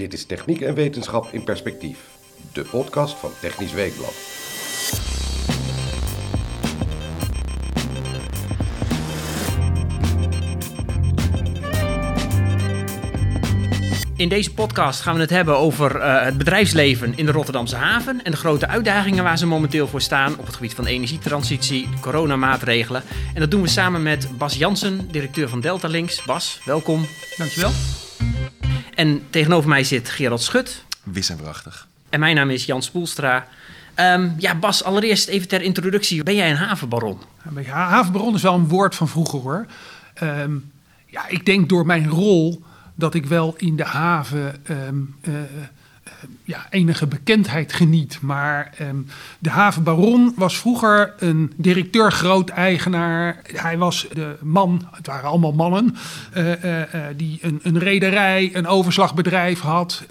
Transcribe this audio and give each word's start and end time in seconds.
Dit 0.00 0.12
is 0.12 0.24
Techniek 0.24 0.60
en 0.60 0.74
Wetenschap 0.74 1.28
in 1.32 1.44
Perspectief, 1.44 1.98
de 2.52 2.62
podcast 2.62 3.18
van 3.18 3.30
Technisch 3.40 3.72
Weekblad. 3.72 4.14
In 14.16 14.28
deze 14.28 14.54
podcast 14.54 15.00
gaan 15.00 15.14
we 15.14 15.20
het 15.20 15.30
hebben 15.30 15.58
over 15.58 15.96
uh, 15.96 16.22
het 16.22 16.38
bedrijfsleven 16.38 17.16
in 17.16 17.26
de 17.26 17.32
Rotterdamse 17.32 17.76
haven 17.76 18.24
en 18.24 18.30
de 18.30 18.36
grote 18.36 18.66
uitdagingen 18.66 19.24
waar 19.24 19.38
ze 19.38 19.46
momenteel 19.46 19.88
voor 19.88 20.00
staan 20.00 20.38
op 20.38 20.46
het 20.46 20.54
gebied 20.54 20.74
van 20.74 20.86
energietransitie, 20.86 21.88
coronamaatregelen. 22.00 23.02
En 23.34 23.40
dat 23.40 23.50
doen 23.50 23.62
we 23.62 23.68
samen 23.68 24.02
met 24.02 24.38
Bas 24.38 24.56
Jansen, 24.56 25.08
directeur 25.10 25.48
van 25.48 25.60
Delta 25.60 25.88
Links. 25.88 26.24
Bas, 26.24 26.60
welkom. 26.64 27.06
Dankjewel. 27.36 27.70
En 29.00 29.22
tegenover 29.30 29.68
mij 29.68 29.84
zit 29.84 30.08
Gerald 30.08 30.42
Schut. 30.42 30.84
Wis 31.02 31.28
en 31.28 31.36
prachtig. 31.36 31.86
En 32.08 32.20
mijn 32.20 32.34
naam 32.36 32.50
is 32.50 32.64
Jan 32.64 32.82
Spoelstra. 32.82 33.46
Um, 33.96 34.34
ja, 34.38 34.54
Bas, 34.54 34.84
allereerst 34.84 35.28
even 35.28 35.48
ter 35.48 35.62
introductie. 35.62 36.22
Ben 36.22 36.34
jij 36.34 36.50
een 36.50 36.56
havenbaron? 36.56 37.18
Ja, 37.64 37.88
havenbaron 37.88 38.34
is 38.34 38.42
wel 38.42 38.54
een 38.54 38.68
woord 38.68 38.94
van 38.94 39.08
vroeger 39.08 39.38
hoor. 39.40 39.66
Um, 40.22 40.72
ja, 41.06 41.28
ik 41.28 41.46
denk 41.46 41.68
door 41.68 41.86
mijn 41.86 42.08
rol 42.08 42.62
dat 42.94 43.14
ik 43.14 43.26
wel 43.26 43.54
in 43.56 43.76
de 43.76 43.84
haven 43.84 44.56
um, 44.70 45.14
uh, 45.22 45.34
ja, 46.44 46.66
enige 46.70 47.06
bekendheid 47.06 47.72
geniet. 47.72 48.18
Maar 48.20 48.74
um, 48.80 49.06
de 49.38 49.50
havenbaron 49.50 50.32
was 50.36 50.58
vroeger 50.58 51.14
een 51.18 51.52
directeur 51.56 52.12
groot-eigenaar. 52.12 53.40
Hij 53.42 53.78
was 53.78 54.06
de 54.12 54.36
man, 54.40 54.88
het 54.90 55.06
waren 55.06 55.28
allemaal 55.28 55.52
mannen, 55.52 55.96
uh, 56.36 56.64
uh, 56.64 56.82
die 57.16 57.38
een, 57.42 57.60
een 57.62 57.78
rederij, 57.78 58.50
een 58.52 58.66
overslagbedrijf 58.66 59.60
had. 59.60 60.04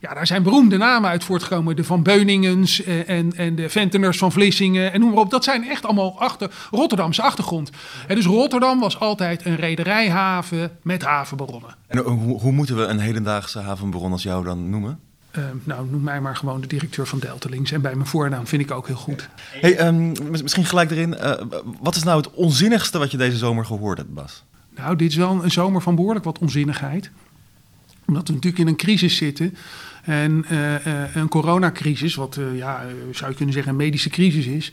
ja, 0.00 0.14
daar 0.14 0.26
zijn 0.26 0.42
beroemde 0.42 0.76
namen 0.76 1.10
uit 1.10 1.24
voortgekomen. 1.24 1.76
De 1.76 1.84
Van 1.84 2.02
Beuningens 2.02 2.84
en, 2.84 3.32
en 3.36 3.54
de 3.54 3.68
Venteners 3.68 4.18
van 4.18 4.32
Vlissingen 4.32 4.92
en 4.92 5.00
noem 5.00 5.10
maar 5.10 5.18
op. 5.18 5.30
Dat 5.30 5.44
zijn 5.44 5.68
echt 5.68 5.84
allemaal 5.84 6.20
achter, 6.20 6.50
Rotterdamse 6.70 7.22
achtergrond. 7.22 7.70
Dus 8.08 8.24
Rotterdam 8.24 8.80
was 8.80 9.00
altijd 9.00 9.44
een 9.44 9.56
rederijhaven 9.56 10.70
met 10.82 11.02
havenbaronnen. 11.02 11.76
En 11.86 11.98
hoe, 11.98 12.40
hoe 12.40 12.52
moeten 12.52 12.76
we 12.76 12.84
een 12.84 12.98
hedendaagse 12.98 13.58
havenbaron 13.58 14.12
als 14.12 14.22
jou 14.22 14.44
dan 14.44 14.70
noemen? 14.70 15.07
Uh, 15.38 15.44
nou, 15.64 15.90
noem 15.90 16.02
mij 16.02 16.20
maar 16.20 16.36
gewoon 16.36 16.60
de 16.60 16.66
directeur 16.66 17.06
van 17.06 17.18
Delta 17.18 17.48
Links. 17.48 17.72
En 17.72 17.80
bij 17.80 17.94
mijn 17.94 18.06
voornaam 18.06 18.46
vind 18.46 18.62
ik 18.62 18.70
ook 18.70 18.86
heel 18.86 18.96
goed. 18.96 19.28
Hey, 19.60 19.86
um, 19.86 20.12
misschien 20.30 20.64
gelijk 20.64 20.90
erin. 20.90 21.14
Uh, 21.20 21.32
wat 21.80 21.96
is 21.96 22.02
nou 22.02 22.16
het 22.16 22.30
onzinnigste 22.30 22.98
wat 22.98 23.10
je 23.10 23.16
deze 23.16 23.36
zomer 23.36 23.64
gehoord 23.64 23.98
hebt, 23.98 24.14
Bas? 24.14 24.44
Nou, 24.76 24.96
dit 24.96 25.10
is 25.10 25.16
wel 25.16 25.44
een 25.44 25.50
zomer 25.50 25.82
van 25.82 25.94
behoorlijk 25.94 26.24
wat 26.24 26.38
onzinnigheid. 26.38 27.10
Omdat 28.06 28.28
we 28.28 28.34
natuurlijk 28.34 28.62
in 28.62 28.68
een 28.68 28.76
crisis 28.76 29.16
zitten. 29.16 29.56
En 30.02 30.44
uh, 30.50 31.16
een 31.16 31.28
coronacrisis, 31.28 32.14
wat 32.14 32.38
ja, 32.54 32.82
zou 33.10 33.30
je 33.30 33.36
kunnen 33.36 33.54
zeggen 33.54 33.72
een 33.72 33.78
medische 33.78 34.10
crisis 34.10 34.46
is. 34.46 34.72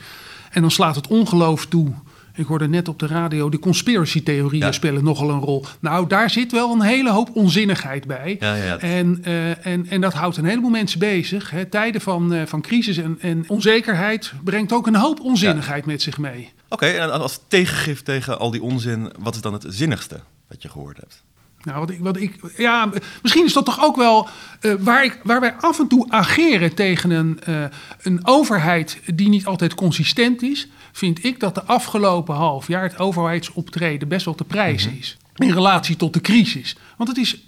En 0.52 0.62
dan 0.62 0.72
slaat 0.72 0.96
het 0.96 1.08
ongeloof 1.08 1.66
toe 1.66 1.94
ik 2.36 2.46
hoorde 2.46 2.68
net 2.68 2.88
op 2.88 3.00
de 3.00 3.08
radio, 3.08 3.50
de 3.50 3.60
conspiracy-theorieën 3.60 4.74
spelen 4.74 5.04
nogal 5.04 5.30
een 5.30 5.40
rol. 5.40 5.66
Nou, 5.80 6.08
daar 6.08 6.30
zit 6.30 6.52
wel 6.52 6.72
een 6.72 6.82
hele 6.82 7.12
hoop 7.12 7.30
onzinnigheid 7.34 8.08
bij. 8.08 8.38
Ja, 8.40 8.56
ja. 8.56 8.78
En, 8.78 9.22
uh, 9.28 9.66
en, 9.66 9.88
en 9.90 10.02
dat 10.02 10.14
houdt 10.14 10.38
een 10.38 10.46
heleboel 10.46 10.70
mensen 10.70 11.00
bezig. 11.00 11.50
Hè. 11.50 11.66
Tijden 11.66 12.02
van, 12.02 12.34
uh, 12.34 12.42
van 12.46 12.62
crisis 12.62 12.98
en, 12.98 13.18
en 13.20 13.44
onzekerheid 13.48 14.34
brengt 14.44 14.74
ook 14.74 14.88
een 14.88 14.96
hoop 14.96 15.20
onzinnigheid 15.20 15.86
met 15.86 16.02
zich 16.02 16.18
mee. 16.18 16.54
Oké, 16.70 16.86
okay, 16.86 16.98
en 17.00 17.12
als 17.12 17.40
tegengif 17.48 18.02
tegen 18.02 18.40
al 18.40 18.52
die 18.52 18.62
onzin, 18.62 19.12
wat 19.20 19.36
is 19.36 19.42
dan 19.42 19.54
het 19.54 19.66
zinnigste 19.68 20.20
wat 20.48 20.62
je 20.62 20.70
gehoord 20.70 20.98
hebt? 20.98 21.24
Nou, 21.66 21.80
wat 21.80 21.90
ik, 21.90 22.00
wat 22.00 22.18
ik, 22.18 22.36
ja, 22.58 22.90
misschien 23.22 23.46
is 23.46 23.54
dat 23.54 23.66
toch 23.66 23.84
ook 23.84 23.96
wel 23.96 24.28
uh, 24.62 24.74
waar, 24.80 25.04
ik, 25.04 25.20
waar 25.24 25.40
wij 25.40 25.54
af 25.54 25.80
en 25.80 25.88
toe 25.88 26.06
ageren 26.10 26.76
tegen 26.76 27.10
een, 27.10 27.40
uh, 27.50 27.64
een 28.02 28.20
overheid 28.28 29.00
die 29.14 29.30
niet 29.30 29.46
altijd 29.46 29.76
consistent 29.76 30.42
is. 30.42 30.68
Vind 30.92 31.24
ik 31.24 31.40
dat 31.40 31.56
de 31.56 31.64
afgelopen 31.64 32.36
half 32.36 32.68
jaar 32.68 32.84
het 32.84 33.00
overheidsoptreden 33.00 34.08
best 34.08 34.26
wel 34.26 34.36
te 34.36 34.44
prijzen 34.44 34.90
mhm. 34.90 35.00
is. 35.00 35.18
In 35.36 35.52
relatie 35.52 35.96
tot 35.96 36.14
de 36.14 36.22
crisis. 36.22 36.76
Want 36.98 37.10
het 37.10 37.18
is 37.18 37.44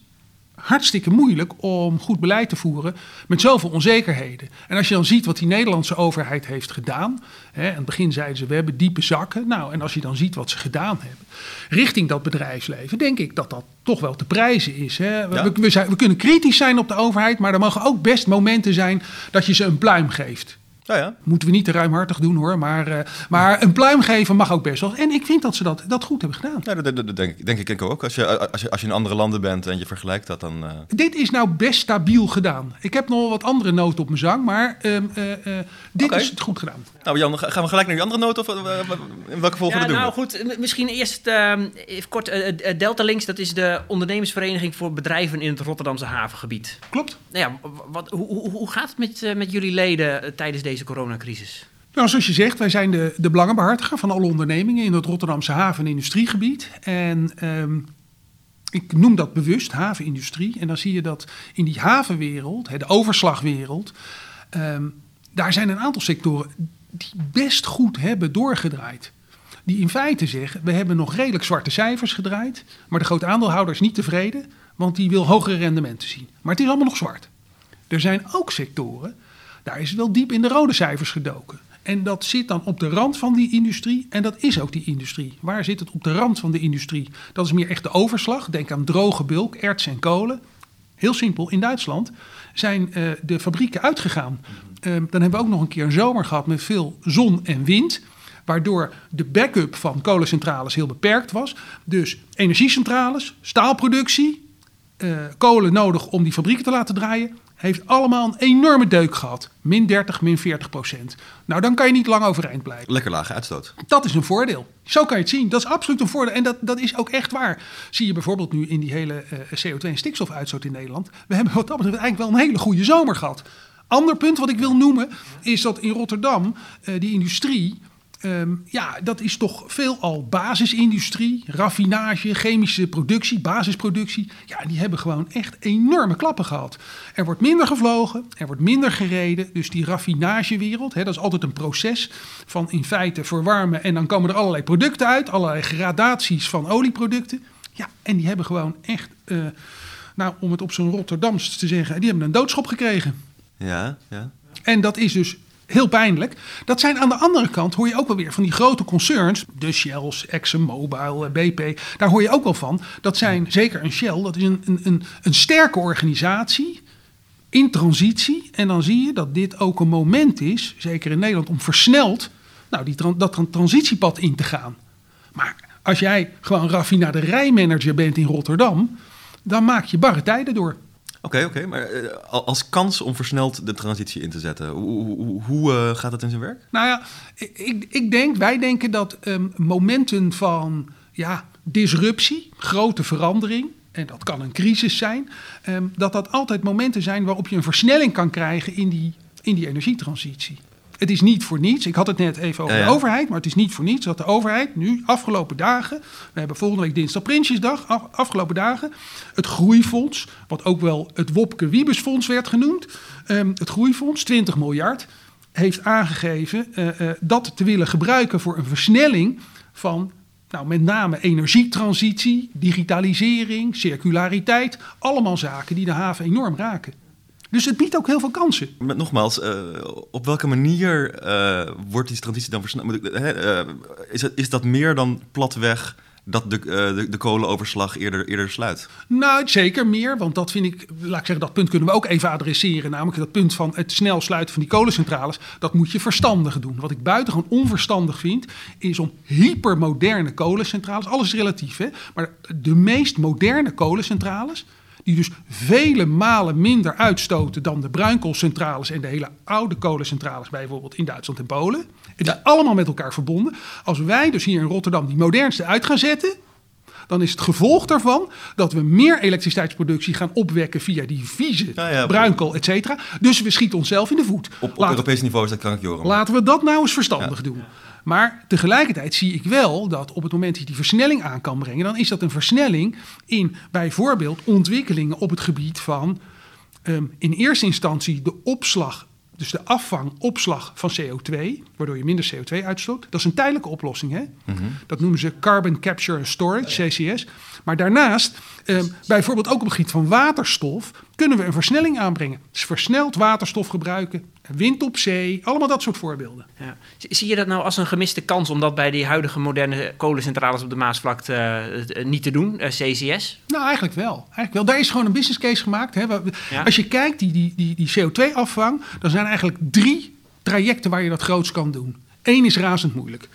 hartstikke 0.68 1.10
moeilijk 1.10 1.54
om 1.58 2.00
goed 2.00 2.20
beleid 2.20 2.50
te 2.50 2.56
voeren 2.56 2.96
met 3.28 3.42
zoveel 3.42 3.70
onzekerheden. 3.70 4.50
En 4.68 4.78
als 4.78 4.88
je 4.88 4.94
dan 4.94 5.06
ziet 5.06 5.26
wat 5.26 5.38
die 5.38 5.48
Nederlandse 5.48 5.96
overheid 5.96 6.46
heeft 6.46 6.72
gedaan. 6.72 7.24
Hè, 7.52 7.70
aan 7.70 7.76
het 7.76 7.86
begin 7.86 8.12
zeiden 8.12 8.38
ze 8.38 8.46
we 8.46 8.56
hebben 8.56 8.78
diepe 8.78 9.02
zakken. 9.02 9.48
Nou, 9.48 9.74
en 9.74 9.82
als 9.82 9.94
je 9.94 10.02
dan 10.02 10.16
ziet 10.16 10.36
wat 10.36 10.50
ze 10.50 10.58
gedaan 10.58 10.98
hebben 11.02 11.26
richting 11.70 12.10
dat 12.10 12.24
bedrijfsleven, 12.24 12.98
denk 12.98 13.20
ik 13.20 13.36
dat 13.36 13.50
dat 13.50 13.64
toch 13.84 14.00
wel 14.00 14.16
te 14.16 14.26
prijzen 14.26 14.76
is. 14.76 14.98
Hè. 14.98 15.28
We, 15.28 15.52
we, 15.54 15.70
zijn, 15.70 15.90
we 15.90 15.96
kunnen 15.96 16.18
kritisch 16.18 16.58
zijn 16.58 16.80
op 16.80 16.88
de 16.88 16.96
overheid, 16.96 17.40
maar 17.40 17.54
er 17.54 17.60
mogen 17.60 17.82
ook 17.82 18.02
best 18.02 18.28
momenten 18.28 18.74
zijn 18.74 19.02
dat 19.32 19.46
je 19.46 19.54
ze 19.54 19.64
een 19.64 19.78
pluim 19.78 20.10
geeft. 20.10 20.58
Ja, 20.88 20.98
ja. 20.98 21.16
Moeten 21.24 21.48
we 21.48 21.54
niet 21.54 21.66
te 21.66 21.72
ruimhartig 21.72 22.20
doen 22.20 22.36
hoor. 22.36 22.58
Maar, 22.58 22.88
uh, 22.88 23.00
maar 23.30 23.62
een 23.64 23.74
pluim 23.74 24.02
geven 24.02 24.36
mag 24.36 24.52
ook 24.52 24.64
best 24.64 24.82
wel. 24.82 24.96
En 24.96 25.12
ik 25.12 25.26
vind 25.26 25.42
dat 25.42 25.56
ze 25.56 25.64
dat, 25.64 25.84
dat 25.88 26.04
goed 26.04 26.22
hebben 26.22 26.40
gedaan. 26.40 26.62
Ja, 26.64 26.82
dat, 26.82 26.96
dat, 26.96 27.08
dat 27.08 27.16
denk, 27.16 27.46
denk, 27.46 27.70
ik 27.70 27.82
ook. 27.82 28.04
Als 28.04 28.16
je, 28.16 28.52
als, 28.52 28.62
je, 28.62 28.70
als 28.70 28.82
je 28.82 28.88
in 28.88 28.94
andere 28.94 29.16
landen 29.16 29.42
bent 29.42 29.68
en 29.68 29.80
je 29.80 29.86
vergelijkt 29.86 30.28
dat, 30.28 30.40
dan. 30.40 30.64
Uh... 30.64 30.72
Dit 30.88 31.16
is 31.16 31.30
nou 31.30 31.50
best 31.50 31.80
stabiel 31.80 32.28
gedaan. 32.28 32.76
Ik 32.80 32.94
heb 32.94 33.10
nog 33.10 33.30
wat 33.30 33.44
andere 33.44 33.72
noten 33.72 34.00
op 34.00 34.08
mijn 34.08 34.20
zang. 34.20 34.46
Maar 34.46 34.78
uh, 34.82 34.98
dit 35.92 36.08
okay. 36.08 36.20
is 36.20 36.30
het 36.30 36.40
goed 36.40 36.60
gedaan. 36.60 36.86
Nou, 37.04 37.18
Jan, 37.18 37.40
gaan 37.40 37.64
we 37.64 37.70
gelijk 37.70 37.88
naar 37.88 37.96
die 37.96 38.06
andere 38.06 38.22
noten? 38.22 38.48
Of 38.48 38.56
in 39.28 39.40
welke 39.42 39.58
volgorde 39.58 39.86
ja, 39.86 39.88
doen 39.88 39.98
nou, 39.98 40.14
goed, 40.14 40.60
misschien 40.60 40.88
eerst 40.88 41.28
ehm, 41.28 41.68
even 41.86 42.10
kort. 42.10 42.32
Delta 42.78 43.04
Links, 43.04 43.26
dat 43.26 43.40
is 43.40 43.54
de 43.54 43.82
ondernemersvereniging 43.88 44.76
voor 44.76 44.94
bedrijven 44.94 45.42
in 45.42 45.50
het 45.50 45.60
Rotterdamse 45.60 46.06
havengebied. 46.06 46.80
Klopt. 46.90 47.18
Nou 47.32 47.52
ja, 47.52 47.70
wat, 47.88 48.10
hoe, 48.10 48.28
hoe, 48.28 48.52
hoe 48.52 48.72
gaat 48.72 48.90
het 48.90 48.98
met, 48.98 49.38
met 49.38 49.52
jullie 49.52 49.72
leden 49.72 50.36
tijdens 50.36 50.64
deze 50.64 50.77
coronacrisis? 50.84 51.68
Nou, 51.94 52.10
zoals 52.10 52.28
je 52.28 52.34
zegt, 52.34 52.58
wij 52.58 52.70
zijn 52.70 52.92
de, 52.92 53.14
de 53.18 53.30
belangenbehartiger 53.30 53.98
van 53.98 54.12
alle 54.12 54.26
ondernemingen 54.26 54.86
in 54.86 54.94
het 54.94 55.06
Rotterdamse 55.06 55.52
haven- 55.52 55.86
en 55.86 55.90
industriegebied. 55.90 56.72
En 56.82 57.32
um, 57.44 57.88
ik 58.72 58.94
noem 58.94 59.16
dat 59.16 59.34
bewust 59.34 59.72
havenindustrie. 59.72 60.60
En 60.60 60.68
dan 60.68 60.78
zie 60.78 60.94
je 60.94 61.02
dat 61.02 61.28
in 61.54 61.66
die 61.66 61.80
havenwereld, 61.80 62.80
de 62.80 62.88
overslagwereld, 62.88 63.94
um, 64.58 64.94
daar 65.32 65.54
zijn 65.54 65.70
een 65.70 65.80
aantal 65.80 66.02
sectoren 66.02 66.52
die 66.90 67.12
best 67.32 67.66
goed 67.66 67.98
hebben 67.98 68.32
doorgedraaid. 68.32 69.12
Die 69.64 69.80
in 69.80 69.90
feite 69.90 70.28
zeggen, 70.28 70.62
we 70.64 70.72
hebben 70.72 70.98
nog 70.98 71.16
redelijk 71.16 71.44
zwarte 71.44 71.70
cijfers 71.70 72.14
gedraaid, 72.14 72.64
maar 72.88 73.00
de 73.00 73.06
grote 73.06 73.26
aandeelhouder 73.26 73.74
is 73.74 73.80
niet 73.80 73.96
tevreden, 73.96 74.52
want 74.76 74.96
die 74.96 75.10
wil 75.10 75.26
hogere 75.26 75.56
rendementen 75.56 76.08
zien. 76.08 76.28
Maar 76.42 76.52
het 76.52 76.62
is 76.62 76.68
allemaal 76.68 76.88
nog 76.88 76.98
zwart. 76.98 77.30
Er 77.88 78.00
zijn 78.00 78.26
ook 78.32 78.52
sectoren, 78.52 79.16
daar 79.68 79.80
is 79.82 79.90
het 79.90 79.98
wel 79.98 80.12
diep 80.12 80.32
in 80.32 80.42
de 80.42 80.48
rode 80.48 80.74
cijfers 80.74 81.12
gedoken. 81.12 81.60
En 81.82 82.04
dat 82.04 82.26
zit 82.26 82.48
dan 82.48 82.62
op 82.64 82.80
de 82.80 82.90
rand 82.90 83.18
van 83.18 83.34
die 83.34 83.52
industrie. 83.52 84.08
En 84.10 84.24
dat 84.24 84.44
is 84.44 84.60
ook 84.60 84.72
die 84.72 84.84
industrie. 84.86 85.38
Waar 85.40 85.64
zit 85.64 85.80
het 85.80 85.92
op 85.92 86.04
de 86.04 86.14
rand 86.14 86.40
van 86.40 86.52
de 86.52 86.60
industrie? 86.60 87.10
Dat 87.34 87.46
is 87.46 87.52
meer 87.52 87.70
echt 87.70 87.84
de 87.84 87.92
overslag. 87.92 88.50
Denk 88.50 88.72
aan 88.72 88.84
droge 88.84 89.24
bulk, 89.24 89.56
erts 89.56 89.88
en 89.88 90.00
kolen. 90.00 90.42
Heel 90.96 91.14
simpel, 91.14 91.50
in 91.50 91.60
Duitsland 91.60 92.12
zijn 92.54 92.90
uh, 92.90 93.12
de 93.22 93.40
fabrieken 93.40 93.82
uitgegaan. 93.82 94.40
Uh, 94.82 94.94
dan 95.10 95.22
hebben 95.22 95.32
we 95.32 95.46
ook 95.46 95.48
nog 95.48 95.62
een 95.62 95.68
keer 95.68 95.86
een 95.86 95.92
zomer 95.92 96.26
gehad 96.26 96.48
met 96.48 96.64
veel 96.64 96.98
zon 97.02 97.46
en 97.46 97.64
wind. 97.64 98.02
Waardoor 98.46 98.94
de 99.10 99.26
backup 99.26 99.76
van 99.76 100.02
kolencentrales 100.02 100.76
heel 100.76 100.88
beperkt 100.88 101.32
was. 101.32 101.56
Dus 101.84 102.18
energiecentrales, 102.36 103.36
staalproductie, 103.42 104.47
uh, 104.98 105.18
kolen 105.38 105.74
nodig 105.74 106.08
om 106.08 106.24
die 106.24 106.34
fabrieken 106.34 106.64
te 106.64 106.72
laten 106.72 106.96
draaien 106.96 107.38
heeft 107.58 107.88
allemaal 107.88 108.28
een 108.28 108.36
enorme 108.38 108.88
deuk 108.88 109.16
gehad. 109.16 109.50
Min 109.62 109.86
30, 109.86 110.22
min 110.22 110.38
40 110.38 110.70
procent. 110.70 111.16
Nou, 111.46 111.62
dan 111.62 111.76
kan 111.76 111.86
je 111.86 111.92
niet 111.92 112.08
lang 112.08 112.24
overeind 112.24 112.64
blijven. 112.64 112.94
Lekker 112.94 113.12
lage 113.12 113.34
uitstoot. 113.34 113.74
Dat 113.88 114.06
is 114.06 114.14
een 114.14 114.24
voordeel. 114.24 114.68
Zo 114.84 115.06
kan 115.06 115.18
je 115.18 115.24
het 115.24 115.32
zien. 115.32 115.50
Dat 115.50 115.60
is 115.60 115.68
absoluut 115.68 116.02
een 116.02 116.08
voordeel. 116.08 116.34
En 116.34 116.44
dat, 116.44 116.58
dat 116.60 116.80
is 116.80 116.98
ook 116.98 117.10
echt 117.10 117.32
waar. 117.32 117.64
Zie 117.90 118.08
je 118.08 118.14
bijvoorbeeld 118.14 118.54
nu 118.54 118.68
in 118.68 118.80
die 118.80 118.92
hele 118.92 119.24
uh, 119.54 119.74
CO2- 119.74 119.78
en 119.78 119.98
stikstofuitstoot 119.98 120.66
in 120.66 120.72
Nederland. 120.72 121.10
We 121.28 121.36
hebben 121.36 121.54
wat 121.54 121.68
dat 121.68 121.78
betreft 121.78 121.98
eigenlijk 122.00 122.32
wel 122.32 122.40
een 122.40 122.46
hele 122.48 122.60
goede 122.60 122.84
zomer 122.84 123.16
gehad. 123.16 123.42
Ander 123.88 124.18
punt 124.18 124.38
wat 124.38 124.50
ik 124.50 124.60
wil 124.60 124.76
noemen 124.76 125.10
is 125.42 125.62
dat 125.62 125.80
in 125.80 125.92
Rotterdam 125.92 126.56
uh, 126.84 127.00
die 127.00 127.14
industrie 127.14 127.80
Um, 128.22 128.64
ja, 128.66 129.00
dat 129.04 129.22
is 129.22 129.38
toch 129.38 129.64
veelal 129.68 130.28
basisindustrie, 130.30 131.44
raffinage, 131.48 132.34
chemische 132.34 132.88
productie, 132.88 133.40
basisproductie. 133.40 134.32
Ja, 134.46 134.58
die 134.68 134.80
hebben 134.80 135.00
gewoon 135.00 135.32
echt 135.32 135.58
enorme 135.60 136.16
klappen 136.16 136.46
gehad. 136.46 136.78
Er 137.14 137.26
wordt 137.26 137.42
minder 137.42 137.68
gevlogen, 137.68 138.26
er 138.38 138.46
wordt 138.46 138.62
minder 138.62 138.92
gereden. 138.92 139.50
Dus 139.54 139.70
die 139.70 139.86
raffinagewereld, 139.86 140.94
hè, 140.94 141.04
dat 141.04 141.14
is 141.14 141.20
altijd 141.20 141.44
een 141.44 141.54
proces 141.54 142.12
van 142.46 142.72
in 142.72 142.86
feite 142.86 143.24
verwarmen. 143.24 143.84
En 143.84 143.94
dan 143.94 144.08
komen 144.08 144.30
er 144.30 144.36
allerlei 144.36 144.64
producten 144.64 145.08
uit, 145.08 145.30
allerlei 145.30 145.62
gradaties 145.62 146.50
van 146.50 146.68
olieproducten. 146.68 147.44
Ja, 147.74 147.90
en 148.02 148.18
die 148.18 148.28
hebben 148.28 148.46
gewoon 148.46 148.76
echt, 148.82 149.10
uh, 149.26 149.46
nou 150.16 150.34
om 150.40 150.52
het 150.52 150.62
op 150.62 150.72
zo'n 150.72 150.92
Rotterdams 150.92 151.58
te 151.58 151.68
zeggen, 151.68 152.00
die 152.00 152.10
hebben 152.10 152.26
een 152.26 152.34
doodschop 152.34 152.68
gekregen. 152.68 153.22
Ja, 153.58 153.98
ja. 154.10 154.32
En 154.64 154.82
dat 154.82 154.98
is 154.98 155.14
dus 155.14 155.38
heel 155.68 155.88
pijnlijk. 155.88 156.34
Dat 156.66 156.80
zijn 156.80 157.00
aan 157.00 157.10
de 157.10 157.16
andere 157.16 157.50
kant, 157.50 157.74
hoor 157.74 157.88
je 157.88 157.98
ook 157.98 158.08
wel 158.08 158.16
weer 158.16 158.34
van 158.34 158.44
die 158.44 158.52
grote 158.52 158.84
concerns, 158.84 159.46
de 159.60 159.72
Shells, 159.72 160.26
ExxonMobil, 160.26 161.30
BP, 161.32 161.80
daar 161.98 162.10
hoor 162.10 162.22
je 162.22 162.30
ook 162.30 162.44
wel 162.44 162.54
van. 162.54 162.82
Dat 163.02 163.18
zijn 163.18 163.52
zeker 163.52 163.84
een 163.84 163.92
Shell, 163.92 164.22
dat 164.22 164.36
is 164.36 164.44
een, 164.44 164.62
een, 164.66 164.80
een, 164.84 165.04
een 165.22 165.34
sterke 165.34 165.80
organisatie 165.80 166.82
in 167.50 167.72
transitie. 167.72 168.50
En 168.52 168.68
dan 168.68 168.84
zie 168.84 169.06
je 169.06 169.14
dat 169.14 169.34
dit 169.34 169.60
ook 169.60 169.80
een 169.80 169.88
moment 169.88 170.42
is, 170.42 170.76
zeker 170.78 171.12
in 171.12 171.20
Nederland, 171.20 171.50
om 171.50 171.62
versneld 171.62 172.30
nou, 172.70 172.86
die 172.86 172.96
dat 173.18 173.32
tran- 173.32 173.50
transitiepad 173.50 174.18
in 174.18 174.36
te 174.36 174.44
gaan. 174.44 174.76
Maar 175.34 175.56
als 175.82 176.00
jij 176.00 176.32
gewoon 176.42 176.70
raffinaderijmanager 176.70 177.94
bent 177.94 178.18
in 178.18 178.26
Rotterdam, 178.26 178.98
dan 179.44 179.64
maak 179.64 179.86
je 179.86 179.98
barre 179.98 180.24
tijden 180.24 180.54
door. 180.54 180.76
Oké, 181.28 181.46
oké, 181.46 181.66
maar 181.66 181.82
eh, 181.82 182.10
al- 182.30 182.46
als 182.46 182.70
kans 182.70 183.02
om 183.02 183.16
versneld 183.16 183.66
de 183.66 183.74
transitie 183.74 184.22
in 184.22 184.30
te 184.30 184.40
zetten, 184.40 184.70
hoe, 184.70 185.06
hoe, 185.06 185.44
hoe, 185.44 185.72
eh, 185.74 185.96
gaat 185.96 186.12
dat 186.12 186.24
in 186.24 186.30
zijn 186.30 186.42
werk? 186.42 186.68
Nou 186.72 186.88
ja, 186.88 187.02
ik, 187.36 187.86
ik 187.90 188.12
denk, 188.12 188.36
wij 188.36 188.60
denken 188.60 188.92
dat 188.92 189.18
ehm, 189.20 189.48
momenten 189.56 190.34
van 190.34 190.88
ja, 191.12 191.46
disruptie, 191.64 192.50
grote 192.58 193.04
verandering, 193.04 193.68
en 193.92 194.06
dat 194.06 194.24
kan 194.24 194.42
een 194.42 194.52
crisis 194.52 194.98
zijn, 194.98 195.30
ehm, 195.62 195.84
dat 195.96 196.14
dat 196.14 196.32
altijd 196.32 196.64
momenten 196.64 197.02
zijn 197.02 197.24
waarop 197.24 197.48
je 197.48 197.56
een 197.56 197.64
versnelling 197.64 198.14
kan 198.14 198.30
krijgen 198.30 198.76
in 198.76 198.90
die, 198.90 199.14
in 199.42 199.56
die 199.56 199.68
energietransitie. 199.68 200.58
Het 200.98 201.10
is 201.10 201.22
niet 201.22 201.44
voor 201.44 201.60
niets. 201.60 201.86
Ik 201.86 201.96
had 201.96 202.08
het 202.08 202.18
net 202.18 202.38
even 202.38 202.64
over 202.64 202.76
Ja, 202.76 202.82
ja. 202.82 202.88
de 202.88 202.94
overheid, 202.96 203.28
maar 203.28 203.38
het 203.38 203.46
is 203.46 203.56
niet 203.56 203.74
voor 203.74 203.84
niets 203.86 204.06
dat 204.06 204.18
de 204.18 204.26
overheid 204.26 204.76
nu 204.76 205.04
afgelopen 205.06 205.58
dagen, 205.58 206.02
we 206.34 206.40
hebben 206.40 206.58
volgende 206.58 206.84
week 206.84 206.96
dinsdag 206.96 207.22
Prinsjesdag, 207.24 207.88
af- 207.88 208.08
afgelopen 208.12 208.56
dagen, 208.56 208.92
het 209.36 209.46
Groeifonds, 209.46 210.28
wat 210.48 210.66
ook 210.66 210.82
wel 210.82 211.12
het 211.14 211.34
Wopke 211.34 211.70
Wiebesfonds 211.70 212.28
werd 212.28 212.48
genoemd, 212.48 212.88
ehm, 213.26 213.50
het 213.54 213.70
Groeifonds, 213.70 214.24
20 214.24 214.58
miljard, 214.58 215.08
heeft 215.52 215.84
aangegeven 215.84 216.68
eh, 216.74 217.10
eh, 217.10 217.16
dat 217.20 217.52
te 217.58 217.64
willen 217.64 217.88
gebruiken 217.88 218.40
voor 218.40 218.58
een 218.58 218.66
versnelling 218.66 219.40
van 219.74 220.12
nou, 220.50 220.68
met 220.68 220.82
name 220.82 221.20
energietransitie, 221.22 222.50
digitalisering, 222.54 223.76
circulariteit. 223.76 224.78
Allemaal 225.00 225.38
zaken 225.38 225.76
die 225.76 225.86
de 225.86 225.92
haven 225.92 226.26
enorm 226.26 226.56
raken. 226.56 226.94
Dus 227.50 227.66
het 227.66 227.78
biedt 227.78 227.98
ook 227.98 228.08
heel 228.08 228.20
veel 228.20 228.32
kansen. 228.32 228.70
Nogmaals, 228.80 229.40
eh, 229.40 229.60
op 230.12 230.26
welke 230.26 230.48
manier 230.48 231.14
eh, 231.14 231.72
wordt 231.90 232.08
die 232.08 232.20
transitie 232.20 232.52
dan 232.52 232.62
versneld? 232.62 233.10
Eh, 233.10 233.60
is, 234.12 234.22
het, 234.22 234.32
is 234.36 234.50
dat 234.50 234.64
meer 234.64 234.96
dan 234.96 235.22
platweg 235.32 235.96
dat 236.24 236.52
de, 236.52 236.60
de, 236.60 237.10
de 237.10 237.18
kolenoverslag 237.18 237.98
eerder, 237.98 238.28
eerder 238.28 238.50
sluit? 238.50 238.90
Nou, 239.08 239.48
zeker 239.48 239.88
meer, 239.88 240.18
want 240.18 240.36
dat 240.36 240.52
vind 240.52 240.66
ik, 240.66 240.86
laat 241.00 241.20
ik 241.20 241.26
zeggen, 241.26 241.40
dat 241.40 241.54
punt 241.54 241.70
kunnen 241.70 241.88
we 241.88 241.94
ook 241.94 242.06
even 242.06 242.30
adresseren. 242.30 242.92
Namelijk 242.92 243.18
dat 243.18 243.32
punt 243.32 243.54
van 243.54 243.72
het 243.76 243.92
snel 243.92 244.22
sluiten 244.22 244.54
van 244.54 244.64
die 244.64 244.72
kolencentrales. 244.72 245.40
Dat 245.60 245.74
moet 245.74 245.92
je 245.92 246.00
verstandig 246.00 246.60
doen. 246.60 246.80
Wat 246.80 246.92
ik 246.92 247.04
buitengewoon 247.04 247.50
onverstandig 247.50 248.20
vind, 248.20 248.46
is 248.78 249.00
om 249.00 249.12
hypermoderne 249.24 250.34
kolencentrales, 250.34 251.08
alles 251.08 251.28
is 251.28 251.34
relatief, 251.34 251.78
hè, 251.78 251.88
maar 252.16 252.30
de 252.56 252.76
meest 252.76 253.18
moderne 253.18 253.74
kolencentrales, 253.74 254.66
die 255.08 255.16
dus 255.16 255.30
vele 255.50 256.06
malen 256.06 256.62
minder 256.62 256.96
uitstoten 256.96 257.64
dan 257.64 257.82
de 257.82 257.90
bruinkoolcentrales 257.90 258.92
en 258.92 259.02
de 259.02 259.08
hele 259.08 259.30
oude 259.44 259.76
kolencentrales, 259.76 260.50
bijvoorbeeld 260.50 260.96
in 260.96 261.06
Duitsland 261.06 261.40
en 261.40 261.46
Polen. 261.46 261.86
Het 262.16 262.28
is 262.28 262.34
allemaal 262.44 262.74
met 262.74 262.88
elkaar 262.88 263.14
verbonden. 263.14 263.56
Als 263.84 264.00
wij 264.00 264.32
dus 264.32 264.46
hier 264.46 264.62
in 264.62 264.68
Rotterdam 264.68 265.08
die 265.08 265.18
modernste 265.18 265.66
uit 265.66 265.86
gaan 265.86 265.98
zetten, 265.98 266.34
dan 267.08 267.22
is 267.22 267.32
het 267.32 267.42
gevolg 267.42 267.86
daarvan 267.86 268.30
dat 268.56 268.74
we 268.74 268.82
meer 268.82 269.20
elektriciteitsproductie 269.20 270.14
gaan 270.14 270.32
opwekken 270.34 270.82
via 270.82 271.06
die 271.06 271.28
vieze 271.28 271.72
Ja, 271.76 271.90
ja. 271.90 272.06
bruinkool, 272.06 272.56
et 272.56 272.66
cetera. 272.66 272.98
Dus 273.22 273.42
we 273.42 273.50
schieten 273.50 273.78
onszelf 273.78 274.10
in 274.12 274.18
de 274.18 274.24
voet. 274.24 274.48
Op, 274.60 274.70
op 274.72 274.78
Laten- 274.78 274.90
Europees 274.96 275.22
niveau 275.22 275.44
is 275.46 275.50
dat 275.52 275.60
krankjoren. 275.60 276.08
Laten 276.08 276.34
we 276.34 276.44
dat 276.44 276.64
nou 276.64 276.80
eens 276.82 276.94
verstandig 276.94 277.42
doen. 277.42 277.64
Maar 278.08 278.46
tegelijkertijd 278.48 279.14
zie 279.14 279.34
ik 279.34 279.44
wel 279.44 279.88
dat 279.88 280.12
op 280.12 280.24
het 280.24 280.32
moment 280.32 280.52
dat 280.52 280.60
je 280.60 280.66
die 280.66 280.76
versnelling 280.76 281.24
aan 281.24 281.42
kan 281.42 281.60
brengen, 281.60 281.86
dan 281.86 281.98
is 281.98 282.08
dat 282.08 282.22
een 282.22 282.30
versnelling 282.30 282.96
in 283.26 283.56
bijvoorbeeld 283.72 284.42
ontwikkelingen 284.44 285.18
op 285.18 285.30
het 285.30 285.40
gebied 285.40 285.80
van 285.80 286.20
ehm, 286.82 287.04
in 287.18 287.32
eerste 287.32 287.66
instantie 287.66 288.22
de 288.22 288.34
opslag, 288.44 289.08
dus 289.36 289.52
de 289.52 289.64
afvang, 289.64 290.12
opslag 290.20 290.72
van 290.76 290.92
CO2, 291.02 291.36
waardoor 291.76 291.98
je 291.98 292.04
minder 292.04 292.34
CO2 292.36 292.66
uitstoot. 292.66 293.08
Dat 293.10 293.20
is 293.20 293.26
een 293.26 293.34
tijdelijke 293.34 293.70
oplossing. 293.70 294.12
Hè? 294.12 294.24
Dat 294.86 295.00
noemen 295.00 295.20
ze 295.20 295.40
Carbon 295.40 295.80
Capture 295.80 296.18
and 296.18 296.28
Storage, 296.28 296.88
CCS. 296.88 297.28
Maar 297.64 297.76
daarnaast, 297.76 298.40
ehm, 298.66 298.86
bijvoorbeeld 299.08 299.48
ook 299.48 299.62
op 299.62 299.66
het 299.66 299.74
gebied 299.74 299.92
van 299.92 300.08
waterstof, 300.08 300.92
kunnen 301.16 301.38
we 301.38 301.44
een 301.44 301.54
versnelling 301.54 302.00
aanbrengen. 302.00 302.40
Dus 302.52 302.66
versneld 302.66 303.16
waterstof 303.16 303.68
gebruiken, 303.68 304.26
wind 304.56 304.84
op 304.84 304.98
zee, 304.98 305.42
allemaal 305.44 305.68
dat 305.68 305.82
soort 305.82 305.98
voorbeelden. 305.98 306.46
Ja. 306.60 306.78
Zie 307.10 307.28
je 307.28 307.36
dat 307.36 307.48
nou 307.48 307.64
als 307.64 307.78
een 307.78 307.88
gemiste 307.88 308.22
kans 308.22 308.50
om 308.50 308.60
dat 308.60 308.76
bij 308.76 308.92
die 308.92 309.06
huidige 309.06 309.40
moderne 309.40 309.94
kolencentrales 309.98 310.64
op 310.64 310.70
de 310.70 310.76
Maasvlakte 310.76 311.34
eh, 311.34 312.06
niet 312.06 312.24
te 312.24 312.32
doen, 312.32 312.60
eh, 312.60 312.70
CCS? 312.70 313.40
Nou, 313.48 313.64
eigenlijk 313.64 313.94
wel. 313.94 314.16
Eigenlijk 314.16 314.54
wel. 314.54 314.66
Daar 314.66 314.80
is 314.80 314.90
gewoon 314.90 315.06
een 315.06 315.12
business 315.12 315.40
case 315.40 315.64
gemaakt. 315.64 315.96
Hè. 315.96 316.02
Ja. 316.50 316.64
Als 316.64 316.76
je 316.76 316.88
kijkt, 316.88 317.20
die, 317.20 317.32
die, 317.32 317.54
die, 317.56 317.76
die 317.76 317.92
CO2-afvang, 318.00 318.82
dan 319.00 319.10
zijn 319.10 319.22
er 319.24 319.30
eigenlijk 319.30 319.58
drie 319.72 320.16
trajecten 320.44 320.92
waar 320.92 321.04
je 321.04 321.10
dat 321.10 321.22
groots 321.22 321.52
kan 321.52 321.72
doen. 321.72 321.96
Eén 322.24 322.46
is 322.46 322.58
razend 322.58 322.96
moeilijk. 322.96 323.30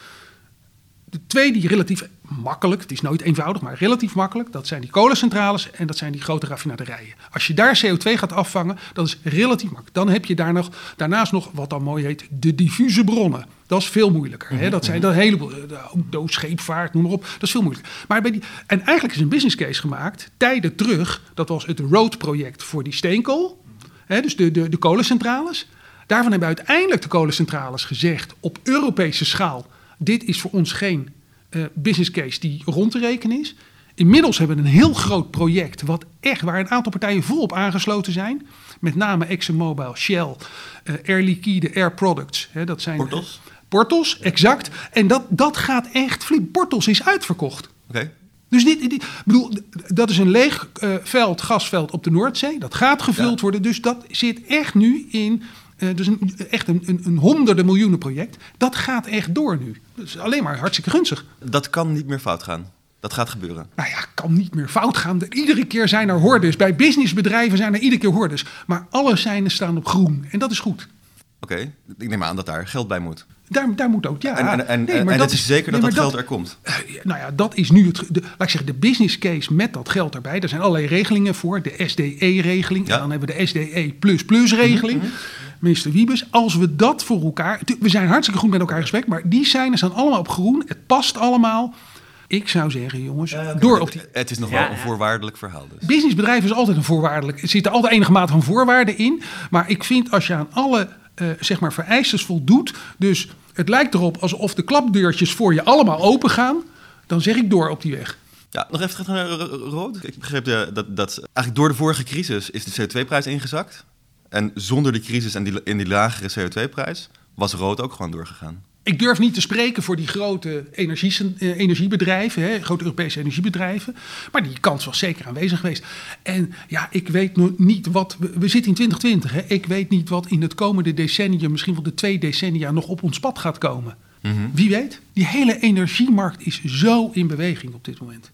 De 1.04 1.20
twee 1.26 1.52
die 1.52 1.68
relatief 1.68 2.08
makkelijk, 2.40 2.82
het 2.82 2.92
is 2.92 3.00
nooit 3.00 3.20
eenvoudig, 3.20 3.62
maar 3.62 3.74
relatief 3.78 4.14
makkelijk, 4.14 4.52
dat 4.52 4.66
zijn 4.66 4.80
die 4.80 4.90
kolencentrales 4.90 5.70
en 5.70 5.86
dat 5.86 5.96
zijn 5.96 6.12
die 6.12 6.20
grote 6.20 6.46
raffinaderijen. 6.46 7.14
Als 7.32 7.46
je 7.46 7.54
daar 7.54 7.80
CO2 7.84 8.12
gaat 8.18 8.32
afvangen, 8.32 8.78
dat 8.92 9.06
is 9.06 9.18
relatief 9.22 9.68
makkelijk. 9.68 9.94
Dan 9.94 10.08
heb 10.08 10.24
je 10.24 10.34
daar 10.34 10.52
nog, 10.52 10.68
daarnaast 10.96 11.32
nog 11.32 11.50
wat 11.52 11.70
dan 11.70 11.82
mooi 11.82 12.04
heet 12.04 12.26
de 12.30 12.54
diffuse 12.54 13.04
bronnen. 13.04 13.46
Dat 13.66 13.80
is 13.80 13.88
veel 13.88 14.10
moeilijker. 14.10 14.58
Hè? 14.58 14.70
Dat 14.70 14.84
zijn 14.84 15.00
dat 15.00 15.14
heleboel, 15.14 15.50
eh, 15.52 15.76
auto, 15.94 16.26
scheepvaart, 16.26 16.94
noem 16.94 17.02
maar 17.02 17.12
op. 17.12 17.22
Dat 17.22 17.42
is 17.42 17.50
veel 17.50 17.62
moeilijker. 17.62 17.92
Maar 18.08 18.22
en 18.66 18.80
eigenlijk 18.80 19.14
is 19.14 19.20
een 19.20 19.28
business 19.28 19.56
case 19.56 19.80
gemaakt, 19.80 20.30
tijden 20.36 20.74
terug, 20.74 21.22
dat 21.34 21.48
was 21.48 21.66
het 21.66 21.80
Road-project 21.80 22.62
voor 22.62 22.82
die 22.82 22.92
steenkool. 22.92 23.64
Hè, 24.06 24.20
dus 24.20 24.36
de, 24.36 24.50
de, 24.50 24.68
de 24.68 24.76
kolencentrales. 24.76 25.68
Daarvan 26.06 26.30
hebben 26.30 26.48
uiteindelijk 26.48 27.02
de 27.02 27.08
kolencentrales 27.08 27.84
gezegd 27.84 28.34
op 28.40 28.58
Europese 28.62 29.24
schaal: 29.24 29.66
dit 29.98 30.24
is 30.24 30.40
voor 30.40 30.50
ons 30.50 30.72
geen 30.72 31.08
eh, 31.52 31.62
business 31.74 32.10
case 32.10 32.40
die 32.40 32.62
rond 32.64 32.90
te 32.90 32.98
rekenen 32.98 33.40
is. 33.40 33.54
Inmiddels 33.94 34.38
hebben 34.38 34.56
we 34.56 34.62
een 34.62 34.68
heel 34.68 34.92
groot 34.92 35.30
project, 35.30 35.82
wat 35.82 36.04
echt, 36.20 36.40
waar 36.40 36.60
een 36.60 36.70
aantal 36.70 36.92
partijen 36.92 37.22
volop 37.22 37.52
aangesloten 37.52 38.12
zijn. 38.12 38.46
Met 38.80 38.94
name 38.94 39.24
ExxonMobil, 39.24 39.94
Shell, 39.96 40.36
eh, 40.84 40.94
Air 41.06 41.22
Liquide, 41.22 41.70
Air 41.74 41.92
Products. 41.94 42.48
Hè, 42.50 42.64
dat 42.64 42.82
zijn, 42.82 42.96
Portos? 42.96 43.40
Portos, 43.68 44.18
exact. 44.20 44.70
En 44.92 45.06
dat, 45.06 45.22
dat 45.28 45.56
gaat 45.56 45.88
echt 45.92 46.24
flink. 46.24 46.50
Portos 46.50 46.86
is 46.88 47.04
uitverkocht. 47.04 47.68
Oké. 47.88 48.12
Dus 48.48 48.64
dit, 48.64 48.90
dit- 48.90 49.04
bedoel, 49.24 49.52
dat 49.86 50.10
is 50.10 50.18
een 50.18 50.30
leeg 50.30 50.68
eh, 50.74 50.94
veld, 51.02 51.42
gasveld 51.42 51.90
op 51.90 52.04
de 52.04 52.10
Noordzee. 52.10 52.58
Dat 52.58 52.74
gaat 52.74 53.02
gevuld 53.02 53.34
Ja. 53.34 53.40
worden. 53.42 53.62
Dus 53.62 53.80
dat 53.80 54.04
zit 54.10 54.46
echt 54.46 54.74
nu 54.74 55.06
in. 55.10 55.42
Eh, 55.82 55.88
dus 55.94 56.06
een, 56.06 56.34
echt 56.50 56.68
een, 56.68 56.82
een, 56.86 57.00
een 57.04 57.16
honderden 57.16 57.64
miljoenen 57.64 57.98
project. 57.98 58.36
Dat 58.56 58.76
gaat 58.76 59.06
echt 59.06 59.34
door 59.34 59.58
nu. 59.58 59.80
Dus 59.94 60.18
alleen 60.18 60.42
maar 60.42 60.58
hartstikke 60.58 60.90
gunstig. 60.90 61.24
Dat 61.44 61.70
kan 61.70 61.92
niet 61.92 62.06
meer 62.06 62.18
fout 62.18 62.42
gaan. 62.42 62.70
Dat 63.00 63.12
gaat 63.12 63.30
gebeuren. 63.30 63.66
Nou 63.76 63.88
ja, 63.88 64.04
kan 64.14 64.32
niet 64.32 64.54
meer 64.54 64.68
fout 64.68 64.96
gaan. 64.96 65.20
Iedere 65.28 65.64
keer 65.64 65.88
zijn 65.88 66.08
er 66.08 66.18
hordes. 66.18 66.56
Bij 66.56 66.76
businessbedrijven 66.76 67.58
zijn 67.58 67.74
er 67.74 67.80
iedere 67.80 68.00
keer 68.00 68.10
hordes. 68.10 68.44
Maar 68.66 68.86
alle 68.90 69.16
seinen 69.16 69.50
staan 69.50 69.76
op 69.76 69.86
groen. 69.86 70.26
En 70.30 70.38
dat 70.38 70.50
is 70.50 70.58
goed. 70.58 70.88
Oké, 71.40 71.72
ik 71.98 72.08
neem 72.08 72.22
aan 72.22 72.36
dat 72.36 72.46
daar 72.46 72.66
geld 72.66 72.88
bij 72.88 72.98
moet. 72.98 73.26
Daar, 73.48 73.76
daar 73.76 73.88
moet 73.88 74.06
ook, 74.06 74.22
ja. 74.22 74.38
en 74.38 74.48
en, 74.48 74.66
en, 74.68 74.84
Nee, 74.84 74.96
en 74.96 75.04
maar 75.04 75.18
het 75.18 75.32
is 75.32 75.46
zeker 75.46 75.72
dat 75.72 75.80
nee, 75.80 75.90
dat 75.90 75.98
geld 75.98 76.14
er 76.14 76.24
komt. 76.24 76.58
Eh, 76.62 76.74
nou 77.02 77.18
ja, 77.18 77.30
dat 77.30 77.54
is 77.56 77.70
nu 77.70 77.86
het. 77.86 78.04
De, 78.08 78.20
laat 78.20 78.42
ik 78.42 78.48
zeggen, 78.48 78.66
de 78.66 78.74
business 78.78 79.18
case 79.18 79.54
met 79.54 79.72
dat 79.72 79.88
geld 79.88 80.14
erbij. 80.14 80.40
Daar 80.40 80.48
zijn 80.48 80.60
allerlei 80.60 80.86
regelingen 80.86 81.34
voor. 81.34 81.62
De 81.62 81.74
SDE-regeling. 81.86 82.86
Ja. 82.86 82.94
En 82.94 83.00
dan 83.00 83.10
hebben 83.10 83.28
we 83.28 83.34
de 83.34 83.46
SDE-regeling. 83.46 85.02
Minister 85.62 85.92
Wiebes, 85.92 86.26
als 86.30 86.56
we 86.56 86.76
dat 86.76 87.04
voor 87.04 87.22
elkaar. 87.22 87.60
We 87.80 87.88
zijn 87.88 88.08
hartstikke 88.08 88.40
goed 88.40 88.50
met 88.50 88.60
elkaar 88.60 88.76
in 88.76 88.82
gesprek. 88.82 89.06
Maar 89.06 89.22
die 89.24 89.46
zijn 89.46 89.76
staan 89.76 89.94
allemaal 89.94 90.18
op 90.18 90.28
groen. 90.28 90.62
Het 90.66 90.86
past 90.86 91.16
allemaal. 91.16 91.74
Ik 92.26 92.48
zou 92.48 92.70
zeggen, 92.70 93.02
jongens, 93.02 93.34
door 93.58 93.78
op 93.80 93.92
die. 93.92 94.00
Het, 94.00 94.10
het 94.12 94.30
is 94.30 94.38
nog 94.38 94.50
Ja, 94.50 94.62
wel 94.62 94.70
een 94.70 94.76
voorwaardelijk 94.78 95.36
verhaal 95.36 95.66
dus. 95.78 95.86
Businessbedrijf 95.86 96.44
is 96.44 96.52
altijd 96.52 96.76
een 96.76 96.84
voorwaardelijk. 96.84 97.42
Er 97.42 97.48
zitten 97.48 97.72
altijd 97.72 97.92
enige 97.92 98.12
mate 98.12 98.32
van 98.32 98.42
voorwaarden 98.42 98.98
in. 98.98 99.22
Maar 99.50 99.70
ik 99.70 99.84
vind 99.84 100.10
als 100.10 100.26
je 100.26 100.34
aan 100.34 100.48
alle 100.52 100.88
eh, 101.14 101.26
zeg 101.40 101.60
maar 101.60 101.72
vereistes 101.72 102.24
voldoet. 102.24 102.74
Dus 102.98 103.28
het 103.52 103.68
lijkt 103.68 103.94
erop 103.94 104.16
alsof 104.16 104.54
de 104.54 104.62
klapdeurtjes 104.62 105.32
voor 105.32 105.54
je 105.54 105.64
allemaal 105.64 106.00
open 106.02 106.30
gaan. 106.30 106.56
Dan 107.06 107.20
zeg 107.20 107.36
ik 107.36 107.50
door 107.50 107.68
op 107.68 107.82
die 107.82 107.96
weg. 107.96 108.18
Ja, 108.50 108.66
nog 108.70 108.80
even 108.80 108.92
terug 108.92 109.06
naar 109.06 109.28
rood. 109.48 109.98
Ik 110.02 110.18
begreep 110.18 110.46
eh, 110.46 110.60
dat, 110.74 110.96
dat 110.96 111.18
eigenlijk 111.18 111.56
door 111.56 111.68
de 111.68 111.74
vorige 111.74 112.02
crisis 112.02 112.50
is 112.50 112.64
de 112.64 112.88
CO2-prijs 112.88 113.26
ingezakt. 113.26 113.84
En 114.32 114.50
zonder 114.54 114.92
die 114.92 115.00
crisis 115.00 115.34
en 115.34 115.44
die, 115.44 115.62
in 115.64 115.76
die 115.76 115.86
lagere 115.86 116.30
CO2-prijs 116.30 117.08
was 117.34 117.52
rood 117.52 117.80
ook 117.80 117.92
gewoon 117.92 118.10
doorgegaan. 118.10 118.62
Ik 118.82 118.98
durf 118.98 119.18
niet 119.18 119.34
te 119.34 119.40
spreken 119.40 119.82
voor 119.82 119.96
die 119.96 120.06
grote 120.06 120.64
energie, 120.72 121.34
eh, 121.38 121.58
energiebedrijven, 121.58 122.42
hè, 122.42 122.60
grote 122.60 122.84
Europese 122.84 123.18
energiebedrijven. 123.18 123.96
Maar 124.32 124.42
die 124.42 124.60
kans 124.60 124.84
was 124.84 124.98
zeker 124.98 125.26
aanwezig 125.26 125.60
geweest. 125.60 125.84
En 126.22 126.52
ja, 126.68 126.88
ik 126.90 127.08
weet 127.08 127.36
nog 127.36 127.50
niet 127.56 127.86
wat. 127.86 128.16
We, 128.18 128.30
we 128.38 128.48
zitten 128.48 128.70
in 128.70 128.76
2020. 128.76 129.32
Hè, 129.32 129.54
ik 129.54 129.66
weet 129.66 129.90
niet 129.90 130.08
wat 130.08 130.26
in 130.26 130.42
het 130.42 130.54
komende 130.54 130.94
decennium, 130.94 131.50
misschien 131.50 131.74
wel 131.74 131.82
de 131.82 131.94
twee 131.94 132.18
decennia, 132.18 132.70
nog 132.70 132.86
op 132.86 133.02
ons 133.02 133.20
pad 133.20 133.38
gaat 133.38 133.58
komen. 133.58 133.96
Wie 134.52 134.70
weet? 134.70 135.00
Die 135.12 135.26
hele 135.26 135.58
energiemarkt 135.58 136.46
is 136.46 136.64
zo 136.64 137.10
in 137.12 137.26
beweging 137.26 137.74
op 137.74 137.84
dit 137.84 138.00
moment. 138.00 138.30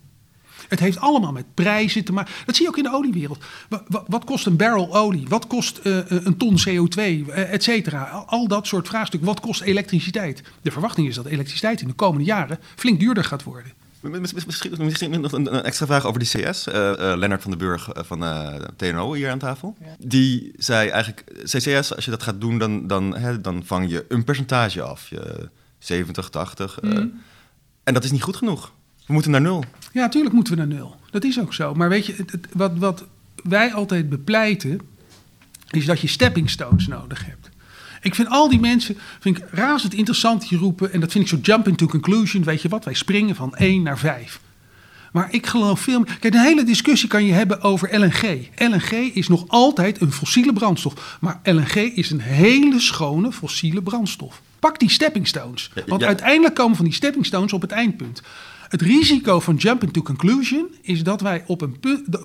Het 0.68 0.80
heeft 0.80 0.98
allemaal 1.00 1.32
met 1.32 1.44
prijzen 1.54 2.04
te 2.04 2.12
maken. 2.12 2.32
Dat 2.46 2.54
zie 2.56 2.64
je 2.64 2.70
ook 2.70 2.76
in 2.76 2.82
de 2.82 2.92
oliewereld. 2.92 3.44
Wa- 3.68 3.82
wa- 3.88 4.04
Wat, 4.06 4.24
kost 4.24 4.46
een 4.46 4.56
barrel 4.56 4.96
olie? 4.96 5.26
Wat 5.28 5.46
kost 5.46 5.78
eh, 5.78 5.98
een 6.08 6.36
ton 6.36 6.56
CO2? 6.68 6.96
eh, 6.96 7.52
et 7.52 7.62
cetera. 7.62 8.02
Al- 8.26 8.48
dat 8.48 8.66
soort 8.66 8.86
vraagstukken. 8.88 9.28
Wat 9.28 9.40
kost 9.40 9.60
elektriciteit? 9.60 10.42
De 10.62 10.70
verwachting 10.70 11.08
is 11.08 11.14
dat 11.14 11.26
elektriciteit 11.26 11.80
in 11.80 11.88
de 11.88 11.94
komende 11.94 12.24
jaren 12.24 12.58
flink 12.76 13.00
duurder 13.00 13.24
gaat 13.24 13.42
worden. 13.42 13.72
Mis- 14.00 14.32
mis- 14.32 14.44
Misschien, 14.44 14.74
misschien 14.78 15.20
nog 15.20 15.32
een, 15.32 15.54
een 15.54 15.62
extra 15.62 15.86
vraag 15.86 16.04
over 16.06 16.18
die 16.20 16.28
CS. 16.28 16.66
Eh, 16.66 16.90
eh, 17.12 17.18
Lennart 17.18 17.42
van 17.42 17.50
den 17.50 17.60
Burg 17.60 17.88
eh, 17.88 18.02
van 18.04 18.24
eh, 18.24 18.54
TNO 18.76 19.12
hier 19.12 19.30
aan 19.30 19.38
tafel. 19.38 19.76
Die 19.98 20.52
zei 20.56 20.88
eigenlijk, 20.88 21.24
CCS, 21.44 21.94
als 21.94 22.04
je 22.04 22.10
dat 22.10 22.22
gaat 22.22 22.40
doen, 22.40 22.58
dan, 22.58 22.86
dan, 22.86 23.16
hè, 23.16 23.40
dan 23.40 23.62
vang 23.64 23.90
je 23.90 24.04
een 24.08 24.24
percentage 24.24 24.82
af. 24.82 25.08
Je 25.08 25.48
70, 25.78 26.28
80. 26.30 26.80
eh, 26.80 26.90
En 27.84 27.94
dat 27.94 28.04
is 28.04 28.10
niet 28.10 28.22
goed 28.22 28.36
genoeg. 28.36 28.72
We 29.08 29.14
moeten 29.14 29.30
naar 29.30 29.40
nul. 29.40 29.64
Ja, 29.92 30.00
natuurlijk 30.00 30.34
moeten 30.34 30.52
we 30.52 30.58
naar 30.58 30.76
nul. 30.78 30.96
Dat 31.10 31.24
is 31.24 31.40
ook 31.40 31.54
zo. 31.54 31.74
Maar 31.74 31.88
weet 31.88 32.06
je, 32.06 32.14
het, 32.16 32.32
het- 32.32 32.46
wat, 32.52 32.72
wat 32.78 33.04
wij 33.42 33.72
altijd 33.72 34.08
bepleiten, 34.08 34.80
is 35.70 35.84
dat 35.86 36.00
je 36.00 36.06
stepping 36.08 36.50
stones 36.50 36.86
nodig 36.86 37.26
hebt. 37.26 37.48
Ik 38.02 38.14
vind 38.14 38.28
al 38.28 38.48
die 38.48 38.60
mensen 38.60 38.96
vind 39.20 39.38
ik 39.38 39.44
razend 39.50 39.94
interessant 39.94 40.48
die 40.48 40.58
roepen. 40.58 40.92
En 40.92 41.00
dat 41.00 41.12
vind 41.12 41.24
ik 41.24 41.30
zo 41.30 41.38
jump 41.42 41.68
into 41.68 41.86
conclusion. 41.86 42.44
Weet 42.44 42.62
je 42.62 42.68
wat, 42.68 42.84
wij 42.84 42.94
springen 42.94 43.34
van 43.34 43.54
1 43.56 43.82
naar 43.82 43.98
5. 43.98 44.40
Maar 45.12 45.28
ik 45.32 45.46
geloof 45.46 45.80
veel 45.80 45.98
meer. 46.00 46.16
Kijk, 46.20 46.32
de 46.32 46.40
hele 46.40 46.64
discussie 46.64 47.08
kan 47.08 47.24
je 47.24 47.32
hebben 47.32 47.60
over 47.62 47.98
LNG. 47.98 48.48
LNG 48.56 48.90
is 49.14 49.28
nog 49.28 49.44
altijd 49.48 50.00
een 50.00 50.12
fossiele 50.12 50.52
brandstof. 50.52 51.16
Maar 51.20 51.40
LNG 51.42 51.74
is 51.74 52.10
een 52.10 52.20
hele 52.20 52.80
schone 52.80 53.32
fossiele 53.32 53.82
brandstof. 53.82 54.42
Pak 54.58 54.78
die 54.78 54.90
stepping 54.90 55.26
stones. 55.26 55.70
Want 55.86 56.00
ja. 56.00 56.06
uiteindelijk 56.06 56.54
komen 56.54 56.76
van 56.76 56.84
die 56.84 56.94
stepping 56.94 57.26
stones 57.26 57.52
op 57.52 57.60
het 57.62 57.70
eindpunt. 57.70 58.22
Het 58.68 58.82
risico 58.82 59.40
van 59.40 59.56
jump 59.56 59.82
into 59.82 60.02
conclusion 60.02 60.66
is 60.82 61.02
dat 61.02 61.20
wij 61.20 61.44
op 61.46 61.60
een 61.60 61.76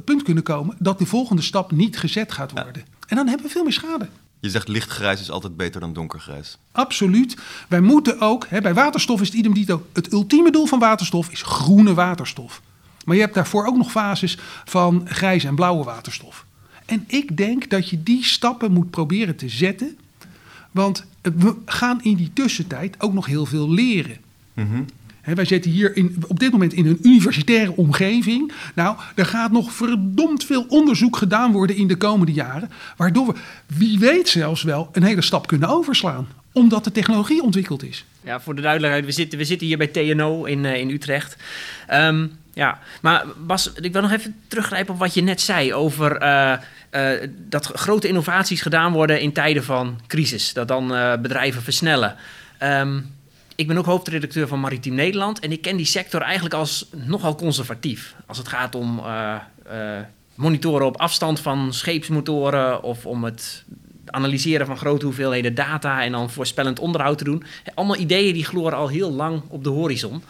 punt 0.05 0.23
kunnen 0.23 0.43
komen 0.43 0.75
dat 0.79 0.99
de 0.99 1.05
volgende 1.05 1.41
stap 1.41 1.71
niet 1.71 1.97
gezet 1.97 2.31
gaat 2.31 2.51
worden. 2.51 2.83
En 3.07 3.15
dan 3.15 3.27
hebben 3.27 3.45
we 3.45 3.51
veel 3.51 3.63
meer 3.63 3.73
schade. 3.73 4.09
Je 4.39 4.49
zegt 4.49 4.67
lichtgrijs 4.67 5.21
is 5.21 5.31
altijd 5.31 5.57
beter 5.57 5.81
dan 5.81 5.93
donkergrijs. 5.93 6.57
Absoluut. 6.71 7.37
Wij 7.67 7.81
moeten 7.81 8.19
ook, 8.19 8.45
hè, 8.49 8.61
bij 8.61 8.73
waterstof 8.73 9.21
is 9.21 9.27
het 9.27 9.37
idem 9.37 9.53
dito. 9.53 9.85
Het 9.93 10.11
ultieme 10.11 10.51
doel 10.51 10.65
van 10.65 10.79
waterstof 10.79 11.29
is 11.29 11.41
groene 11.41 11.93
waterstof. 11.93 12.61
Maar 13.05 13.15
je 13.15 13.21
hebt 13.21 13.33
daarvoor 13.33 13.65
ook 13.65 13.77
nog 13.77 13.91
fases 13.91 14.37
van 14.65 15.01
grijze 15.05 15.47
en 15.47 15.55
blauwe 15.55 15.83
waterstof. 15.83 16.45
En 16.85 17.03
ik 17.07 17.37
denk 17.37 17.69
dat 17.69 17.89
je 17.89 18.03
die 18.03 18.23
stappen 18.23 18.71
moet 18.71 18.89
proberen 18.89 19.35
te 19.35 19.49
zetten. 19.49 19.97
Want 20.71 21.05
we 21.21 21.55
gaan 21.65 22.01
in 22.01 22.15
die 22.15 22.31
tussentijd 22.33 23.01
ook 23.01 23.13
nog 23.13 23.25
heel 23.25 23.45
veel 23.45 23.71
leren. 23.71 24.17
Wij 25.23 25.45
zitten 25.45 25.71
hier 25.71 25.95
in, 25.95 26.23
op 26.27 26.39
dit 26.39 26.51
moment 26.51 26.73
in 26.73 26.85
een 26.85 26.99
universitaire 27.01 27.75
omgeving. 27.75 28.51
Nou, 28.75 28.97
er 29.15 29.25
gaat 29.25 29.51
nog 29.51 29.71
verdomd 29.71 30.45
veel 30.45 30.65
onderzoek 30.67 31.17
gedaan 31.17 31.51
worden 31.51 31.75
in 31.75 31.87
de 31.87 31.95
komende 31.95 32.31
jaren. 32.31 32.71
Waardoor 32.97 33.27
we, 33.27 33.33
wie 33.67 33.99
weet 33.99 34.29
zelfs 34.29 34.63
wel, 34.63 34.89
een 34.91 35.03
hele 35.03 35.21
stap 35.21 35.47
kunnen 35.47 35.69
overslaan. 35.69 36.27
Omdat 36.51 36.83
de 36.83 36.91
technologie 36.91 37.41
ontwikkeld 37.41 37.83
is. 37.83 38.05
Ja, 38.23 38.41
voor 38.41 38.55
de 38.55 38.61
duidelijkheid, 38.61 39.05
we 39.05 39.11
zitten, 39.11 39.37
we 39.37 39.45
zitten 39.45 39.67
hier 39.67 39.77
bij 39.77 39.87
TNO 39.87 40.43
in, 40.43 40.65
eh, 40.65 40.79
in 40.79 40.89
Utrecht. 40.89 41.35
Ehm, 41.87 42.27
ja, 42.53 42.79
maar 43.01 43.25
Bas, 43.45 43.71
ik 43.73 43.93
wil 43.93 44.01
nog 44.01 44.11
even 44.11 44.35
teruggrijpen 44.47 44.93
op 44.93 44.99
wat 44.99 45.13
je 45.13 45.21
net 45.21 45.41
zei 45.41 45.73
over 45.73 46.17
eh, 46.17 46.53
eh, 46.89 47.29
dat 47.49 47.65
grote 47.65 48.07
innovaties 48.07 48.61
gedaan 48.61 48.91
worden 48.91 49.19
in 49.19 49.33
tijden 49.33 49.63
van 49.63 49.99
crisis. 50.07 50.53
Dat 50.53 50.67
dan 50.67 50.87
bedrijven 51.21 51.61
versnellen. 51.61 52.15
Ehm, 52.57 52.99
ik 53.55 53.67
ben 53.67 53.77
ook 53.77 53.85
hoofdredacteur 53.85 54.47
van 54.47 54.59
Maritiem 54.59 54.93
Nederland 54.93 55.39
en 55.39 55.51
ik 55.51 55.61
ken 55.61 55.77
die 55.77 55.85
sector 55.85 56.21
eigenlijk 56.21 56.55
als 56.55 56.89
nogal 56.91 57.35
conservatief. 57.35 58.15
Als 58.25 58.37
het 58.37 58.47
gaat 58.47 58.75
om 58.75 58.99
eh, 58.99 59.35
eh, 59.65 60.03
monitoren 60.35 60.85
op 60.85 60.97
afstand 60.97 61.39
van 61.39 61.73
scheepsmotoren 61.73 62.83
of 62.83 63.05
om 63.05 63.23
het 63.23 63.63
analyseren 64.05 64.65
van 64.65 64.77
grote 64.77 65.05
hoeveelheden 65.05 65.55
data 65.55 66.03
en 66.03 66.11
dan 66.11 66.29
voorspellend 66.29 66.79
onderhoud 66.79 67.17
te 67.17 67.23
doen. 67.23 67.43
Allemaal 67.73 67.97
ideeën 67.97 68.33
die 68.33 68.45
gloren 68.45 68.77
al 68.77 68.87
heel 68.87 69.11
lang 69.11 69.41
op 69.47 69.63
de 69.63 69.69
horizon. 69.69 70.23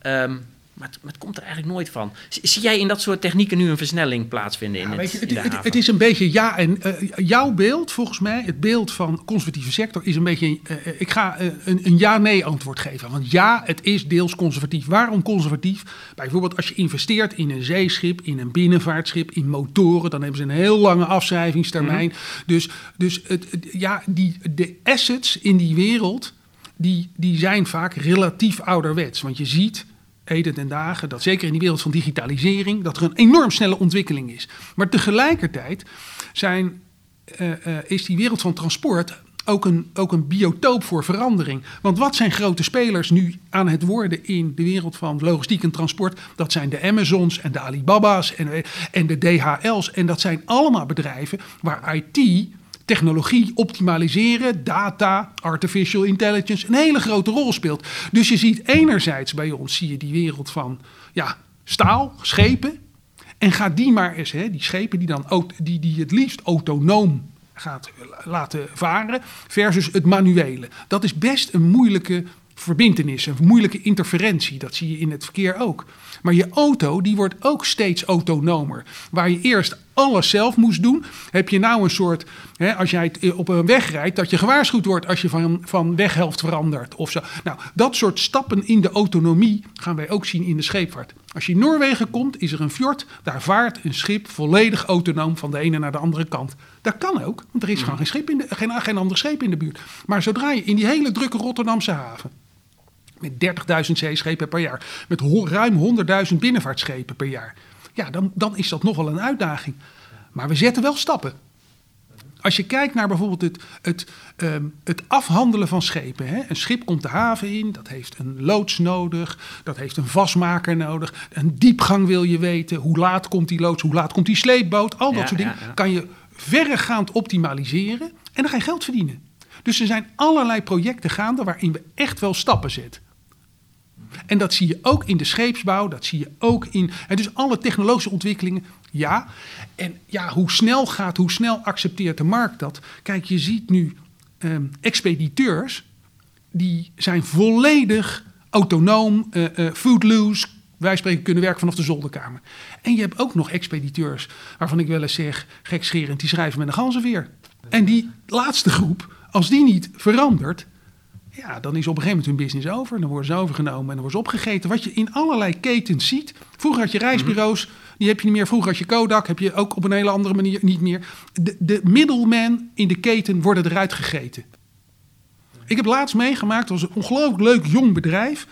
Ehm, 0.00 0.36
maar, 0.74 0.88
het, 0.88 0.98
maar 1.02 1.12
het 1.12 1.20
komt 1.20 1.36
er 1.36 1.42
eigenlijk 1.42 1.72
nooit 1.72 1.88
van. 1.90 2.12
Zie 2.28 2.62
jij 2.62 2.78
in 2.78 2.88
dat 2.88 3.00
soort 3.00 3.20
technieken 3.20 3.58
nu 3.58 3.70
een 3.70 3.76
versnelling 3.76 4.28
plaatsvinden 4.28 4.80
in, 4.80 4.86
Ja, 4.90 4.92
het, 4.96 5.00
weet 5.00 5.12
je, 5.12 5.26
in 5.26 5.36
het, 5.36 5.50
de 5.50 5.58
het- 5.62 5.74
is 5.74 5.86
een 5.86 5.96
beetje 5.96 6.32
ja 6.32 6.56
en 6.58 6.82
eh, 6.82 6.92
jouw 7.16 7.50
beeld, 7.52 7.92
volgens 7.92 8.18
mij, 8.18 8.42
het 8.46 8.60
beeld 8.60 8.92
van 8.92 9.22
conservatieve 9.24 9.72
sector 9.72 10.02
is 10.04 10.16
een 10.16 10.24
beetje. 10.24 10.58
eh, 10.64 10.86
eh, 10.86 10.94
ik 11.00 11.10
ga 11.10 11.40
een, 11.40 11.80
een 11.82 11.98
ja-nee 11.98 12.44
antwoord 12.44 12.78
geven. 12.80 13.10
Want 13.10 13.30
ja, 13.30 13.62
het 13.64 13.80
is 13.82 14.08
deels 14.08 14.34
conservatief. 14.36 14.86
Waarom 14.86 15.22
conservatief? 15.22 15.82
Bijvoorbeeld 16.14 16.56
als 16.56 16.68
je 16.68 16.74
investeert 16.74 17.32
in 17.34 17.50
een 17.50 17.62
zeeschip, 17.62 18.20
in 18.22 18.38
een 18.38 18.50
binnenvaartschip, 18.52 19.30
in 19.30 19.48
motoren, 19.48 20.10
dan 20.10 20.20
hebben 20.22 20.38
ze 20.38 20.44
een 20.44 20.50
heel 20.50 20.78
lange 20.78 21.04
afschrijvingstermijn. 21.04 22.12
Dus, 22.46 22.68
dus 22.96 23.20
het, 23.26 23.46
het- 23.50 23.66
ja, 23.72 24.02
die, 24.06 24.36
de 24.50 24.74
assets 24.82 25.38
in 25.38 25.56
die 25.56 25.74
wereld, 25.74 26.32
die, 26.76 27.10
die 27.16 27.38
zijn 27.38 27.66
vaak 27.66 27.94
relatief 27.94 28.60
ouderwets. 28.60 29.20
Want 29.22 29.36
je 29.36 29.44
ziet 29.46 29.86
heden 30.24 30.54
ten 30.54 30.68
dagen 30.68 31.08
dat 31.08 31.22
zeker 31.22 31.46
in 31.46 31.52
die 31.52 31.60
wereld 31.60 31.82
van 31.82 31.90
digitalisering, 31.90 32.82
dat 32.82 32.96
er 32.96 33.02
een 33.02 33.16
enorm 33.16 33.50
snelle 33.50 33.78
ontwikkeling 33.78 34.30
is. 34.30 34.48
Maar 34.76 34.88
tegelijkertijd 34.88 35.84
zijn, 36.32 36.82
eh, 37.24 37.66
eh, 37.66 37.84
is 37.86 38.04
die 38.04 38.16
wereld 38.16 38.40
van 38.40 38.52
transport 38.52 39.22
ook 39.44 39.64
een, 39.64 39.90
ook 39.94 40.12
een 40.12 40.26
biotoop 40.26 40.84
voor 40.84 41.04
verandering. 41.04 41.62
Want 41.82 41.98
wat 41.98 42.16
zijn 42.16 42.32
grote 42.32 42.62
spelers 42.62 43.10
nu 43.10 43.40
aan 43.50 43.68
het 43.68 43.82
worden 43.82 44.24
in 44.24 44.52
de 44.54 44.62
wereld 44.62 44.96
van 44.96 45.18
logistiek 45.22 45.62
en 45.62 45.70
transport? 45.70 46.20
Dat 46.36 46.52
zijn 46.52 46.68
de 46.68 46.82
Amazons 46.82 47.40
en 47.40 47.52
de 47.52 47.60
Alibaba's 47.60 48.34
en, 48.34 48.48
en 48.90 49.06
de 49.06 49.18
DHL's. 49.18 49.90
En 49.90 50.06
dat 50.06 50.20
zijn 50.20 50.42
allemaal 50.44 50.86
bedrijven 50.86 51.38
waar 51.60 51.96
IT 51.96 52.48
technologie 52.84 53.52
optimaliseren, 53.54 54.64
data, 54.64 55.32
artificial 55.42 56.02
intelligence 56.02 56.66
een 56.66 56.74
hele 56.74 57.00
grote 57.00 57.30
rol 57.30 57.52
speelt. 57.52 57.86
Dus 58.12 58.28
je 58.28 58.36
ziet 58.36 58.68
enerzijds 58.68 59.34
bij 59.34 59.50
ons 59.50 59.76
zie 59.76 59.88
je 59.88 59.96
die 59.96 60.12
wereld 60.12 60.50
van 60.50 60.80
ja, 61.12 61.36
staal, 61.64 62.14
schepen. 62.22 62.78
En 63.38 63.52
ga 63.52 63.68
die 63.68 63.92
maar 63.92 64.14
eens, 64.14 64.32
hè, 64.32 64.50
die 64.50 64.62
schepen 64.62 64.98
die, 64.98 65.08
dan, 65.08 65.50
die, 65.62 65.78
die 65.78 66.00
het 66.00 66.10
liefst 66.10 66.40
autonoom 66.44 67.32
gaat 67.54 67.90
laten 68.24 68.68
varen, 68.74 69.20
versus 69.48 69.88
het 69.92 70.04
manuele. 70.04 70.68
Dat 70.88 71.04
is 71.04 71.14
best 71.14 71.54
een 71.54 71.70
moeilijke 71.70 72.24
verbindenis, 72.54 73.26
een 73.26 73.36
moeilijke 73.40 73.82
interferentie. 73.82 74.58
Dat 74.58 74.74
zie 74.74 74.90
je 74.90 74.98
in 74.98 75.10
het 75.10 75.24
verkeer 75.24 75.56
ook. 75.56 75.84
Maar 76.24 76.34
je 76.34 76.48
auto, 76.50 77.00
die 77.00 77.16
wordt 77.16 77.34
ook 77.40 77.64
steeds 77.64 78.04
autonomer. 78.04 78.84
Waar 79.10 79.30
je 79.30 79.40
eerst 79.40 79.76
alles 79.92 80.28
zelf 80.28 80.56
moest 80.56 80.82
doen, 80.82 81.04
heb 81.30 81.48
je 81.48 81.58
nou 81.58 81.82
een 81.82 81.90
soort, 81.90 82.26
hè, 82.56 82.74
als 82.74 82.90
jij 82.90 83.12
het 83.20 83.34
op 83.34 83.48
een 83.48 83.66
weg 83.66 83.90
rijdt, 83.90 84.16
dat 84.16 84.30
je 84.30 84.38
gewaarschuwd 84.38 84.84
wordt 84.84 85.06
als 85.06 85.22
je 85.22 85.28
van, 85.28 85.62
van 85.64 85.96
weghelft 85.96 86.40
verandert 86.40 86.94
of 86.94 87.10
zo. 87.10 87.20
Nou, 87.44 87.58
dat 87.74 87.96
soort 87.96 88.18
stappen 88.18 88.66
in 88.66 88.80
de 88.80 88.90
autonomie 88.90 89.64
gaan 89.74 89.96
wij 89.96 90.10
ook 90.10 90.26
zien 90.26 90.44
in 90.44 90.56
de 90.56 90.62
scheepvaart. 90.62 91.14
Als 91.34 91.46
je 91.46 91.52
in 91.52 91.58
Noorwegen 91.58 92.10
komt, 92.10 92.40
is 92.40 92.52
er 92.52 92.60
een 92.60 92.70
fjord, 92.70 93.06
daar 93.22 93.42
vaart 93.42 93.78
een 93.82 93.94
schip 93.94 94.28
volledig 94.28 94.84
autonoom 94.84 95.36
van 95.36 95.50
de 95.50 95.58
ene 95.58 95.78
naar 95.78 95.92
de 95.92 95.98
andere 95.98 96.24
kant. 96.24 96.54
Dat 96.80 96.98
kan 96.98 97.22
ook, 97.22 97.44
want 97.50 97.62
er 97.64 97.70
is 97.70 97.82
gewoon 97.82 97.96
geen, 97.96 98.06
schip 98.06 98.30
in 98.30 98.38
de, 98.38 98.46
geen, 98.48 98.70
geen 98.70 98.96
ander 98.96 99.16
schip 99.16 99.42
in 99.42 99.50
de 99.50 99.56
buurt. 99.56 99.80
Maar 100.06 100.22
zodra 100.22 100.50
je 100.50 100.64
in 100.64 100.76
die 100.76 100.86
hele 100.86 101.12
drukke 101.12 101.36
Rotterdamse 101.36 101.90
haven, 101.90 102.30
met 103.30 103.56
30.000 103.86 103.92
zeeschepen 103.92 104.48
per 104.48 104.60
jaar. 104.60 104.86
Met 105.08 105.20
ruim 105.44 105.98
100.000 106.30 106.36
binnenvaartschepen 106.38 107.16
per 107.16 107.26
jaar. 107.26 107.54
Ja, 107.92 108.10
dan, 108.10 108.32
dan 108.34 108.56
is 108.56 108.68
dat 108.68 108.82
nog 108.82 108.96
wel 108.96 109.08
een 109.08 109.20
uitdaging. 109.20 109.76
Maar 110.32 110.48
we 110.48 110.54
zetten 110.54 110.82
wel 110.82 110.96
stappen. 110.96 111.32
Als 112.40 112.56
je 112.56 112.62
kijkt 112.66 112.94
naar 112.94 113.08
bijvoorbeeld 113.08 113.40
het, 113.40 113.62
het, 113.82 114.06
ehm, 114.36 114.64
het 114.84 115.02
afhandelen 115.06 115.68
van 115.68 115.82
schepen. 115.82 116.26
Hè? 116.26 116.42
Een 116.48 116.56
schip 116.56 116.84
komt 116.84 117.02
de 117.02 117.08
haven 117.08 117.58
in, 117.58 117.72
dat 117.72 117.88
heeft 117.88 118.18
een 118.18 118.42
loods 118.42 118.78
nodig, 118.78 119.38
dat 119.62 119.76
heeft 119.76 119.96
een 119.96 120.06
vasmaker 120.06 120.76
nodig. 120.76 121.28
Een 121.32 121.58
diepgang 121.58 122.06
wil 122.06 122.22
je 122.22 122.38
weten, 122.38 122.76
hoe 122.76 122.98
laat 122.98 123.28
komt 123.28 123.48
die 123.48 123.60
loods, 123.60 123.82
hoe 123.82 123.94
laat 123.94 124.12
komt 124.12 124.26
die 124.26 124.36
sleepboot. 124.36 124.98
Al 124.98 125.10
dat 125.12 125.20
Ja, 125.20 125.26
soort 125.26 125.38
dingen 125.40 125.56
ja, 125.60 125.66
ja. 125.66 125.72
kan 125.72 125.90
je 125.90 126.06
verregaand 126.32 127.12
optimaliseren 127.12 128.08
en 128.32 128.42
dan 128.42 128.48
ga 128.48 128.56
je 128.56 128.62
geld 128.62 128.84
verdienen. 128.84 129.22
Dus 129.62 129.80
er 129.80 129.86
zijn 129.86 130.10
allerlei 130.16 130.62
projecten 130.62 131.10
gaande 131.10 131.44
waarin 131.44 131.72
we 131.72 131.82
echt 131.94 132.20
wel 132.20 132.34
stappen 132.34 132.70
zetten. 132.70 133.02
En 134.26 134.38
dat 134.38 134.54
zie 134.54 134.68
je 134.68 134.78
ook 134.82 135.04
in 135.04 135.16
de 135.16 135.24
scheepsbouw, 135.24 135.88
dat 135.88 136.04
zie 136.04 136.18
je 136.18 136.30
ook 136.38 136.66
in. 136.66 136.90
En 137.08 137.16
dus 137.16 137.34
alle 137.34 137.58
technologische 137.58 138.10
ontwikkelingen, 138.10 138.64
ja. 138.90 139.26
En 139.74 139.98
ja, 140.06 140.28
hoe 140.28 140.50
snel 140.50 140.86
gaat, 140.86 141.16
hoe 141.16 141.30
snel 141.30 141.58
accepteert 141.58 142.16
de 142.16 142.24
markt 142.24 142.58
dat? 142.58 142.80
Kijk, 143.02 143.24
je 143.24 143.38
ziet 143.38 143.70
nu 143.70 143.96
ehm, 144.38 144.62
expediteurs, 144.80 145.84
die 146.50 146.92
zijn 146.96 147.24
volledig 147.24 148.24
autonoom, 148.50 149.26
eh 149.30 149.58
eh 149.58 149.74
foodloose. 149.74 150.46
Wij 150.76 150.96
spreken 150.96 151.22
kunnen 151.22 151.42
werken 151.42 151.60
vanaf 151.60 151.74
de 151.74 151.82
zolderkamer. 151.82 152.40
En 152.82 152.94
je 152.94 153.00
hebt 153.00 153.18
ook 153.18 153.34
nog 153.34 153.50
expediteurs, 153.50 154.28
waarvan 154.58 154.78
ik 154.78 154.86
wel 154.86 155.02
eens 155.02 155.12
zeg, 155.12 155.46
gekscherend, 155.62 156.20
die 156.20 156.28
schrijven 156.28 156.58
met 156.58 156.68
een 156.68 156.74
ganzenveer. 156.74 157.28
En 157.68 157.84
die 157.84 158.10
laatste 158.26 158.70
groep, 158.70 159.14
als 159.30 159.48
die 159.48 159.64
niet 159.64 159.90
verandert, 159.92 160.66
Ja, 161.36 161.60
dan 161.60 161.76
is 161.76 161.86
op 161.86 161.96
een 161.96 162.02
gegeven 162.02 162.08
moment 162.08 162.26
hun 162.26 162.36
business 162.36 162.68
over. 162.78 163.00
Dan 163.00 163.08
worden 163.08 163.26
ze 163.26 163.34
overgenomen 163.34 163.80
en 163.80 163.86
dan 163.86 163.96
worden 163.96 164.10
ze 164.10 164.18
opgegeten. 164.18 164.70
Wat 164.70 164.84
je 164.84 164.92
in 164.92 165.12
allerlei 165.12 165.60
ketens 165.60 166.06
ziet. 166.06 166.34
Vroeger 166.56 166.82
had 166.82 166.92
je 166.92 166.98
reisbureaus, 166.98 167.68
die 167.98 168.08
heb 168.08 168.18
je 168.18 168.24
niet 168.24 168.36
meer. 168.36 168.46
Vroeger 168.46 168.68
had 168.68 168.78
je 168.78 168.84
Kodak, 168.84 169.26
heb 169.26 169.38
je 169.38 169.54
ook 169.54 169.76
op 169.76 169.84
een 169.84 169.92
hele 169.92 170.10
andere 170.10 170.34
manier 170.34 170.58
niet 170.62 170.80
meer. 170.80 171.06
De, 171.32 171.56
de 171.58 171.80
middlemen 171.84 172.70
in 172.74 172.88
de 172.88 172.94
keten 172.94 173.42
worden 173.42 173.64
eruit 173.64 173.92
gegeten. 173.92 174.44
Ik 175.66 175.76
heb 175.76 175.84
laatst 175.84 176.14
meegemaakt, 176.14 176.68
dat 176.68 176.80
was 176.80 176.88
een 176.88 176.96
ongelooflijk 176.96 177.42
leuk 177.42 177.66
jong 177.66 177.94
bedrijf. 177.94 178.46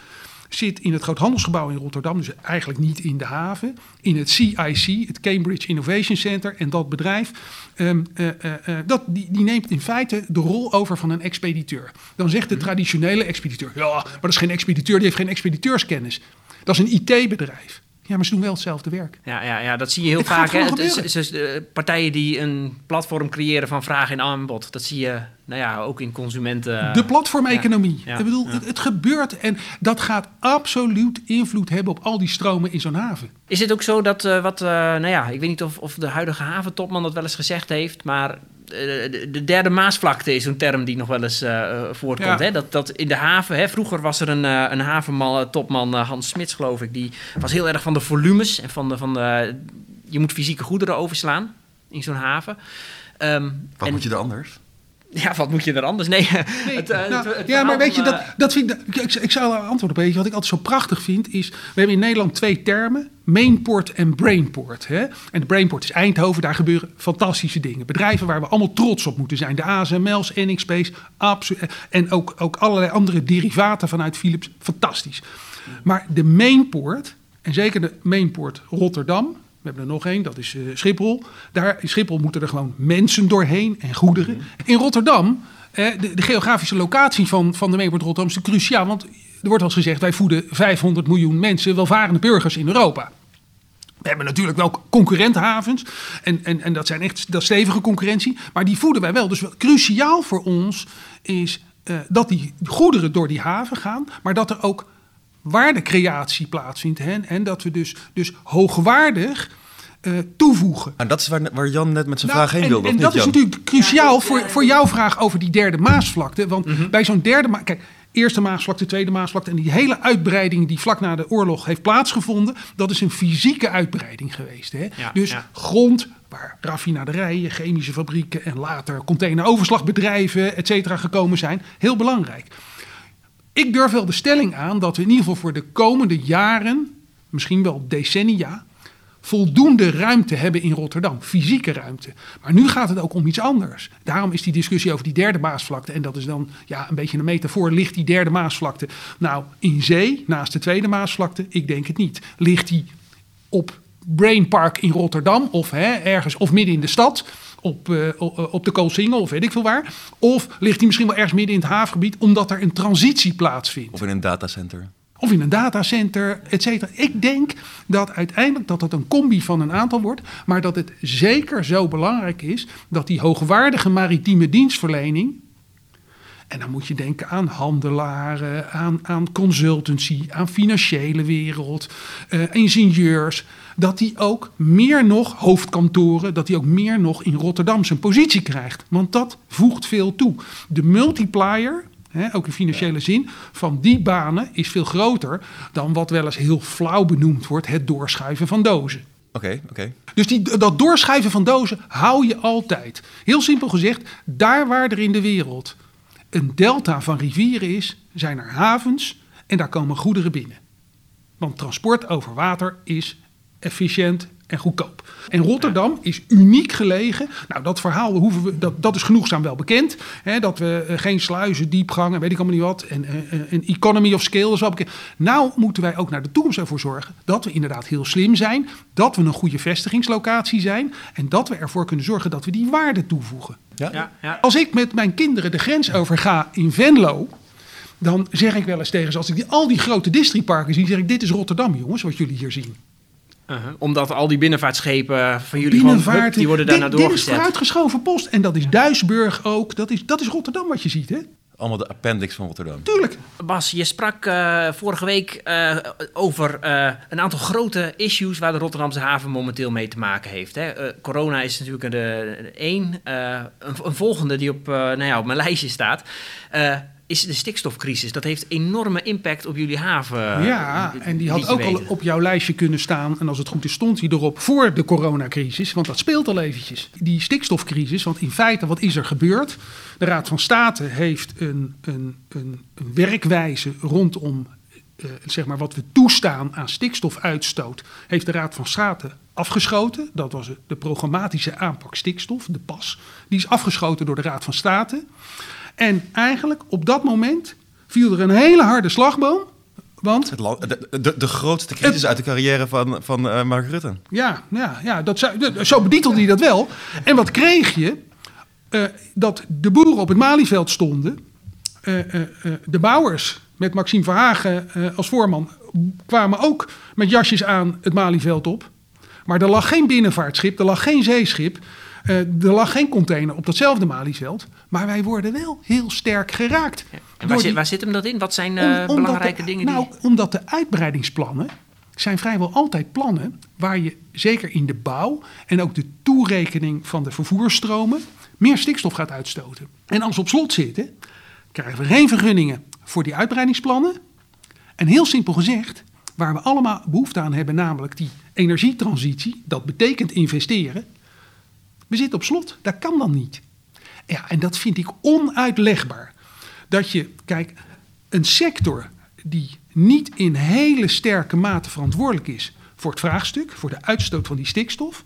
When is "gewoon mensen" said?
82.49-83.29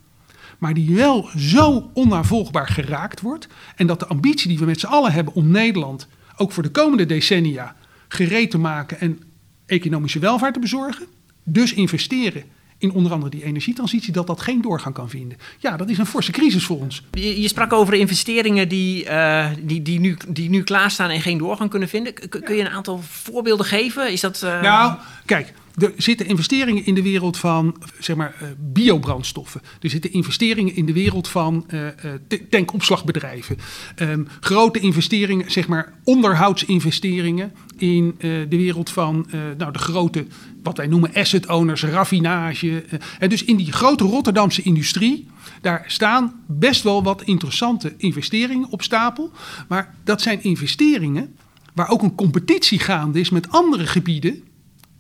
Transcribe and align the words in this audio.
maar 0.59 0.75
die 0.75 0.95
wel 0.95 1.29
zo 1.37 1.91
onnavolgbaar 1.95 2.69
geraakt 2.69 3.21
wordt. 3.21 3.49
En 3.77 3.87
dat 3.87 4.01
de 4.01 4.07
ambitie 4.07 4.49
die 4.49 4.59
we 4.59 4.65
met 4.65 4.81
z'n 4.81 4.87
allen 4.87 5.13
hebben 5.13 5.35
om 5.35 5.49
Nederland 5.49 6.09
ook 6.37 6.53
voor 6.53 6.63
de 6.63 6.71
komende 6.71 7.07
decennia 7.07 7.77
gereed 8.09 8.51
te 8.51 8.59
maken 8.59 9.01
en 9.01 9.23
economische 9.67 10.19
welvaart 10.19 10.55
te 10.55 10.61
bezorgen, 10.61 11.07
dus 11.45 11.73
investeren 11.73 12.45
in 12.89 12.93
onder 12.95 13.13
andere 13.13 13.31
die 13.31 13.45
energietransitie, 13.45 14.13
dat 14.13 14.27
dat 14.27 14.41
geen 14.41 14.61
doorgang 14.63 14.95
kan 14.95 15.09
vinden. 15.11 15.39
Ja, 15.59 15.77
dat 15.77 15.89
is 15.89 15.99
een 15.99 16.07
forse 16.07 16.33
crisis 16.33 16.65
voor 16.65 16.81
ons. 16.81 17.03
Je, 17.11 17.41
je 17.41 17.49
sprak 17.49 17.73
over 17.73 17.95
investeringen 17.95 18.69
die, 18.69 19.05
eh, 19.05 19.47
die, 19.61 19.83
die, 19.83 20.01
nu, 20.01 20.17
die 20.29 20.49
nu 20.51 20.63
klaarstaan 20.63 21.11
en 21.11 21.21
geen 21.21 21.39
doorgang 21.39 21.71
kunnen 21.71 21.89
vinden. 21.89 22.15
K- 22.15 22.41
kun 22.45 22.55
je 22.57 22.61
een 22.65 22.69
aantal 22.71 23.01
voorbeelden 23.03 23.67
geven? 23.67 24.13
Is 24.13 24.21
dat, 24.21 24.43
eh, 24.43 24.61
Nou, 24.63 24.95
kijk, 25.25 25.53
er 25.77 25.93
zitten 25.97 26.27
investeringen 26.27 26.87
in 26.87 26.95
de 26.95 27.03
wereld 27.03 27.37
van 27.37 27.77
zeg 27.99 28.17
maar, 28.17 28.35
eh, 28.41 28.49
biobrandstoffen. 28.59 29.61
Er 29.81 29.91
zitten 29.91 30.13
investeringen 30.13 30.77
in 30.77 30.87
de 30.87 30.93
wereld 30.93 31.29
van 31.29 31.65
eh, 31.69 31.87
eh, 31.87 32.41
tankopslagbedrijven. 32.51 33.57
Ehm, 33.95 34.25
grote 34.41 34.79
investeringen, 34.79 35.51
zeg 35.51 35.69
maar 35.69 35.93
onderhoudsinvesteringen 36.05 37.53
in 37.77 38.15
de 38.19 38.47
wereld 38.49 38.91
van 38.91 39.27
nou, 39.59 39.73
de 39.73 39.79
grote, 39.79 40.27
wat 40.63 40.77
wij 40.77 40.87
noemen 40.87 41.15
asset 41.15 41.49
owners, 41.49 41.83
raffinage. 41.83 42.85
en 43.19 43.29
dus 43.29 43.45
in 43.45 43.57
die 43.57 43.73
grote 43.73 44.05
Rotterdamse 44.05 44.63
industrie, 44.63 45.29
daar 45.61 45.85
staan 45.87 46.43
best 46.47 46.83
wel 46.83 47.03
wat 47.03 47.23
interessante 47.23 47.95
investeringen 47.97 48.71
op 48.71 48.83
stapel. 48.83 49.31
Maar 49.69 49.95
dat 50.05 50.23
zijn 50.23 50.43
investeringen 50.43 51.35
waar 51.75 51.89
ook 51.89 52.03
een 52.03 52.15
competitie 52.15 52.79
gaande 52.79 53.21
is 53.21 53.31
met 53.31 53.51
andere 53.51 53.87
gebieden 53.87 54.43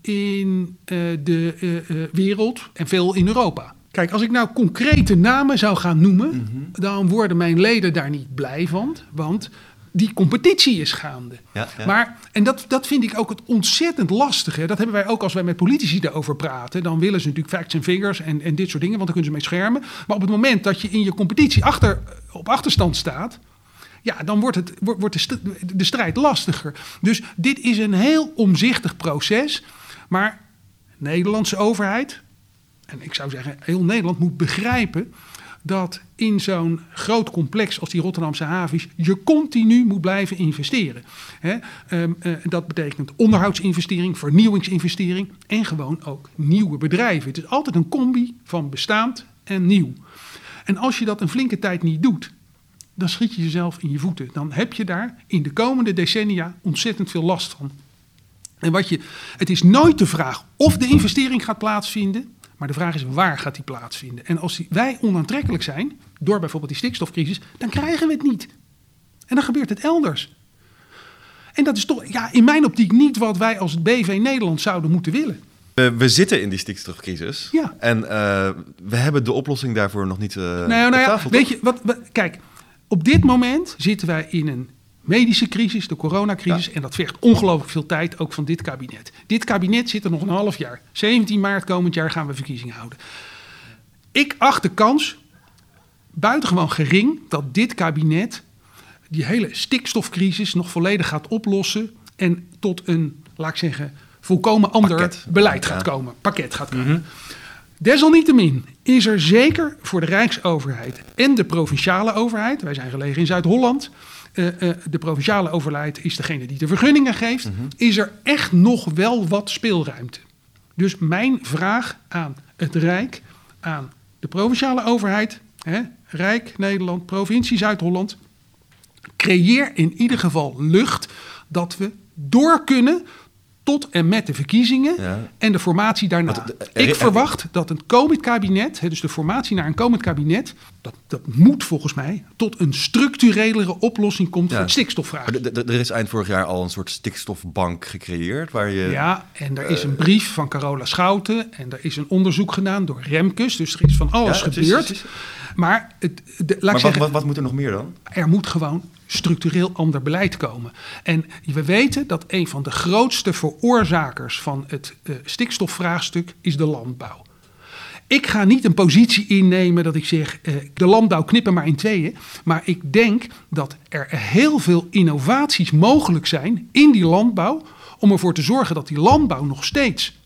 in 0.06 0.76
eh, 0.84 0.98
de 1.20 1.54
eh, 1.60 1.76
eh, 1.76 2.08
wereld 2.12 2.70
en 2.72 2.86
veel 2.86 3.14
in 3.14 3.26
Europa. 3.26 3.74
Kijk, 3.90 4.10
als 4.10 4.22
ik 4.22 4.30
nou 4.30 4.48
concrete 4.54 5.14
namen 5.16 5.58
zou 5.58 5.76
gaan 5.76 6.00
noemen, 6.00 6.48
dan 6.72 7.08
worden 7.08 7.36
mijn 7.36 7.60
leden 7.60 7.92
daar 7.92 8.10
niet 8.10 8.34
blij 8.34 8.66
van, 8.66 8.96
want 9.12 9.50
die 9.92 10.12
competitie 10.12 10.80
is 10.80 10.92
gaande. 10.92 11.36
Ja, 11.52 11.68
ja. 11.78 11.86
Maar, 11.86 12.18
en 12.32 12.44
dat, 12.44 12.64
dat 12.68 12.86
vind 12.86 13.04
ik 13.04 13.18
ook 13.18 13.28
het 13.28 13.42
ontzettend 13.44 14.10
lastige. 14.10 14.66
Dat 14.66 14.78
hebben 14.78 14.96
wij 14.96 15.06
ook 15.06 15.22
als 15.22 15.32
wij 15.32 15.42
met 15.42 15.56
politici 15.56 16.00
daarover 16.00 16.36
praten. 16.36 16.82
Dan 16.82 16.98
willen 16.98 17.20
ze 17.20 17.26
natuurlijk 17.26 17.54
facts 17.54 17.74
en 17.74 17.82
figures 17.82 18.20
en, 18.20 18.42
en 18.42 18.54
dit 18.54 18.70
soort 18.70 18.82
dingen, 18.82 18.98
want 18.98 19.12
dan 19.12 19.22
kunnen 19.22 19.24
ze 19.24 19.30
mee 19.30 19.60
schermen. 19.60 19.80
Maar 20.06 20.16
op 20.16 20.22
het 20.22 20.30
moment 20.30 20.64
dat 20.64 20.80
je 20.80 20.88
in 20.88 21.02
je 21.02 21.14
competitie 21.14 21.64
achter, 21.64 22.02
op 22.32 22.48
achterstand 22.48 22.96
staat, 22.96 23.38
ja, 24.06 24.22
dan 24.24 24.40
wordt, 24.40 24.56
het, 24.56 24.72
wordt 24.80 25.28
de 25.78 25.84
strijd 25.84 26.16
lastiger. 26.16 26.74
Dus 27.00 27.22
dit 27.36 27.58
is 27.58 27.78
een 27.78 27.94
heel 27.94 28.32
omzichtig 28.36 28.96
proces. 28.96 29.62
Maar 30.08 30.40
de 30.98 31.04
Nederlandse 31.04 31.56
overheid, 31.56 32.22
en 32.86 33.02
ik 33.02 33.14
zou 33.14 33.30
zeggen 33.30 33.56
heel 33.60 33.84
Nederland, 33.84 34.18
moet 34.18 34.36
begrijpen 34.36 35.12
dat 35.66 36.00
in 36.14 36.40
zo'n 36.40 36.80
groot 36.92 37.30
complex 37.30 37.80
als 37.80 37.90
die 37.90 38.00
Rotterdamse 38.00 38.44
haven 38.44 38.76
is, 38.76 38.88
je 38.96 39.22
continu 39.22 39.84
moet 39.84 40.00
blijven 40.00 40.38
investeren. 40.38 41.04
Ehm, 41.40 42.12
eh, 42.18 42.32
dat 42.44 42.66
betekent 42.66 43.12
onderhoudsinvestering, 43.16 44.18
vernieuwingsinvestering 44.18 45.28
en 45.46 45.64
gewoon 45.64 46.04
ook 46.04 46.28
nieuwe 46.34 46.78
bedrijven. 46.78 47.28
Het 47.28 47.38
is 47.38 47.46
altijd 47.46 47.76
een 47.76 47.88
combi 47.88 48.36
van 48.44 48.70
bestaand 48.70 49.26
en 49.44 49.66
nieuw. 49.66 49.92
En 50.64 50.76
als 50.76 50.98
je 50.98 51.04
dat 51.04 51.20
een 51.20 51.28
flinke 51.28 51.58
tijd 51.58 51.82
niet 51.82 52.02
doet, 52.02 52.32
dan 52.94 53.08
schiet 53.08 53.34
je 53.34 53.42
jezelf 53.42 53.78
in 53.78 53.90
je 53.90 53.98
voeten. 53.98 54.28
Dan 54.32 54.52
heb 54.52 54.72
je 54.72 54.84
daar 54.84 55.24
in 55.26 55.42
de 55.42 55.52
komende 55.52 55.92
decennia 55.92 56.54
ontzettend 56.60 57.10
veel 57.10 57.22
last 57.22 57.54
van. 57.54 57.70
En 58.58 58.72
wat 58.72 58.88
je, 58.88 59.00
het 59.36 59.50
is 59.50 59.62
nooit 59.62 59.98
de 59.98 60.06
vraag 60.06 60.44
of 60.56 60.76
de 60.76 60.86
investering 60.86 61.44
gaat 61.44 61.58
plaatsvinden, 61.58 62.34
maar 62.56 62.68
de 62.68 62.74
vraag 62.74 62.94
is 62.94 63.04
waar 63.10 63.38
gaat 63.38 63.54
die 63.54 63.64
plaatsvinden. 63.64 64.26
En 64.26 64.38
als 64.38 64.56
die- 64.56 64.66
wij 64.70 64.98
onaantrekkelijk 65.00 65.62
zijn, 65.62 66.00
door 66.20 66.38
bijvoorbeeld 66.40 66.70
die 66.72 66.80
stikstofcrisis, 66.80 67.40
dan 67.58 67.68
krijgen 67.68 68.06
we 68.06 68.12
het 68.12 68.22
niet. 68.22 68.48
En 69.26 69.34
dan 69.34 69.44
gebeurt 69.44 69.68
het 69.68 69.80
elders. 69.80 70.34
En 71.52 71.64
dat 71.64 71.76
is 71.76 71.84
toch 71.84 72.06
ja, 72.06 72.32
in 72.32 72.44
mijn 72.44 72.64
optiek 72.64 72.92
niet 72.92 73.16
wat 73.18 73.36
wij 73.36 73.58
als 73.58 73.82
BV 73.82 74.18
Nederland 74.22 74.60
zouden 74.60 74.90
moeten 74.90 75.12
willen. 75.12 75.40
We, 75.74 75.92
we 75.96 76.08
zitten 76.08 76.42
in 76.42 76.48
die 76.48 76.58
stikstofcrisis. 76.58 77.48
Ja. 77.52 77.74
En 77.78 78.08
eh, 78.10 78.50
we 78.82 78.96
hebben 78.96 79.24
de 79.24 79.32
oplossing 79.32 79.74
daarvoor 79.74 80.06
nog 80.06 80.18
niet 80.18 80.36
eh 80.36 80.42
nou 80.42 80.62
op 80.62 80.68
nou 80.68 80.96
ja, 80.96 81.04
tafel. 81.06 81.30
weet 81.30 81.48
je, 81.48 81.58
wat, 81.62 81.80
wat- 81.82 81.98
kijk, 82.12 82.38
op 82.88 83.04
dit 83.04 83.24
moment 83.24 83.74
zitten 83.78 84.06
wij 84.06 84.26
in 84.30 84.48
een 84.48 84.70
medische 85.06 85.48
crisis, 85.48 85.88
de 85.88 85.96
coronacrisis. 85.96 86.70
En 86.70 86.82
dat 86.82 86.94
vergt 86.94 87.16
ongelooflijk 87.20 87.70
veel 87.70 87.86
tijd, 87.86 88.18
ook 88.18 88.32
van 88.32 88.44
dit 88.44 88.62
kabinet. 88.62 89.12
Dit 89.26 89.44
kabinet 89.44 89.90
zit 89.90 90.04
er 90.04 90.10
nog 90.10 90.22
een 90.22 90.28
half 90.28 90.56
jaar. 90.56 90.80
17 90.92 91.40
maart 91.40 91.64
komend 91.64 91.94
jaar 91.94 92.10
gaan 92.10 92.26
we 92.26 92.34
verkiezingen 92.34 92.74
houden. 92.74 92.98
Ik 94.12 94.34
acht 94.38 94.62
de 94.62 94.68
kans 94.68 95.16
buitengewoon 96.10 96.70
gering 96.70 97.20
dat 97.28 97.54
dit 97.54 97.74
kabinet 97.74 98.42
die 99.08 99.24
hele 99.24 99.48
stikstofcrisis 99.52 100.54
nog 100.54 100.70
volledig 100.70 101.08
gaat 101.08 101.28
oplossen. 101.28 101.90
En 102.16 102.48
tot 102.58 102.82
een, 102.84 103.22
laat 103.36 103.50
ik 103.50 103.56
zeggen, 103.56 103.94
volkomen 104.20 104.72
ander 104.72 104.90
Pakket. 104.90 105.26
beleid 105.28 105.66
gaat 105.66 105.82
komen. 105.82 106.14
Pakket 106.20 106.54
gaat 106.54 106.68
komen. 106.68 107.04
Desalniettemin 107.78 108.64
is 108.82 109.06
er 109.06 109.20
zeker 109.20 109.76
voor 109.82 110.00
de 110.00 110.06
Rijksoverheid 110.06 111.02
en 111.14 111.34
de 111.34 111.44
provinciale 111.44 112.12
overheid, 112.12 112.62
wij 112.62 112.74
zijn 112.74 112.90
gelegen 112.90 113.20
in 113.20 113.26
Zuid-Holland, 113.26 113.90
eh, 114.36 114.68
eh, 114.68 114.76
de 114.90 114.98
provinciale 114.98 115.50
overheid 115.50 116.04
is 116.04 116.16
degene 116.16 116.46
die 116.46 116.58
de 116.58 116.66
vergunningen 116.66 117.14
geeft, 117.14 117.48
is 117.76 117.96
er 117.96 118.12
echt 118.22 118.52
nog 118.52 118.84
wel 118.94 119.28
wat 119.28 119.50
speelruimte. 119.50 120.18
Dus 120.74 120.96
mijn 120.98 121.38
vraag 121.42 121.98
aan 122.08 122.36
het 122.56 122.74
Rijk, 122.74 123.22
aan 123.60 123.92
de 124.18 124.28
provinciale 124.28 124.84
overheid, 124.84 125.40
hè, 125.58 125.80
Rijk 126.06 126.58
Nederland, 126.58 127.06
provincie 127.06 127.58
Zuid-Holland, 127.58 128.16
creëer 129.16 129.70
in 129.74 129.92
ieder 129.92 130.18
geval 130.18 130.54
lucht 130.58 131.08
dat 131.48 131.76
we 131.76 131.90
door 132.14 132.64
kunnen 132.64 133.06
tot 133.66 133.88
en 133.90 134.08
met 134.08 134.26
de 134.26 134.34
verkiezingen 134.34 134.94
Ja. 135.02 135.28
en 135.38 135.52
de 135.52 135.58
formatie 135.58 136.08
daarna. 136.08 136.32
Want, 136.32 136.56
eh, 136.56 136.82
Ik 136.84 136.88
er- 136.90 136.96
verwacht 136.96 137.46
dat 137.50 137.70
een 137.70 137.80
komend 137.86 138.20
kabinet, 138.20 138.80
hè, 138.80 138.88
dus 138.88 139.00
de 139.00 139.08
formatie 139.08 139.56
naar 139.56 139.66
een 139.66 139.74
komend 139.74 140.02
kabinet, 140.02 140.54
dat, 140.80 140.94
dat 141.06 141.20
moet 141.24 141.64
volgens 141.64 141.94
mij 141.94 142.24
tot 142.36 142.60
een 142.60 142.74
structurelere 142.74 143.78
oplossing 143.80 144.30
komt 144.30 144.50
voor 144.52 144.60
het 144.60 144.70
stikstofvraagstuk. 144.70 145.54
d- 145.54 145.56
er 145.70 145.80
is 145.80 145.90
eind 145.90 146.08
vorig 146.08 146.26
jaar 146.28 146.44
al 146.44 146.62
een 146.62 146.70
soort 146.70 146.90
stikstofbank 146.90 147.84
gecreëerd 147.84 148.50
waar 148.50 148.70
je... 148.70 148.88
Ja, 148.90 149.26
en 149.32 149.58
er 149.58 149.70
is 149.70 149.82
een 149.82 149.96
brief 149.96 150.32
van 150.32 150.48
Carola 150.48 150.84
Schouten 150.84 151.52
en 151.52 151.72
er 151.72 151.78
is 151.82 151.96
een 151.96 152.06
onderzoek 152.08 152.52
gedaan 152.52 152.84
door 152.84 153.02
Remkes, 153.02 153.56
dus 153.56 153.74
er 153.74 153.80
is 153.88 153.96
van 153.96 154.10
alles 154.10 154.38
Ja, 154.40 154.50
gebeurd. 154.50 155.04
Maar, 155.54 155.94
het, 155.98 156.22
de, 156.26 156.44
laat 156.44 156.50
ik 156.50 156.62
Maar 156.62 156.72
wat, 156.72 156.80
zeggen, 156.80 157.00
wat, 157.00 157.10
wat 157.10 157.24
moet 157.24 157.36
er 157.36 157.42
nog 157.42 157.52
meer 157.52 157.70
dan? 157.70 157.92
er 158.02 158.28
moet 158.28 158.46
gewoon 158.46 158.82
structureel 159.06 159.70
ander 159.72 160.02
beleid 160.02 160.36
komen. 160.36 160.72
En 161.02 161.24
we 161.44 161.64
weten 161.64 162.06
dat 162.06 162.24
een 162.26 162.48
van 162.48 162.62
de 162.62 162.70
grootste 162.70 163.32
veroorzakers 163.32 164.40
van 164.40 164.64
het 164.66 164.94
eh, 165.02 165.14
stikstofvraagstuk 165.24 166.34
is 166.40 166.56
de 166.56 166.66
landbouw. 166.66 167.24
Ik 168.06 168.26
ga 168.26 168.44
niet 168.44 168.64
een 168.64 168.74
positie 168.74 169.26
innemen 169.26 169.84
dat 169.84 169.94
ik 169.94 170.04
zeg, 170.04 170.38
eh, 170.42 170.54
de 170.74 170.86
landbouw 170.86 171.22
knippen 171.22 171.54
maar 171.54 171.66
in 171.66 171.76
tweeën. 171.76 172.16
Maar 172.44 172.62
ik 172.64 172.92
denk 172.92 173.26
dat 173.48 173.76
er 173.88 174.06
heel 174.10 174.58
veel 174.58 174.86
innovaties 174.90 175.70
mogelijk 175.70 176.26
zijn 176.26 176.68
in 176.72 176.92
die 176.92 177.06
landbouw. 177.06 177.62
Om 177.98 178.12
ervoor 178.12 178.34
te 178.34 178.42
zorgen 178.42 178.74
dat 178.74 178.88
die 178.88 179.00
landbouw 179.00 179.44
nog 179.44 179.64
steeds 179.64 180.18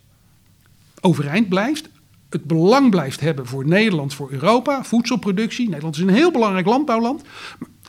overeind 1.01 1.49
blijft. 1.49 1.89
Het 2.31 2.45
belang 2.45 2.91
blijft 2.91 3.21
hebben 3.21 3.47
voor 3.47 3.67
Nederland, 3.67 4.15
voor 4.15 4.31
Europa, 4.31 4.85
voedselproductie. 4.85 5.69
Nederland 5.69 5.97
is 5.97 6.03
een 6.03 6.09
heel 6.09 6.31
belangrijk 6.31 6.67
landbouwland. 6.67 7.23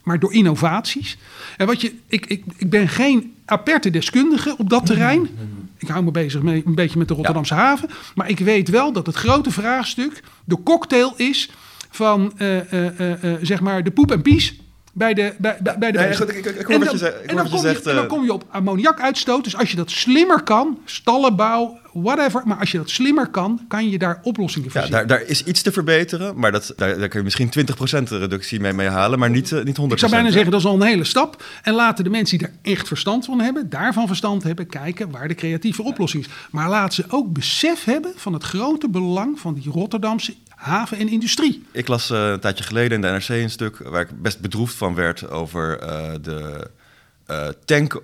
Maar 0.03 0.19
door 0.19 0.33
innovaties. 0.33 1.17
En 1.57 1.67
wat 1.67 1.81
je, 1.81 1.93
ik, 2.07 2.25
ik, 2.25 2.43
ik 2.57 2.69
ben 2.69 2.87
geen 2.87 3.33
aperte 3.45 3.89
deskundige 3.89 4.55
op 4.57 4.69
dat 4.69 4.85
terrein. 4.85 5.29
Ik 5.77 5.87
hou 5.87 6.03
me 6.03 6.11
bezig 6.11 6.41
mee, 6.41 6.63
een 6.65 6.75
beetje 6.75 6.97
met 6.97 7.07
de 7.07 7.13
Rotterdamse 7.13 7.53
haven. 7.53 7.89
Maar 8.15 8.29
ik 8.29 8.39
weet 8.39 8.69
wel 8.69 8.93
dat 8.93 9.05
het 9.05 9.15
grote 9.15 9.51
vraagstuk 9.51 10.23
de 10.43 10.63
cocktail 10.63 11.13
is 11.15 11.49
van 11.89 12.33
eh, 12.37 12.73
eh, 12.73 13.23
eh, 13.23 13.39
zeg 13.41 13.61
maar 13.61 13.83
de 13.83 13.91
poep 13.91 14.11
en 14.11 14.21
pies 14.21 14.59
bij 14.93 15.13
de, 15.13 15.33
bij, 15.37 15.57
de 15.61 15.75
Nee, 15.79 15.91
beesten. 15.91 16.15
goed, 16.27 16.35
ik- 16.35 16.45
ik- 16.45 16.55
ik 16.55 16.65
hoor 16.65 16.73
En 16.73 16.79
wat 16.79 16.83
dan- 16.89 16.91
je 16.93 16.97
zegt- 16.97 17.15
ik 17.15 17.21
en 17.21 17.27
hoor 17.27 17.27
dan 17.27 17.35
wat 17.37 17.45
je 17.45 17.51
kom 17.51 17.61
zegt, 17.61 17.85
En 17.87 17.95
dan 17.95 18.03
eh. 18.03 18.09
kom 18.09 18.23
je 18.23 18.33
op 18.33 18.45
ammoniakuitstoot. 18.49 19.43
Dus 19.43 19.55
als 19.57 19.69
je 19.71 19.75
dat 19.77 19.91
slimmer 19.91 20.43
kan, 20.43 20.79
stallenbouw, 20.85 21.79
whatever. 21.93 22.41
Maar 22.45 22.57
als 22.57 22.71
je 22.71 22.77
dat 22.77 22.89
slimmer 22.89 23.27
kan, 23.27 23.59
kan 23.67 23.89
je 23.89 23.97
daar 23.97 24.19
oplossingen 24.23 24.71
voor 24.71 24.79
Ja, 24.79 24.85
zien. 24.87 24.95
daar, 24.95 25.07
daar 25.07 25.21
is 25.21 25.43
iets 25.43 25.61
te 25.61 25.71
verbeteren, 25.71 26.39
maar 26.39 26.51
dat, 26.51 26.73
daar, 26.75 26.97
daar 26.99 27.07
kun 27.07 27.19
je 27.19 27.23
misschien 27.23 27.49
20% 27.49 28.09
reductie 28.09 28.59
mee, 28.59 28.73
mee 28.73 28.87
halen, 28.87 29.19
maar 29.19 29.29
niet, 29.29 29.51
eh, 29.51 29.63
niet 29.63 29.77
100%. 29.77 29.91
Ik 29.91 29.97
zou 29.99 30.11
bijna 30.11 30.31
zeggen, 30.31 30.51
dat 30.51 30.59
is 30.59 30.65
al 30.65 30.73
een 30.75 30.81
hele 30.87 31.03
stap. 31.03 31.43
En 31.63 31.73
laten 31.73 32.03
de 32.03 32.09
mensen 32.09 32.37
die 32.37 32.47
er 32.47 32.53
echt 32.61 32.87
verstand 32.87 33.25
van 33.25 33.39
hebben, 33.39 33.69
daarvan 33.69 34.07
verstand 34.07 34.43
hebben, 34.43 34.67
kijken 34.67 35.11
waar 35.11 35.27
de 35.27 35.35
creatieve 35.35 35.83
oplossing 35.83 36.25
is. 36.25 36.29
Maar 36.51 36.69
laat 36.69 36.93
ze 36.93 37.03
ook 37.07 37.33
besef 37.33 37.83
hebben 37.83 38.11
van 38.15 38.33
het 38.33 38.43
grote 38.43 38.89
belang 38.89 39.39
van 39.39 39.53
die 39.53 39.71
Rotterdamse 39.71 40.33
haven 40.61 40.97
en 40.97 41.09
industrie. 41.09 41.65
Ik 41.71 41.87
las 41.87 42.09
eh, 42.09 42.29
een 42.29 42.39
tijdje 42.39 42.63
geleden 42.63 42.91
in 42.91 43.01
de 43.01 43.07
NRC 43.07 43.29
een 43.29 43.49
stuk 43.49 43.77
waar 43.77 44.01
ik 44.01 44.21
best 44.21 44.39
bedroefd 44.39 44.75
van 44.75 44.95
werd 44.95 45.29
over 45.29 45.79
eh, 45.79 46.11
de 46.21 46.69
eh, 47.25 47.47
tank 47.65 47.97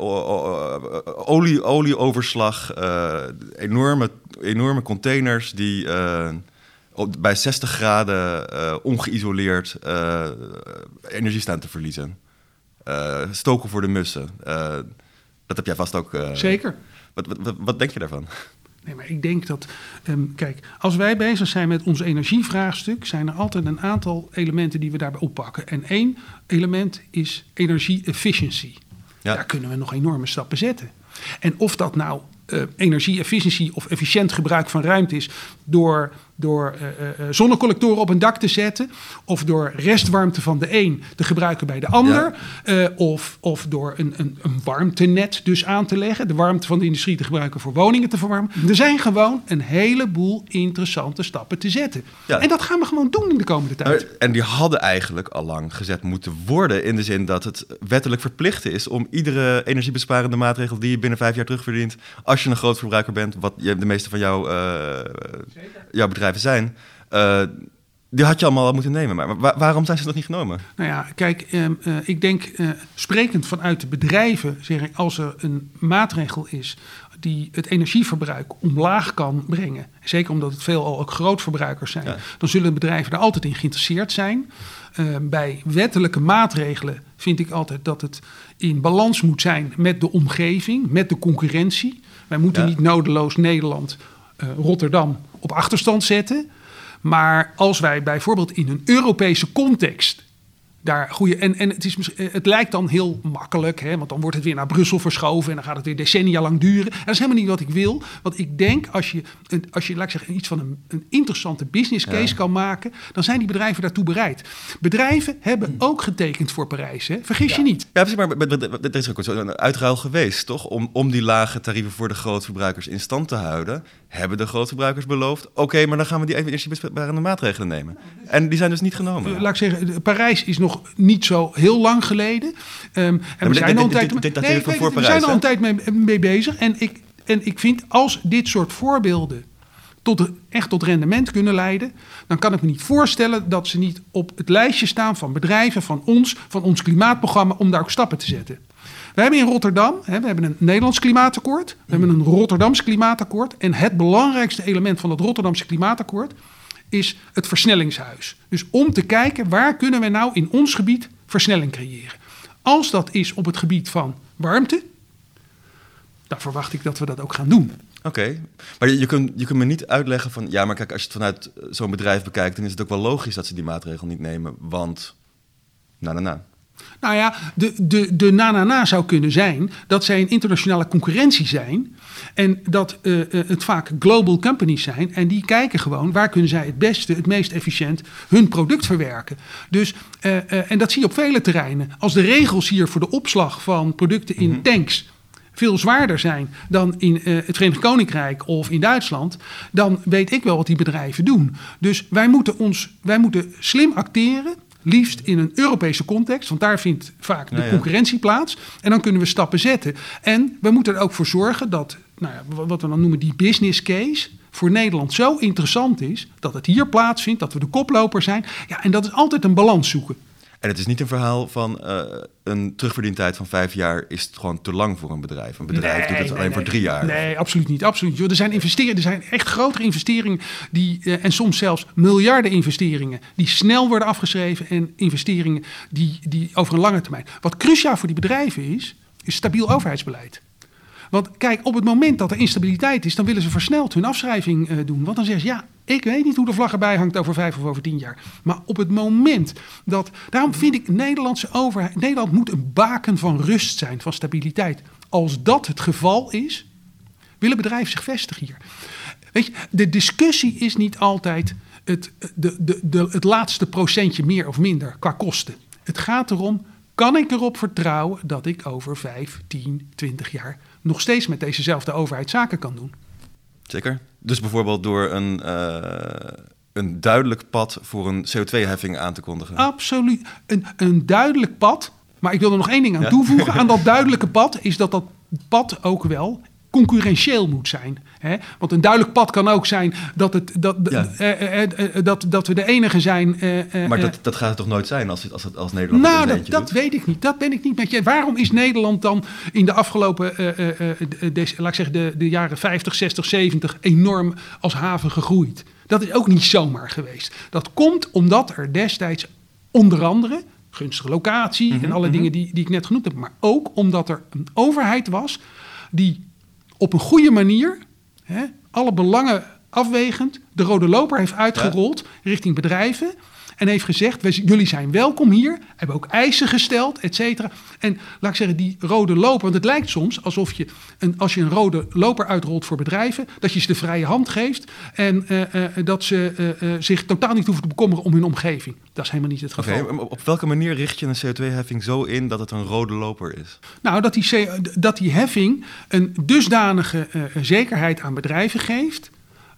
olie, 1.26 1.63
olieoverslag, 1.63 2.74
enorme, 3.56 4.10
enorme 4.41 4.82
containers 4.82 5.52
die 5.52 5.88
op, 6.98 7.15
bij 7.20 7.36
60 7.36 7.70
graden 7.70 8.50
eh, 8.50 8.76
ongeïsoleerd 8.84 9.78
energie 11.08 11.41
staan 11.41 11.60
te 11.60 11.67
verliezen. 11.67 12.17
Stoken 13.32 13.70
voor 13.70 13.82
de 13.82 13.88
mussen. 13.88 14.30
Dat 15.46 15.58
heb 15.58 15.65
jij 15.65 15.76
vast 15.76 15.96
ook. 15.96 16.12
Zeker. 16.34 16.76
Wat, 17.13 17.28
wat, 17.28 17.38
wat, 17.41 17.56
wat 17.58 17.80
denk 17.80 17.91
je 17.91 18.00
daarvan? 18.00 18.28
Nee, 18.88 18.95
maar 18.95 19.10
ik 19.10 19.21
denk 19.21 19.45
dat, 19.45 19.67
ehm, 20.04 20.21
kijk, 20.36 20.60
als 20.80 20.95
wij 20.95 21.17
bezig 21.17 21.47
zijn 21.47 21.67
met 21.67 21.84
ons 21.84 22.00
energievraagstuk, 22.00 23.06
zijn 23.06 23.28
er 23.28 23.34
altijd 23.34 23.65
een 23.65 23.82
aantal 23.82 24.30
elementen 24.32 24.80
die 24.80 24.91
we 24.91 24.97
daarbij 24.97 25.21
oppakken. 25.21 25.67
En 25.67 25.84
één 25.84 26.17
element 26.45 27.02
is 27.10 27.45
energie-efficiency. 27.54 28.73
Ja. 29.21 29.34
Daar 29.34 29.45
kunnen 29.45 29.69
we 29.69 29.76
nog 29.76 29.93
enorme 29.93 30.28
stappen 30.28 30.58
zetten. 30.58 30.91
En 31.39 31.54
of 31.58 31.76
dat 31.76 31.95
nou 31.95 32.21
eh 32.45 32.62
energie-efficiëntie 32.76 33.76
of 33.76 33.86
efficiënt 33.86 34.32
gebruik 34.32 34.69
van 34.69 34.82
ruimte 34.82 35.15
is 35.15 35.30
door, 35.63 36.13
door 36.39 36.76
eh, 36.80 36.88
eh, 36.88 37.19
eh, 37.19 37.26
zonnecollectoren 37.30 37.97
op 37.97 38.10
een 38.10 38.19
dak 38.19 38.38
te 38.38 38.47
zetten, 38.47 38.91
of 39.26 39.43
door 39.43 39.73
restwarmte 39.76 40.41
van 40.41 40.60
de 40.60 40.78
een 40.78 41.04
te 41.15 41.23
gebruiken 41.23 41.67
bij 41.67 41.80
de 41.80 41.88
ander, 41.88 42.36
of, 42.95 43.38
of 43.39 43.65
door 43.69 43.93
een, 43.97 44.13
een, 44.17 44.38
een 44.41 44.62
warmtenet 44.63 45.41
dus 45.43 45.65
aan 45.65 45.86
te 45.86 45.97
leggen, 45.97 46.28
de 46.28 46.34
warmte 46.34 46.67
van 46.67 46.80
de 46.80 46.86
industrie 46.86 47.17
te 47.17 47.23
gebruiken 47.23 47.60
voor 47.60 47.73
woningen 47.73 48.10
te 48.10 48.17
verwarmen. 48.17 48.52
Er 48.67 48.76
zijn 48.76 49.00
gewoon 49.00 49.41
een 49.47 49.62
heleboel 49.62 50.43
interessante 50.47 51.23
stappen 51.23 51.58
te 51.58 51.69
zetten. 51.69 52.04
Ja. 52.28 52.39
En 52.39 52.50
dat 52.50 52.62
gaan 52.62 52.80
we 52.80 52.86
gewoon 52.86 53.10
doen 53.10 53.30
in 53.30 53.38
de 53.38 53.43
komende 53.43 53.76
tijd. 53.76 54.17
En 54.17 54.32
die 54.32 54.41
hadden 54.41 54.80
eigenlijk 54.80 55.28
al 55.28 55.45
lang 55.45 55.76
gezet 55.76 56.02
moeten 56.02 56.38
worden. 56.45 56.84
In 56.84 56.95
de 56.95 57.04
zin 57.04 57.26
dat 57.26 57.43
het 57.43 57.65
wettelijk 57.88 58.21
verplicht 58.21 58.65
is 58.65 58.88
om 58.88 59.08
iedere 59.10 59.62
energiebesparende 59.65 60.36
maatregel 60.36 60.80
die 60.80 60.89
je 60.89 61.00
binnen 61.00 61.17
vijf 61.17 61.36
jaar 61.36 61.45
terugverdient. 61.45 61.95
als 62.23 62.43
je 62.43 62.50
een 62.50 62.56
groot 62.56 62.80
verbruiker 62.80 63.13
bent, 63.13 63.36
wat 63.39 63.54
de 63.58 63.86
meeste 63.86 64.10
van 64.10 64.19
jou, 64.19 64.50
jouw 65.91 66.08
bedrijven 66.33 66.39
zijn. 66.41 66.75
eh, 67.09 67.41
die 68.09 68.25
had 68.25 68.39
je 68.39 68.45
allemaal 68.45 68.65
al 68.65 68.73
moeten 68.73 68.91
nemen. 68.91 69.15
Maar 69.15 69.37
wa- 69.39 69.57
waarom 69.57 69.85
zijn 69.85 69.97
ze 69.97 70.05
nog 70.05 70.15
niet 70.15 70.25
genomen? 70.25 70.59
Nou 70.75 70.89
ja, 70.89 71.07
kijk, 71.15 71.41
ehm, 71.41 71.71
eh, 71.83 71.93
ik 72.03 72.21
denk, 72.21 72.43
eh, 72.43 72.69
sprekend 72.95 73.45
vanuit 73.47 73.81
de 73.81 73.87
bedrijven, 73.87 74.57
zeg 74.61 74.81
ik, 74.81 74.95
als 74.95 75.17
er 75.17 75.33
een 75.37 75.71
maatregel 75.79 76.47
is 76.49 76.77
die 77.19 77.49
het 77.51 77.67
energieverbruik 77.69 78.53
omlaag 78.61 79.13
kan 79.13 79.43
brengen, 79.47 79.85
zeker 80.03 80.31
omdat 80.31 80.51
het 80.51 80.63
veelal 80.63 80.99
ook 80.99 81.11
grootverbruikers 81.11 81.91
zijn, 81.91 82.05
Ja. 82.05 82.15
dan 82.37 82.49
zullen 82.49 82.73
bedrijven 82.73 83.11
daar 83.11 83.19
altijd 83.19 83.45
in 83.45 83.55
geïnteresseerd 83.55 84.11
zijn. 84.11 84.51
Ehm, 84.93 85.29
bij 85.29 85.61
wettelijke 85.65 86.19
maatregelen 86.19 87.03
vind 87.15 87.39
ik 87.39 87.49
altijd 87.51 87.85
dat 87.85 88.01
het 88.01 88.19
in 88.57 88.81
balans 88.81 89.21
moet 89.21 89.41
zijn 89.41 89.73
met 89.77 90.01
de 90.01 90.11
omgeving, 90.11 90.89
met 90.91 91.09
de 91.09 91.19
concurrentie. 91.19 91.99
Wij 92.27 92.37
moeten 92.37 92.61
Ja. 92.63 92.67
niet 92.69 92.79
nodeloos 92.79 93.35
Nederland, 93.35 93.97
Rotterdam 94.57 95.17
op 95.39 95.52
achterstand 95.52 96.04
zetten. 96.04 96.50
Maar 97.02 97.54
als 97.56 97.80
wij 97.80 98.04
bijvoorbeeld 98.04 98.52
in 98.52 98.69
een 98.69 98.82
Europese 98.86 99.52
context 99.52 100.26
daar 100.82 101.08
goede. 101.12 101.36
En, 101.36 101.56
en 101.56 101.69
het, 101.69 101.86
is, 101.86 101.97
eh, 102.15 102.28
het 102.32 102.45
lijkt 102.45 102.71
dan 102.71 102.88
heel 102.89 103.19
makkelijk, 103.23 103.80
hè, 103.80 103.97
want 103.97 104.10
dan 104.10 104.19
wordt 104.21 104.36
het 104.36 104.45
weer 104.45 104.56
naar 104.56 104.65
Brussel 104.67 105.00
verschoven 105.00 105.50
en 105.50 105.56
dan 105.56 105.65
gaat 105.65 105.76
het 105.76 105.86
weer 105.86 105.95
decennia 105.95 106.41
lang 106.41 106.60
duren. 106.60 106.91
En 106.91 107.00
dat 107.06 107.13
is 107.13 107.19
helemaal 107.19 107.39
niet 107.41 107.50
wat 107.50 107.60
ik 107.60 107.69
wil. 107.69 108.02
Want 108.21 108.39
ik 108.39 108.58
denk 108.58 108.88
als 108.91 109.12
je, 109.12 109.21
een- 109.47 109.65
als 109.71 109.88
je 109.88 109.95
laat 109.95 110.04
ik 110.04 110.12
zeggen, 110.12 110.34
iets 110.36 110.47
van 110.47 110.60
een, 110.60 110.84
een 110.88 111.06
interessante 111.10 111.65
business 111.65 112.06
case 112.06 112.36
kan 112.36 112.52
maken, 112.52 112.93
dan 113.12 113.23
zijn 113.23 113.38
die 113.38 113.47
bedrijven 113.47 113.82
daartoe 113.82 114.04
bereid. 114.04 114.41
Bedrijven 114.80 115.38
hebben 115.39 115.76
ook 115.78 116.02
getekend 116.02 116.52
voor 116.52 116.67
Parijs, 116.67 117.08
hè? 117.08 117.17
vergis 117.21 117.56
je 117.56 117.62
niet. 117.62 117.82
Ja, 117.93 118.02
precies, 118.04 118.15
maar 118.15 118.30
er 118.82 118.95
is 118.95 119.10
ook 119.10 119.23
zo'n 119.23 119.58
uitruil 119.58 119.95
geweest, 119.95 120.45
toch? 120.45 120.65
Om, 120.65 120.89
om 120.93 121.12
die 121.12 121.21
lage 121.21 121.60
tarieven 121.60 121.91
voor 121.91 122.08
de 122.08 122.13
grootverbruikers 122.13 122.88
in 122.88 123.00
stand 123.00 123.28
te 123.28 123.36
houden. 123.36 123.84
Hebben 124.08 124.38
de 124.38 124.48
grootverbruikers 124.48 125.06
beloofd, 125.06 125.48
oké, 125.54 125.86
maar 125.86 125.98
dan 125.98 126.06
gaan 126.06 126.20
we 126.20 126.26
die 126.26 126.36
energiebesparende 126.36 127.22
maatregelen 127.22 127.67
nemen. 127.67 127.98
En 128.28 128.50
die 128.50 128.58
zijn 128.58 128.70
dus 128.70 128.82
niet 128.82 128.96
genomen. 128.96 129.41
Laat 129.41 129.50
ik 129.50 129.56
zeggen, 129.56 130.02
Parijs 130.02 130.43
is 130.43 130.58
nog 130.58 130.82
niet 130.96 131.26
zo 131.26 131.52
heel 131.54 131.80
lang 131.80 132.06
geleden. 132.06 132.54
Ehm, 132.93 133.17
en 133.38 133.48
we 133.48 133.54
zijn 133.54 133.78
al 133.78 133.84
een 133.84 133.89
tijd, 133.89 134.13
het, 134.13 134.24
we 134.93 135.04
zijn 135.04 135.24
al 135.24 135.32
een 135.32 135.39
tijd 135.39 135.60
mee, 135.60 135.76
mee 135.91 136.20
bezig. 136.20 136.56
En 136.56 136.76
ik, 136.80 137.02
en 137.26 137.46
ik 137.46 137.60
vind 137.60 137.84
als 137.88 138.20
dit 138.24 138.48
soort 138.48 138.74
voorbeelden 138.74 139.43
tot, 140.02 140.30
echt 140.50 140.70
tot 140.70 140.84
rendement 140.84 141.32
kunnen 141.32 141.54
leiden, 141.54 141.91
dan 142.28 142.39
kan 142.39 142.54
ik 142.54 142.62
me 142.62 142.67
niet 142.67 142.82
voorstellen 142.82 143.50
dat 143.50 143.67
ze 143.67 143.78
niet 143.78 144.02
op 144.12 144.32
het 144.36 144.50
lijstje 144.50 144.86
staan 144.86 145.17
van 145.17 145.34
bedrijven, 145.34 145.82
van 145.82 146.02
ons, 146.06 146.36
van 146.48 146.63
ons 146.63 146.82
klimaatprogramma, 146.82 147.56
om 147.58 147.72
daar 147.72 147.82
ook 147.82 147.91
stappen 147.91 148.17
te 148.17 148.26
zetten. 148.26 148.60
We 149.17 149.23
hebben 149.23 149.41
in 149.41 149.47
Rotterdam, 149.47 149.95
hè, 150.03 150.19
we 150.19 150.25
hebben 150.25 150.43
een 150.43 150.56
Nederlands 150.58 150.99
klimaatakkoord, 150.99 151.75
we 151.86 151.91
hebben 151.91 152.10
een 152.10 152.23
Rotterdams 152.23 152.84
klimaatakkoord. 152.84 153.58
En 153.58 153.73
het 153.73 153.97
belangrijkste 153.97 154.63
element 154.63 154.99
van 154.99 155.10
het 155.10 155.19
Rotterdamse 155.19 155.65
klimaatakkoord 155.65 156.34
is 156.89 157.17
het 157.34 157.47
versnellingshuis. 157.47 158.38
Dus 158.49 158.65
om 158.69 158.93
te 158.93 159.01
kijken 159.01 159.49
waar 159.49 159.75
kunnen 159.75 159.99
we 160.01 160.08
nou 160.08 160.32
in 160.34 160.49
ons 160.51 160.73
gebied 160.73 161.10
versnelling 161.25 161.71
creëren. 161.71 162.19
Als 162.62 162.91
dat 162.91 163.10
is 163.12 163.34
op 163.34 163.45
het 163.45 163.58
gebied 163.58 163.89
van 163.89 164.15
warmte, 164.36 164.84
dan 166.27 166.41
verwacht 166.41 166.73
ik 166.73 166.84
dat 166.84 166.99
we 166.99 167.06
dat 167.06 167.19
ook 167.19 167.34
gaan 167.34 167.49
doen. 167.49 167.71
Oké, 168.03 168.41
maar 168.80 168.89
je, 168.89 169.06
kunt, 169.06 169.32
je 169.36 169.45
kunt 169.45 169.60
me 169.60 169.65
niet 169.65 169.88
uitleggen 169.88 170.32
van... 170.32 170.47
ja, 170.49 170.65
maar 170.65 170.75
kijk, 170.75 170.91
als 170.91 171.01
je 171.01 171.08
het 171.08 171.17
vanuit 171.17 171.51
zo'n 171.69 171.91
bedrijf 171.91 172.23
bekijkt... 172.23 172.56
dan 172.56 172.65
is 172.65 172.71
het 172.71 172.82
ook 172.82 172.89
wel 172.89 172.99
logisch 172.99 173.36
dat 173.36 173.45
ze 173.45 173.53
die 173.53 173.63
maatregel 173.63 174.08
niet 174.08 174.19
nemen, 174.19 174.56
want... 174.60 175.15
Nou, 175.99 176.13
nou, 176.13 176.25
nou. 176.25 176.39
Nou 176.99 177.15
ja, 177.15 177.36
de, 177.53 177.73
de, 177.77 178.15
de 178.15 178.31
na-na-na 178.31 178.86
zou 178.86 179.05
kunnen 179.05 179.31
zijn 179.31 179.71
dat 179.88 180.03
zij 180.03 180.21
een 180.21 180.29
internationale 180.29 180.88
concurrentie 180.88 181.47
zijn. 181.47 181.95
En 182.33 182.60
dat 182.69 182.97
eh, 183.01 183.21
eh, 183.21 183.47
het 183.47 183.63
vaak 183.63 183.91
global 183.99 184.39
companies 184.39 184.83
zijn. 184.83 185.13
En 185.13 185.27
die 185.27 185.45
kijken 185.45 185.79
gewoon 185.79 186.12
waar 186.12 186.29
kunnen 186.29 186.49
zij 186.49 186.65
het 186.65 186.77
beste, 186.77 187.13
het 187.13 187.27
meest 187.27 187.51
efficiënt 187.51 188.01
hun 188.27 188.47
product 188.47 188.86
verwerken. 188.86 189.38
Dus, 189.69 189.93
eh, 190.19 190.71
en 190.71 190.77
dat 190.77 190.91
zie 190.91 191.01
je 191.01 191.07
op 191.07 191.13
vele 191.13 191.41
terreinen. 191.41 191.91
Als 191.99 192.13
de 192.13 192.21
regels 192.21 192.69
hier 192.69 192.88
voor 192.88 193.01
de 193.01 193.10
opslag 193.10 193.63
van 193.63 193.95
producten 193.95 194.36
in 194.36 194.62
tanks 194.62 195.10
veel 195.51 195.77
zwaarder 195.77 196.19
zijn 196.19 196.49
dan 196.69 196.95
in 196.97 197.21
het 197.23 197.55
Verenigd 197.55 197.81
Koninkrijk 197.81 198.47
of 198.47 198.69
in 198.69 198.79
Duitsland, 198.79 199.38
dan 199.71 199.99
weet 200.03 200.31
ik 200.31 200.43
wel 200.43 200.57
wat 200.57 200.67
die 200.67 200.75
bedrijven 200.75 201.25
doen. 201.25 201.55
Dus 201.79 202.05
wij 202.10 202.29
moeten, 202.29 202.60
ons, 202.60 202.89
wij 203.01 203.19
moeten 203.19 203.53
slim 203.60 203.91
acteren. 203.95 204.55
Liefst 204.89 205.19
in 205.19 205.38
een 205.38 205.52
Europese 205.56 206.06
context, 206.06 206.50
want 206.50 206.62
daar 206.62 206.80
vindt 206.80 207.13
vaak 207.19 207.50
de 207.50 207.62
ja. 207.62 207.69
concurrentie 207.69 208.19
plaats. 208.19 208.58
En 208.82 208.89
dan 208.89 209.02
kunnen 209.02 209.21
we 209.21 209.28
stappen 209.28 209.60
zetten. 209.60 209.95
En 210.21 210.58
we 210.62 210.71
moeten 210.71 210.95
er 210.95 211.00
ook 211.00 211.12
voor 211.12 211.26
zorgen 211.26 211.69
dat, 211.69 211.97
nou 212.17 212.34
ja, 212.34 212.65
wat 212.65 212.82
we 212.82 212.88
dan 212.88 213.02
noemen 213.02 213.19
die 213.19 213.34
business 213.36 213.82
case, 213.82 214.30
voor 214.52 214.71
Nederland 214.71 215.13
zo 215.13 215.36
interessant 215.36 216.02
is 216.02 216.28
dat 216.39 216.54
het 216.54 216.65
hier 216.65 216.88
plaatsvindt, 216.88 217.39
dat 217.39 217.54
we 217.54 217.60
de 217.60 217.65
koploper 217.65 218.21
zijn. 218.21 218.45
Ja, 218.67 218.84
en 218.84 218.91
dat 218.91 219.06
is 219.06 219.12
altijd 219.12 219.43
een 219.43 219.54
balans 219.54 219.89
zoeken. 219.89 220.15
En 220.60 220.70
het 220.70 220.78
is 220.78 220.86
niet 220.86 221.00
een 221.00 221.08
verhaal 221.08 221.48
van 221.48 221.80
eh, 221.80 222.04
een 222.43 222.76
terugverdientijd 222.76 223.38
van 223.38 223.48
vijf 223.48 223.74
jaar 223.74 224.06
is 224.08 224.24
het 224.24 224.38
gewoon 224.38 224.62
te 224.62 224.74
lang 224.74 225.00
voor 225.00 225.12
een 225.12 225.22
bedrijf. 225.22 225.60
Een 225.60 225.65
bedrijf 225.65 226.08
doet 226.08 226.17
het 226.17 226.20
Nee, 226.20 226.30
alleen 226.30 226.43
nee, 226.43 226.54
voor 226.54 226.63
drie 226.63 226.82
jaar. 226.82 227.06
Nee, 227.06 227.39
absoluut 227.39 227.67
niet. 227.67 227.84
Absoluut. 227.84 228.20
Er 228.20 228.36
zijn 228.36 228.52
investeringen, 228.52 228.96
er 228.96 229.02
zijn 229.02 229.24
echt 229.24 229.48
grotere 229.48 229.84
investeringen 229.84 230.39
die, 230.72 231.00
eh, 231.04 231.26
en 231.26 231.32
soms 231.32 231.58
zelfs 231.58 231.86
miljarden 231.96 232.52
investeringen 232.52 233.20
die 233.36 233.48
snel 233.48 233.88
worden 233.88 234.08
afgeschreven 234.08 234.67
en 234.70 234.93
investeringen 234.96 235.63
die, 235.89 236.20
die 236.22 236.50
over 236.54 236.74
een 236.74 236.80
lange 236.80 237.02
termijn. 237.02 237.26
Wat 237.41 237.58
cruciaal 237.58 237.98
voor 237.98 238.08
die 238.08 238.20
bedrijven 238.20 238.63
is, 238.63 238.96
is 239.24 239.36
stabiel 239.36 239.72
overheidsbeleid. 239.72 240.41
Want 241.10 241.38
kijk, 241.38 241.60
op 241.63 241.74
het 241.74 241.84
moment 241.84 242.17
dat 242.17 242.32
er 242.32 242.38
instabiliteit 242.38 243.06
is, 243.06 243.15
dan 243.15 243.26
willen 243.26 243.41
ze 243.41 243.50
versneld 243.50 243.93
hun 243.93 244.06
afschrijving 244.06 244.70
eh, 244.70 244.78
doen. 244.86 245.04
Want 245.04 245.15
dan 245.15 245.26
zeggen 245.26 245.41
ze, 245.41 245.48
ja, 245.48 245.65
ik 245.86 246.04
weet 246.04 246.24
niet 246.24 246.36
hoe 246.36 246.46
de 246.46 246.54
vlag 246.54 246.72
erbij 246.72 246.98
hangt 246.98 247.17
over 247.17 247.34
vijf 247.34 247.58
of 247.58 247.63
over 247.63 247.82
tien 247.82 247.98
jaar. 247.98 248.22
Maar 248.43 248.60
op 248.65 248.78
het 248.78 248.89
moment 248.89 249.54
dat. 249.86 250.12
Daarom 250.30 250.54
vind 250.54 250.74
ik 250.74 250.88
Nederlandse 250.88 251.50
overheid. 251.52 251.96
Nederland 251.96 252.32
moet 252.32 252.52
een 252.52 252.72
baken 252.74 253.17
van 253.17 253.41
rust 253.41 253.78
zijn, 253.78 254.02
van 254.02 254.13
stabiliteit. 254.13 254.82
Als 255.10 255.43
dat 255.43 255.67
het 255.67 255.80
geval 255.80 256.32
is, 256.32 256.67
willen 257.38 257.58
bedrijven 257.58 257.91
zich 257.91 258.04
vestigen 258.04 258.46
hier. 258.46 258.58
Weet 259.32 259.46
je, 259.46 259.52
de 259.70 259.89
discussie 259.89 260.54
is 260.54 260.76
niet 260.76 260.98
altijd 260.98 261.56
het, 261.84 262.12
de, 262.36 262.56
de, 262.60 262.80
de, 262.84 263.08
het 263.12 263.24
laatste 263.24 263.67
procentje 263.67 264.26
meer 264.26 264.48
of 264.48 264.60
minder 264.60 264.96
qua 265.00 265.12
kosten. 265.12 265.56
Het 265.84 265.98
gaat 265.98 266.32
erom, 266.32 266.65
kan 266.96 267.15
ik 267.15 267.32
erop 267.32 267.58
vertrouwen 267.58 268.20
dat 268.24 268.46
ik 268.46 268.65
over 268.65 268.98
5, 268.98 269.41
10, 269.48 269.89
20 269.96 270.32
jaar 270.32 270.60
nog 270.88 271.02
steeds 271.02 271.28
met 271.28 271.39
dezezelfde 271.39 271.91
overheid 271.91 272.30
zaken 272.30 272.60
kan 272.60 272.76
doen? 272.76 272.93
Zeker. 273.63 274.00
Dus 274.19 274.39
bijvoorbeeld 274.39 274.84
door 274.84 275.12
een, 275.12 275.41
eh, 275.43 276.38
een 276.73 277.02
duidelijk 277.02 277.50
pad 277.50 277.78
voor 277.82 278.08
een 278.08 278.26
CO2-heffing 278.26 278.97
aan 278.97 279.13
te 279.13 279.21
kondigen. 279.21 279.56
Absoluut. 279.56 280.28
Een, 280.45 280.65
een 280.78 281.06
duidelijk 281.06 281.58
pad. 281.58 281.91
Maar 282.19 282.34
ik 282.34 282.39
wil 282.39 282.52
er 282.52 282.58
nog 282.58 282.69
één 282.69 282.84
ding 282.84 282.95
aan 282.95 283.02
Ja. 283.02 283.10
toevoegen. 283.10 283.54
Aan 283.60 283.67
dat 283.67 283.84
duidelijke 283.84 284.28
pad 284.28 284.58
is 284.62 284.78
dat 284.78 284.91
dat 284.91 285.04
pad 285.47 285.84
ook 285.84 286.04
wel 286.04 286.41
concurrentieel 286.69 287.47
moet 287.47 287.67
zijn. 287.67 287.97
Hè? 288.19 288.36
Want 288.60 288.71
een 288.71 288.82
duidelijk 288.82 289.13
pad 289.13 289.32
kan 289.32 289.47
ook 289.47 289.65
zijn 289.65 289.93
dat, 290.15 290.34
het, 290.34 290.51
dat, 290.60 290.75
Ja. 290.89 291.08
eh, 291.17 291.32
eh, 291.32 291.63
eh, 291.63 291.95
eh, 291.95 292.03
dat, 292.03 292.25
dat 292.27 292.47
we 292.47 292.53
de 292.53 292.65
enige 292.65 292.99
zijn. 292.99 293.39
eh, 293.39 293.60
eh, 293.84 293.89
maar 293.89 293.97
eh, 293.97 294.03
dat, 294.03 294.19
dat 294.21 294.36
gaat 294.36 294.47
het 294.47 294.58
toch 294.58 294.67
nooit 294.67 294.88
zijn 294.88 295.10
als, 295.10 295.23
het- 295.23 295.32
als, 295.34 295.43
het, 295.43 295.58
als 295.58 295.71
Nederland 295.71 296.03
nou, 296.03 296.41
dat, 296.43 296.71
weet 296.71 296.93
ik 296.93 297.06
niet. 297.08 297.21
Dat 297.21 297.38
ben 297.38 297.51
ik 297.51 297.63
niet 297.63 297.75
met 297.77 297.91
je. 297.91 298.03
Waarom 298.03 298.38
is 298.38 298.51
Nederland 298.51 299.01
dan 299.01 299.23
in 299.51 299.65
de 299.65 299.73
afgelopen, 299.73 300.38
eh, 300.38 300.47
eh, 300.60 300.91
eh, 300.91 300.97
de- 301.19 301.32
deze- 301.32 301.56
laat 301.62 301.69
ik 301.69 301.75
zeggen, 301.75 301.93
de, 301.95 302.13
de 302.17 302.30
jaren 302.30 302.58
50, 302.58 302.95
60, 302.95 303.25
70 303.25 303.77
enorm 303.82 304.34
als 304.60 304.73
haven 304.73 305.12
gegroeid? 305.12 305.63
Dat 305.88 306.01
is 306.01 306.13
ook 306.13 306.27
niet 306.27 306.43
zomaar 306.43 306.89
geweest. 306.89 307.36
Dat 307.49 307.73
komt 307.73 308.12
omdat 308.12 308.53
er 308.58 308.73
destijds 308.73 309.27
onder 309.71 310.03
andere 310.06 310.43
gunstige 310.69 311.10
locatie 311.10 311.73
Mhm, 311.73 311.84
en 311.86 311.91
alle 311.91 312.10
dingen 312.10 312.32
die, 312.32 312.49
die 312.53 312.63
ik 312.63 312.69
net 312.69 312.86
genoemd 312.86 313.06
heb, 313.06 313.13
maar 313.13 313.32
ook 313.39 313.69
omdat 313.73 314.10
er 314.10 314.21
een 314.30 314.47
overheid 314.53 315.08
was 315.08 315.39
die 315.91 316.25
op 316.77 316.93
een 316.93 316.99
goede 316.99 317.31
manier 317.31 317.77
hè, 318.23 318.45
alle 318.71 318.93
belangen 318.93 319.43
afwegend 319.69 320.39
de 320.53 320.63
rode 320.63 320.87
loper 320.87 321.17
heeft 321.17 321.33
uitgerold 321.33 322.03
richting 322.23 322.55
bedrijven. 322.55 323.13
En 323.58 323.67
heeft 323.67 323.84
gezegd, 323.86 324.22
wij- 324.22 324.32
jullie 324.32 324.67
zijn 324.67 324.91
welkom 324.91 325.32
hier. 325.32 325.58
Hebben 325.76 325.96
ook 325.96 326.06
eisen 326.06 326.48
gesteld, 326.48 327.00
et 327.00 327.15
cetera. 327.15 327.52
En 327.80 327.98
laat 328.20 328.32
ik 328.32 328.38
zeggen, 328.38 328.58
die 328.58 328.76
rode 328.80 329.15
loper... 329.15 329.41
Want 329.41 329.54
het 329.54 329.65
lijkt 329.65 329.89
soms 329.89 330.24
alsof 330.24 330.52
je, 330.52 330.67
een, 331.00 331.13
als 331.17 331.34
je 331.34 331.41
een 331.41 331.50
rode 331.50 331.88
loper 331.89 332.28
uitrolt 332.28 332.65
voor 332.65 332.78
bedrijven... 332.78 333.28
dat 333.39 333.54
je 333.54 333.60
ze 333.60 333.67
de 333.67 333.76
vrije 333.76 334.06
hand 334.06 334.30
geeft. 334.30 334.72
En 334.93 335.28
eh, 335.28 335.65
eh, 335.65 335.86
dat 335.86 336.04
ze 336.04 336.56
eh, 336.60 336.70
zich 336.80 337.06
totaal 337.06 337.34
niet 337.34 337.46
hoeven 337.46 337.63
te 337.63 337.70
bekommeren 337.70 338.04
om 338.04 338.13
hun 338.13 338.24
omgeving. 338.24 338.76
Dat 338.93 339.06
is 339.06 339.12
helemaal 339.12 339.32
niet 339.32 339.41
het 339.41 339.54
geval. 339.54 339.86
op 339.98 340.22
welke 340.24 340.46
manier 340.46 340.74
richt 340.74 341.00
je 341.00 341.06
een 341.06 341.15
CO2-heffing 341.26 341.84
zo 341.84 342.04
in 342.04 342.28
dat 342.28 342.39
het 342.39 342.52
een 342.52 342.63
rode 342.63 342.93
loper 342.93 343.38
is? 343.38 343.60
Nou, 343.82 344.02
dat 344.02 344.13
die, 344.13 344.50
dat 344.76 344.98
die 344.98 345.12
heffing 345.12 345.65
een 345.88 346.15
dusdanige 346.22 347.08
zekerheid 347.41 348.02
aan 348.02 348.13
bedrijven 348.13 348.60
geeft. 348.60 349.10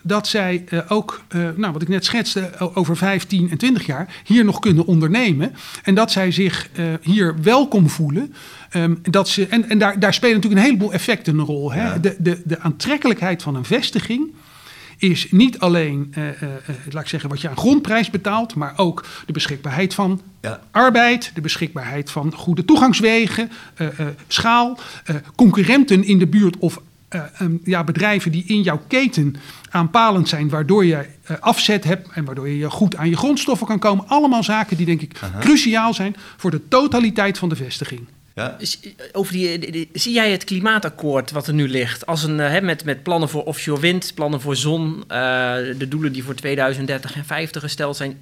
Dat 0.10 0.28
zij 0.28 0.64
eh, 0.70 0.80
ook, 0.88 1.22
eh, 1.28 1.40
nou, 1.56 1.74
wat 1.74 1.82
ik 1.82 1.88
net 1.88 2.06
schetste, 2.06 2.52
over 2.74 2.98
15 2.98 3.50
en 3.50 3.58
20 3.58 3.86
jaar 3.86 4.22
hier 4.24 4.46
nog 4.46 4.60
kunnen 4.60 4.86
ondernemen. 4.86 5.54
En 5.84 5.96
dat 5.96 6.12
zij 6.12 6.32
zich 6.32 6.70
eh, 6.74 6.86
hier 7.02 7.36
welkom 7.42 7.90
voelen. 7.90 8.34
Ehm, 8.70 8.96
dat 9.02 9.30
ze, 9.30 9.48
en 9.48 9.70
en 9.70 9.78
daar, 9.78 10.00
daar 10.00 10.14
spelen 10.14 10.36
natuurlijk 10.36 10.62
een 10.62 10.68
heleboel 10.68 10.94
effecten 10.94 11.38
een 11.40 11.46
rol. 11.46 11.72
Hè? 11.72 11.84
Ja. 11.84 11.98
De, 11.98 12.16
de, 12.20 12.42
de 12.46 12.60
aantrekkelijkheid 12.60 13.42
van 13.42 13.56
een 13.56 13.66
vestiging 13.66 14.34
is 14.98 15.32
niet 15.32 15.60
alleen, 15.60 16.14
eh, 16.14 16.24
laat 16.90 17.04
ik 17.04 17.10
zeggen, 17.10 17.30
wat 17.30 17.42
je 17.42 17.50
aan 17.50 17.58
grondprijs 17.58 18.10
betaalt, 18.10 18.56
maar 18.56 18.74
ook 18.76 19.06
de 19.26 19.34
beschikbaarheid 19.34 19.94
van 19.94 20.22
Ja. 20.42 20.60
arbeid, 20.72 21.32
de 21.34 21.42
beschikbaarheid 21.42 22.12
van 22.12 22.34
goede 22.34 22.66
toegangswegen, 22.66 23.52
schaal, 24.28 24.80
concurrenten 25.36 26.04
in 26.04 26.20
de 26.20 26.28
buurt 26.28 26.58
of 26.58 26.82
eh, 27.10 27.22
ehm, 27.40 27.52
ja, 27.64 27.84
bedrijven 27.84 28.32
die 28.32 28.44
in 28.48 28.62
jouw 28.62 28.82
keten 28.88 29.36
aanpalend 29.70 30.30
zijn, 30.30 30.50
waardoor 30.50 30.86
je 30.86 31.06
eh, 31.24 31.38
afzet 31.40 31.84
hebt 31.84 32.08
en 32.14 32.26
waardoor 32.26 32.50
je 32.50 32.70
goed 32.70 32.96
aan 32.96 33.10
je 33.10 33.18
grondstoffen 33.18 33.68
kan 33.68 33.80
komen. 33.80 34.08
Allemaal 34.08 34.44
zaken 34.44 34.78
die 34.78 34.86
denk 34.86 35.02
ik 35.02 35.20
cruciaal 35.40 35.94
zijn 35.94 36.16
voor 36.38 36.52
de 36.52 36.68
totaliteit 36.68 37.38
van 37.38 37.50
de 37.50 37.56
vestiging. 37.56 38.08
Ja, 38.36 38.56
Dus, 38.60 38.80
eh, 38.80 38.90
Over 39.12 39.34
die, 39.34 39.60
die- 39.60 39.72
die- 39.72 39.90
zie 39.94 40.14
jij 40.14 40.32
het 40.32 40.44
klimaatakkoord 40.44 41.32
wat 41.32 41.48
er 41.48 41.54
nu 41.54 41.68
ligt 41.70 42.06
als 42.06 42.24
een, 42.24 42.38
hè, 42.38 42.62
met, 42.62 42.84
met 42.84 43.04
plannen 43.04 43.30
voor 43.30 43.44
offshore 43.44 43.82
wind, 43.82 44.12
plannen 44.16 44.42
voor 44.42 44.56
zon, 44.56 45.04
eh, 45.08 45.18
de 45.78 45.86
doelen 45.90 46.12
die 46.14 46.24
voor 46.24 46.36
2030 46.36 47.16
en 47.16 47.26
50 47.26 47.62
gesteld 47.62 47.96
zijn, 47.98 48.20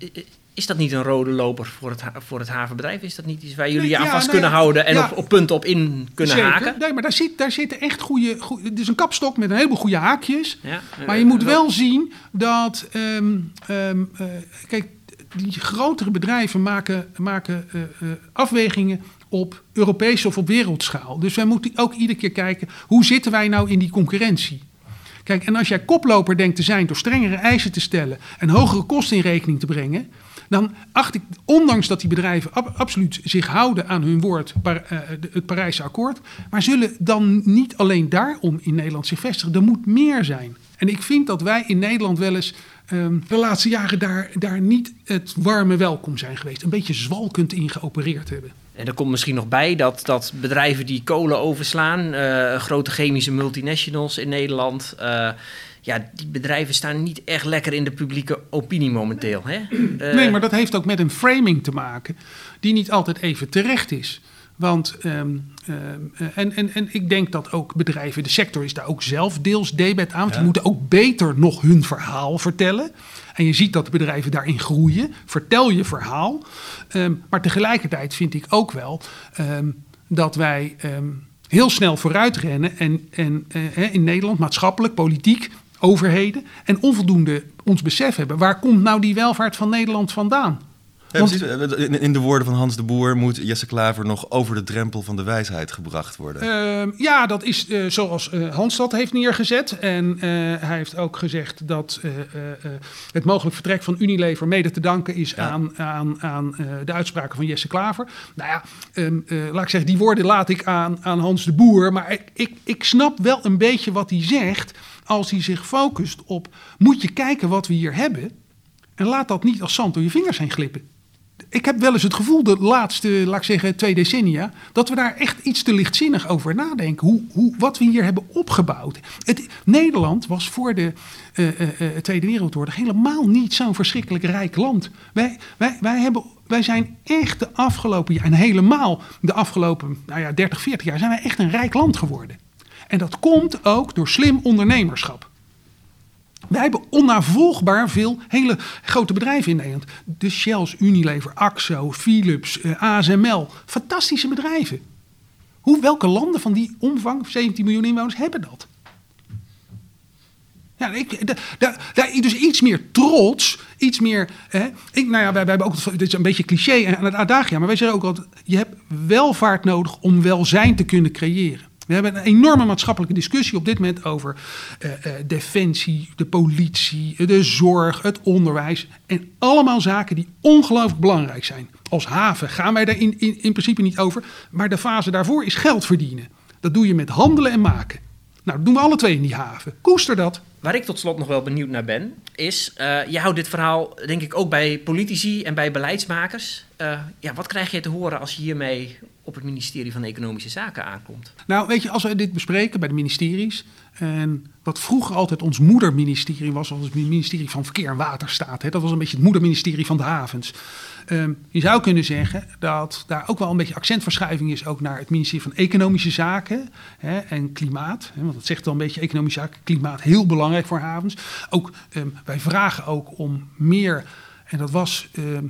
is 0.58 0.65
dat 0.65 0.78
niet 0.78 0.91
een 0.91 1.04
rode 1.04 1.32
loper 1.32 1.65
voor 1.65 1.89
het, 1.89 2.04
voor 2.15 2.39
het 2.39 2.48
havenbedrijf? 2.48 3.02
Is 3.02 3.15
dat 3.15 3.26
niet 3.26 3.43
iets 3.43 3.56
waar 3.56 3.72
jullie 3.72 3.89
je 3.89 3.96
Ja, 3.96 4.00
aan 4.00 4.08
vast 4.08 4.30
kunnen 4.30 4.50
houden 4.50 4.86
en 4.86 4.93
ja. 4.96 5.10
op, 5.12 5.17
op 5.17 5.30
punten 5.30 5.56
op 5.56 5.65
in 5.65 6.10
kunnen 6.13 6.36
Zeker. 6.36 6.52
haken? 6.52 6.76
Nee, 6.80 6.93
maar 6.93 7.02
daar, 7.02 7.12
zit, 7.12 7.38
daar 7.38 7.52
zitten 7.52 7.80
echt 7.80 8.02
goede. 8.02 8.38
Het 8.63 8.80
is 8.80 8.88
een 8.88 8.96
kapstok 8.96 9.38
met 9.38 9.50
een 9.50 9.56
heleboel 9.56 9.78
goede 9.78 9.98
haakjes. 9.98 10.60
Ja, 10.62 10.82
Maar 10.98 11.15
eh, 11.15 11.20
je 11.20 11.26
moet 11.26 11.41
eh, 11.41 11.48
wel 11.48 11.72
zien 11.72 12.13
dat. 12.32 12.88
ehm, 12.91 13.38
ehm, 13.67 14.04
eh, 14.17 14.26
kijk, 14.67 14.88
die 15.36 15.60
grotere 15.60 16.12
bedrijven 16.12 16.62
maken, 16.62 17.08
maken 17.17 17.67
afwegingen 18.34 19.02
op 19.30 19.63
Europese 19.74 20.28
of 20.28 20.38
op 20.38 20.48
wereldschaal. 20.48 21.20
Dus 21.20 21.36
wij 21.36 21.46
moeten 21.46 21.72
ook 21.76 21.93
iedere 21.93 22.20
keer 22.20 22.32
kijken 22.32 22.70
hoe 22.88 23.06
zitten 23.06 23.32
wij 23.32 23.48
nou 23.48 23.70
in 23.70 23.80
die 23.80 23.89
concurrentie. 23.89 24.62
Kijk, 25.24 25.46
en 25.46 25.56
als 25.56 25.67
jij 25.67 25.80
koploper 25.80 26.38
denkt 26.38 26.56
te 26.56 26.63
zijn 26.63 26.88
door 26.88 26.98
strengere 26.98 27.36
eisen 27.36 27.72
te 27.72 27.80
stellen 27.80 28.17
en 28.38 28.50
hogere 28.50 28.84
kosten 28.84 29.17
in 29.17 29.24
rekening 29.24 29.60
te 29.60 29.65
brengen, 29.65 30.12
dan 30.49 30.71
acht 30.91 31.15
ik, 31.15 31.21
ondanks 31.45 31.88
dat 31.88 31.99
die 31.99 32.10
bedrijven 32.10 32.53
ab- 32.53 32.73
absoluut 32.77 33.19
zich 33.23 33.47
houden 33.47 33.88
aan 33.88 34.01
hun 34.01 34.19
woord, 34.19 34.53
eh, 34.63 34.73
het 35.31 35.45
Parijse 35.45 35.83
akkoord, 35.83 36.19
maar 36.49 36.62
zullen 36.62 36.95
dan 36.99 37.41
niet 37.45 37.77
alleen 37.77 38.10
daarom 38.10 38.60
in 38.62 38.75
Nederland 38.75 39.07
zich 39.07 39.19
vestigen. 39.19 39.53
Er 39.53 39.62
moet 39.62 39.86
meer 39.86 40.25
zijn. 40.25 40.57
En 40.77 40.88
ik 40.88 41.01
vind 41.01 41.27
dat 41.27 41.41
wij 41.41 41.63
in 41.67 41.79
Nederland 41.79 42.17
wel 42.19 42.36
eens 42.36 42.53
ehm, 42.86 43.19
de 43.27 43.38
laatste 43.38 43.69
jaren 43.69 43.99
daar, 43.99 44.29
daar 44.33 44.62
niet 44.62 44.93
het 45.03 45.33
warme 45.38 45.75
welkom 45.75 46.17
zijn 46.17 46.38
geweest. 46.38 46.63
Een 46.63 46.69
beetje 46.69 46.93
zwalkend 46.93 47.53
in 47.53 47.69
geopereerd 47.69 48.29
hebben. 48.29 48.51
En 48.75 48.86
er 48.86 48.93
komt 48.93 49.10
misschien 49.10 49.36
nog 49.36 49.47
bij 49.47 49.75
dat, 49.75 50.01
dat 50.05 50.33
bedrijven 50.36 50.86
die 50.86 51.01
kolen 51.03 51.39
overslaan, 51.39 52.13
eh, 52.13 52.60
grote 52.60 52.91
chemische 52.91 53.31
multinationals 53.31 54.17
in 54.17 54.29
Nederland, 54.29 54.93
eh, 54.97 55.29
ja, 55.88 56.10
die 56.13 56.28
bedrijven 56.28 56.73
staan 56.73 57.04
niet 57.04 57.23
echt 57.23 57.45
lekker 57.45 57.73
in 57.73 57.84
de 57.84 57.91
publieke 57.91 58.39
opinie 58.50 58.91
momenteel. 58.91 59.41
Hè? 59.45 59.56
Eh, 59.97 60.15
Nee, 60.15 60.30
maar 60.30 60.41
dat 60.41 60.52
heeft 60.52 60.76
ook 60.76 60.86
met 60.86 61.00
een 61.00 61.10
framing 61.10 61.63
te 61.63 61.71
maken 61.71 62.17
die 62.60 62.73
niet 62.73 62.91
altijd 62.91 63.21
even 63.21 63.50
terecht 63.50 63.91
is. 63.91 64.21
Want, 64.56 64.97
ehm, 65.02 65.38
ehm, 65.65 65.78
eh, 66.17 66.28
en, 66.36 66.56
en, 66.56 66.73
en 66.73 66.89
ik 66.91 67.10
denk 67.10 67.32
dat 67.32 67.52
ook 67.52 67.76
bedrijven, 67.76 68.23
de 68.23 68.30
sector 68.30 68.63
is 68.63 68.73
daar 68.73 68.86
ook 68.86 69.04
zelf 69.04 69.39
deels 69.39 69.71
debet 69.71 70.13
aan. 70.13 70.21
Want 70.21 70.34
die 70.34 70.43
moeten 70.43 70.65
ook 70.65 70.89
beter 70.89 71.34
nog 71.38 71.62
hun 71.62 71.84
verhaal 71.84 72.38
vertellen. 72.38 72.91
En 73.34 73.45
je 73.45 73.54
ziet 73.54 73.73
dat 73.73 73.86
de 73.86 73.91
bedrijven 73.91 74.32
daarin 74.32 74.60
groeien. 74.60 75.13
Vertel 75.26 75.69
je 75.69 75.84
verhaal. 75.84 76.43
Ehm, 76.88 77.13
maar 77.30 77.41
tegelijkertijd 77.41 78.13
vind 78.13 78.34
ik 78.34 78.45
ook 78.50 78.71
wel 78.71 79.02
ehm, 79.34 79.71
dat 80.08 80.36
wij 80.36 80.76
ehm, 80.80 81.10
heel 81.47 81.69
snel 81.69 81.97
vooruit 81.97 82.38
rennen. 82.38 82.78
En, 82.78 83.08
en 83.10 83.45
eh, 83.47 83.62
hè, 83.71 83.84
in 83.84 84.04
Nederland, 84.04 84.39
maatschappelijk, 84.39 84.93
politiek, 84.93 85.50
overheden. 85.80 86.46
En 86.66 86.82
onvoldoende 86.82 87.44
ons 87.63 87.82
besef 87.82 88.15
hebben. 88.15 88.38
Waar 88.38 88.60
komt 88.60 88.82
nou 88.82 89.02
die 89.02 89.13
welvaart 89.13 89.56
van 89.56 89.69
Nederland 89.69 90.12
vandaan? 90.12 90.60
Ja, 91.12 91.19
precies. 91.19 91.41
In, 91.99 92.13
de 92.13 92.19
woorden 92.19 92.47
van 92.47 92.55
Hans 92.55 92.75
de 92.75 92.83
Boer 92.83 93.17
moet 93.17 93.37
Jesse 93.37 93.65
Klaver 93.65 94.05
nog 94.05 94.31
over 94.31 94.55
de 94.55 94.63
drempel 94.63 95.01
van 95.01 95.15
de 95.15 95.23
wijsheid 95.23 95.71
gebracht 95.71 96.15
worden. 96.15 96.41
Ehm, 96.41 96.91
ja, 96.97 97.25
dat 97.25 97.43
is 97.43 97.67
eh, 97.67 97.85
zoals 97.85 98.29
eh, 98.29 98.55
Hans 98.55 98.77
dat 98.77 98.91
heeft 98.91 99.13
neergezet. 99.13 99.79
En 99.79 100.13
eh, 100.15 100.19
hij 100.67 100.77
heeft 100.77 100.97
ook 100.97 101.17
gezegd 101.17 101.67
dat 101.67 101.99
eh, 102.01 102.17
eh, 102.17 102.51
eh, 102.51 102.71
het 103.12 103.23
mogelijk 103.23 103.55
vertrek 103.55 103.83
van 103.83 103.95
Unilever 103.99 104.47
mede 104.47 104.71
te 104.71 104.79
danken 104.79 105.15
is 105.15 105.29
Ja. 105.35 105.49
aan, 105.49 105.77
aan, 105.77 106.21
aan 106.21 106.55
eh, 106.58 106.65
de 106.85 106.93
uitspraken 106.93 107.35
van 107.35 107.45
Jesse 107.45 107.67
Klaver. 107.67 108.08
Nou 108.35 108.49
ja, 108.49 108.63
ehm, 108.93 109.19
eh, 109.27 109.37
laat 109.51 109.63
ik 109.63 109.69
zeggen, 109.69 109.89
die 109.89 109.97
woorden 109.99 110.25
laat 110.25 110.49
ik 110.49 110.63
aan, 110.63 110.97
aan 111.01 111.19
Hans 111.19 111.45
de 111.45 111.53
Boer. 111.53 111.93
Maar 111.93 112.12
ik, 112.12 112.21
ik, 112.33 112.51
ik 112.63 112.83
snap 112.83 113.17
wel 113.19 113.39
een 113.43 113.58
beetje 113.58 113.91
wat 113.91 114.10
hij 114.10 114.23
zegt 114.23 114.71
als 115.03 115.31
hij 115.31 115.41
zich 115.41 115.67
focust 115.67 116.21
op... 116.25 116.47
moet 116.77 117.01
je 117.01 117.12
kijken 117.12 117.49
wat 117.49 117.67
we 117.67 117.73
hier 117.73 117.95
hebben 117.95 118.31
en 118.95 119.05
laat 119.05 119.27
dat 119.27 119.43
niet 119.43 119.62
als 119.62 119.73
zand 119.73 119.93
door 119.93 120.03
je 120.03 120.10
vingers 120.10 120.37
heen 120.37 120.51
glippen 120.51 120.95
ik 121.50 121.65
heb 121.65 121.79
wel 121.79 121.94
eens 121.94 122.04
het 122.04 122.13
gevoel 122.13 122.44
de 122.44 122.58
laatste, 122.58 123.10
laat 123.10 123.38
ik 123.38 123.44
zeggen, 123.44 123.75
twee 123.75 123.96
decennia, 123.96 124.52
dat 124.71 124.90
we 124.90 124.96
daar 124.96 125.15
echt 125.15 125.46
iets 125.46 125.63
te 125.63 125.73
lichtzinnig 125.73 126.27
over 126.27 126.56
nadenken. 126.56 127.08
Hoe, 127.08 127.21
hoe, 127.31 127.54
wat 127.58 127.77
we 127.77 127.85
hier 127.85 128.04
hebben 128.04 128.27
opgebouwd. 128.33 129.00
Het, 129.25 129.48
Nederland 129.65 130.27
was 130.27 130.50
voor 130.50 130.73
de 130.73 130.94
eh, 131.33 131.48
eh, 131.48 131.81
eh, 131.81 132.02
Tweede 132.02 132.27
Wereldoorlog 132.27 132.75
helemaal 132.75 133.27
niet 133.27 133.54
zo'n 133.54 133.75
verschrikkelijk 133.75 134.23
rijk 134.23 134.56
land. 134.56 134.90
Wij, 135.13 135.38
wij, 135.58 135.77
wij, 135.81 136.00
hebben, 136.00 136.23
wij 136.48 136.62
zijn 136.62 136.98
echt 137.04 137.40
de 137.40 137.54
afgelopen 137.54 138.13
jaar, 138.13 138.25
en 138.25 138.33
helemaal 138.33 139.02
de 139.21 139.33
afgelopen 139.33 139.98
nou 140.06 140.21
ja, 140.21 140.31
30, 140.31 140.62
40 140.62 140.85
jaar, 140.88 140.98
zijn 140.98 141.10
wij 141.10 141.21
echt 141.23 141.40
een 141.40 141.50
rijk 141.50 141.73
land 141.73 141.98
geworden. 141.98 142.38
En 142.88 142.98
dat 142.98 143.19
komt 143.19 143.65
ook 143.65 143.96
door 143.96 144.08
slim 144.08 144.40
ondernemerschap. 144.44 145.27
Wij 146.48 146.62
hebben 146.62 146.83
onnavolgbaar 146.89 147.89
veel 147.89 148.19
hele 148.27 148.58
grote 148.83 149.13
bedrijven 149.13 149.52
in 149.52 149.58
Nederland. 149.58 149.83
De 150.06 150.29
Shells, 150.29 150.75
Unilever, 150.79 151.31
Axo, 151.33 151.91
Philips, 151.91 152.62
eh, 152.62 152.83
ASML. 152.83 153.48
Fantastische 153.65 154.27
bedrijven. 154.27 154.81
Hoe, 155.62 155.81
welke 155.81 156.08
landen 156.08 156.41
van 156.41 156.54
die 156.54 156.75
omvang, 156.79 157.27
17 157.27 157.65
miljoen 157.65 157.85
inwoners, 157.85 158.15
hebben 158.15 158.41
dat? 158.41 158.67
Ja, 160.77 160.93
ik, 160.93 162.21
dus 162.21 162.35
iets 162.35 162.62
meer 162.62 162.81
trots, 162.91 163.60
iets 163.77 164.00
meer. 164.00 164.29
Hè, 164.50 164.65
ik, 164.91 165.08
nou 165.08 165.23
ja, 165.23 165.33
wij, 165.33 165.45
wij 165.45 165.56
hebben 165.56 165.67
ook. 165.67 165.83
Dit 165.98 166.08
is 166.08 166.13
een 166.13 166.21
beetje 166.21 166.43
cliché 166.43 166.95
aan 166.98 167.06
het 167.06 167.13
adagia, 167.13 167.58
maar 167.58 167.67
wij 167.67 167.75
zeggen 167.75 167.98
ook 167.98 168.04
altijd: 168.04 168.27
je 168.43 168.58
hebt 168.58 168.75
welvaart 169.06 169.63
nodig 169.63 170.00
om 170.00 170.21
welzijn 170.21 170.75
te 170.75 170.83
kunnen 170.83 171.12
creëren. 171.12 171.67
We 171.88 171.94
hebben 171.94 172.15
een 172.15 172.23
enorme 172.23 172.65
maatschappelijke 172.65 173.15
discussie 173.15 173.58
op 173.58 173.65
dit 173.65 173.79
moment 173.79 174.06
over 174.06 174.35
eh, 174.79 174.92
eh, 174.92 175.13
defensie, 175.25 176.10
de 176.15 176.25
politie, 176.25 177.25
de 177.25 177.44
zorg, 177.44 178.02
het 178.02 178.19
onderwijs. 178.23 178.88
En 179.06 179.31
allemaal 179.40 179.81
zaken 179.81 180.15
die 180.15 180.27
ongelooflijk 180.42 181.00
belangrijk 181.00 181.46
zijn. 181.46 181.69
Als 181.90 182.06
haven 182.06 182.50
gaan 182.50 182.73
wij 182.73 182.85
daar 182.85 182.98
in, 182.98 183.19
in, 183.19 183.42
in 183.42 183.52
principe 183.52 183.81
niet 183.81 183.98
over. 183.98 184.23
Maar 184.52 184.69
de 184.69 184.77
fase 184.77 185.12
daarvoor 185.12 185.46
is 185.46 185.56
geld 185.56 185.85
verdienen. 185.85 186.27
Dat 186.60 186.73
doe 186.73 186.88
je 186.88 186.96
met 186.96 187.10
handelen 187.10 187.52
en 187.52 187.62
maken. 187.62 188.00
Nou, 188.44 188.58
dat 188.58 188.65
doen 188.65 188.75
we 188.75 188.79
alle 188.79 188.96
twee 188.96 189.15
in 189.15 189.21
die 189.21 189.35
haven. 189.35 189.73
Koester 189.81 190.15
dat. 190.15 190.42
Waar 190.60 190.75
ik 190.75 190.83
tot 190.83 190.99
slot 190.99 191.17
nog 191.17 191.27
wel 191.27 191.41
benieuwd 191.41 191.69
naar 191.69 191.85
ben, 191.85 192.13
is, 192.35 192.71
eh 192.75 193.08
je 193.08 193.19
houdt 193.19 193.35
dit 193.35 193.47
verhaal 193.47 193.95
denk 194.05 194.21
ik 194.21 194.37
ook 194.37 194.49
bij 194.49 194.79
politici 194.79 195.43
en 195.43 195.53
bij 195.53 195.71
beleidsmakers. 195.71 196.65
Eh, 196.75 196.99
ja, 197.19 197.33
wat 197.33 197.47
krijg 197.47 197.71
je 197.71 197.79
te 197.79 197.89
horen 197.89 198.19
als 198.19 198.35
je 198.35 198.41
hiermee 198.41 198.97
op 199.23 199.35
het 199.35 199.43
ministerie 199.43 199.91
van 199.91 200.03
Economische 200.03 200.49
Zaken 200.49 200.85
aankomt? 200.85 201.33
Nou, 201.47 201.67
weet 201.67 201.81
je, 201.81 201.89
als 201.89 202.03
we 202.03 202.15
dit 202.15 202.33
bespreken 202.33 202.79
bij 202.79 202.89
de 202.89 202.95
ministeries. 202.95 203.65
En 203.93 204.45
wat 204.63 204.79
vroeger 204.79 205.15
altijd 205.15 205.41
ons 205.41 205.60
moederministerie 205.60 206.51
was, 206.51 206.69
was 206.69 206.83
het 206.83 206.95
ministerie 206.95 207.49
van 207.49 207.63
Verkeer 207.63 207.89
en 207.89 207.95
Waterstaat. 207.95 208.62
Hè, 208.62 208.69
dat 208.69 208.81
was 208.81 208.91
een 208.91 208.97
beetje 208.97 209.15
het 209.15 209.25
moederministerie 209.25 209.85
van 209.85 209.97
de 209.97 210.03
havens. 210.03 210.53
Ehm, 211.08 211.31
je 211.49 211.60
zou 211.60 211.81
kunnen 211.81 212.03
zeggen 212.03 212.47
dat 212.60 213.03
daar 213.08 213.23
ook 213.27 213.39
wel 213.39 213.51
een 213.51 213.58
beetje 213.58 213.75
accentverschuiving 213.75 214.51
is, 214.51 214.65
ook 214.65 214.81
naar 214.81 214.97
het 214.97 215.10
ministerie 215.10 215.41
van 215.41 215.53
Economische 215.53 216.12
Zaken 216.12 216.69
hè, 216.97 217.17
en 217.17 217.53
Klimaat. 217.53 218.12
Hè, 218.13 218.21
want 218.21 218.33
dat 218.33 218.45
zegt 218.45 218.65
wel 218.65 218.73
een 218.73 218.79
beetje 218.79 219.01
Economische 219.01 219.39
Zaken, 219.39 219.60
Klimaat, 219.63 220.01
heel 220.01 220.25
belangrijk 220.25 220.65
voor 220.65 220.79
havens. 220.79 221.17
Ook, 221.49 221.71
ehm, 221.89 222.08
wij 222.25 222.39
vragen 222.39 222.85
ook 222.85 223.19
om 223.19 223.47
meer, 223.55 224.03
en 224.45 224.58
dat 224.58 224.71
was 224.71 225.10
ehm, 225.12 225.45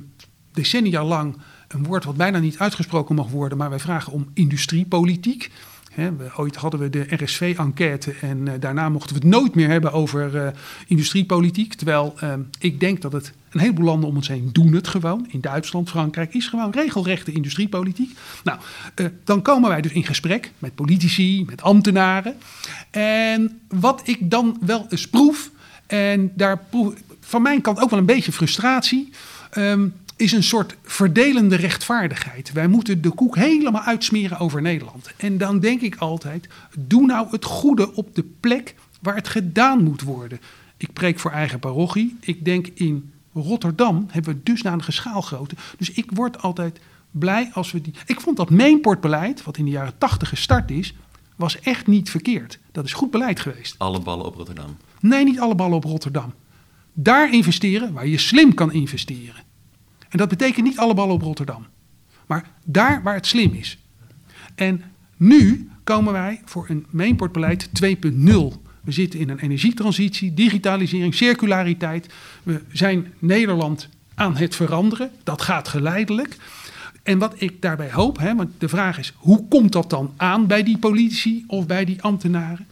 decennia 0.52 1.04
lang 1.04 1.36
een 1.68 1.84
woord 1.84 2.04
wat 2.04 2.16
bijna 2.16 2.38
niet 2.38 2.58
uitgesproken 2.58 3.14
mag 3.14 3.28
worden, 3.28 3.58
maar 3.58 3.70
wij 3.70 3.80
vragen 3.80 4.12
om 4.12 4.30
industriepolitiek. 4.34 5.50
Ooit 6.36 6.56
hadden 6.56 6.80
we 6.80 6.90
de 6.90 7.06
RSV-enquête 7.08 8.14
en 8.20 8.48
eh, 8.48 8.60
daarna 8.60 8.88
mochten 8.88 9.16
we 9.16 9.20
het 9.20 9.30
nooit 9.30 9.54
meer 9.54 9.68
hebben 9.68 9.92
over 9.92 10.36
eh, 10.36 10.52
industriepolitiek. 10.86 11.74
Terwijl 11.74 12.14
ik 12.58 12.80
denk 12.80 13.02
dat 13.02 13.12
het 13.12 13.32
een 13.58 13.64
heleboel 13.64 13.84
landen 13.84 14.08
om 14.08 14.16
ons 14.16 14.28
heen 14.28 14.48
doen 14.52 14.72
het 14.72 14.88
gewoon. 14.88 15.26
In 15.30 15.40
Duitsland, 15.40 15.88
Frankrijk 15.88 16.34
is 16.34 16.46
gewoon 16.46 16.70
regelrechte 16.70 17.32
industriepolitiek. 17.32 18.18
Nou, 18.44 18.58
eh, 18.94 19.06
dan 19.24 19.42
komen 19.42 19.68
wij 19.68 19.80
dus 19.80 19.92
in 19.92 20.04
gesprek 20.04 20.52
met 20.58 20.74
politici, 20.74 21.44
met 21.44 21.62
ambtenaren. 21.62 22.36
En 22.90 23.60
wat 23.68 24.02
ik 24.04 24.30
dan 24.30 24.58
wel 24.60 24.86
eens 24.88 25.08
proef, 25.08 25.50
en 25.86 26.32
daar 26.34 26.58
proef, 26.70 26.94
van 27.20 27.42
mijn 27.42 27.60
kant 27.60 27.80
ook 27.80 27.90
wel 27.90 27.98
een 27.98 28.06
beetje 28.06 28.32
frustratie. 28.32 29.10
ehm, 29.50 29.88
is 30.16 30.32
een 30.32 30.42
soort 30.42 30.76
verdelende 30.82 31.56
rechtvaardigheid. 31.56 32.52
Wij 32.52 32.68
moeten 32.68 33.02
de 33.02 33.10
koek 33.10 33.36
helemaal 33.36 33.82
uitsmeren 33.82 34.38
over 34.38 34.62
Nederland. 34.62 35.10
En 35.16 35.38
dan 35.38 35.60
denk 35.60 35.80
ik 35.80 35.96
altijd: 35.96 36.48
doe 36.78 37.06
nou 37.06 37.28
het 37.30 37.44
goede 37.44 37.94
op 37.94 38.14
de 38.14 38.24
plek 38.40 38.74
waar 39.00 39.14
het 39.14 39.28
gedaan 39.28 39.82
moet 39.82 40.02
worden. 40.02 40.40
Ik 40.76 40.92
preek 40.92 41.18
voor 41.18 41.30
eigen 41.30 41.58
parochie. 41.58 42.16
Ik 42.20 42.44
denk 42.44 42.66
in 42.66 43.12
Rotterdam 43.32 44.06
hebben 44.10 44.34
we 44.34 44.42
dusdanige 44.42 44.92
schaalgrootte. 44.92 45.54
Dus 45.78 45.90
ik 45.90 46.10
word 46.14 46.42
altijd 46.42 46.80
blij 47.10 47.50
als 47.52 47.72
we 47.72 47.80
die. 47.80 47.94
Ik 48.06 48.20
vond 48.20 48.36
dat 48.36 48.50
mainportbeleid, 48.50 49.44
wat 49.44 49.56
in 49.56 49.64
de 49.64 49.70
jaren 49.70 49.98
80 49.98 50.28
gestart 50.28 50.70
is, 50.70 50.94
was 51.36 51.60
echt 51.60 51.86
niet 51.86 52.10
verkeerd. 52.10 52.58
Dat 52.72 52.84
is 52.84 52.92
goed 52.92 53.10
beleid 53.10 53.40
geweest. 53.40 53.74
Alle 53.78 54.00
ballen 54.00 54.26
op 54.26 54.34
Rotterdam. 54.34 54.76
Nee, 55.00 55.24
niet 55.24 55.40
alle 55.40 55.54
ballen 55.54 55.76
op 55.76 55.84
Rotterdam. 55.84 56.34
Daar 56.92 57.32
investeren 57.32 57.92
waar 57.92 58.06
je 58.06 58.18
slim 58.18 58.54
kan 58.54 58.72
investeren. 58.72 59.42
En 60.08 60.18
dat 60.18 60.28
betekent 60.28 60.66
niet 60.66 60.78
alle 60.78 60.94
ballen 60.94 61.14
op 61.14 61.22
Rotterdam. 61.22 61.66
Maar 62.26 62.50
daar 62.64 63.02
waar 63.02 63.14
het 63.14 63.26
slim 63.26 63.52
is. 63.52 63.78
En 64.54 64.82
nu 65.16 65.70
komen 65.84 66.12
wij 66.12 66.40
voor 66.44 66.66
een 66.68 66.86
mainportbeleid 66.90 67.68
2.0. 67.84 68.67
We 68.80 68.92
zitten 68.92 69.20
in 69.20 69.28
een 69.28 69.38
energietransitie, 69.38 70.34
digitalisering, 70.34 71.14
circulariteit. 71.14 72.06
We 72.42 72.60
zijn 72.72 73.12
Nederland 73.18 73.88
aan 74.14 74.36
het 74.36 74.56
veranderen. 74.56 75.10
Dat 75.22 75.42
gaat 75.42 75.68
geleidelijk. 75.68 76.36
En 77.02 77.18
wat 77.18 77.34
ik 77.36 77.62
daarbij 77.62 77.92
hoop, 77.92 78.18
hè, 78.18 78.34
want 78.34 78.50
de 78.58 78.68
vraag 78.68 78.98
is: 78.98 79.12
hoe 79.16 79.48
komt 79.48 79.72
dat 79.72 79.90
dan 79.90 80.14
aan 80.16 80.46
bij 80.46 80.62
die 80.62 80.78
politici 80.78 81.44
of 81.46 81.66
bij 81.66 81.84
die 81.84 82.02
ambtenaren? 82.02 82.66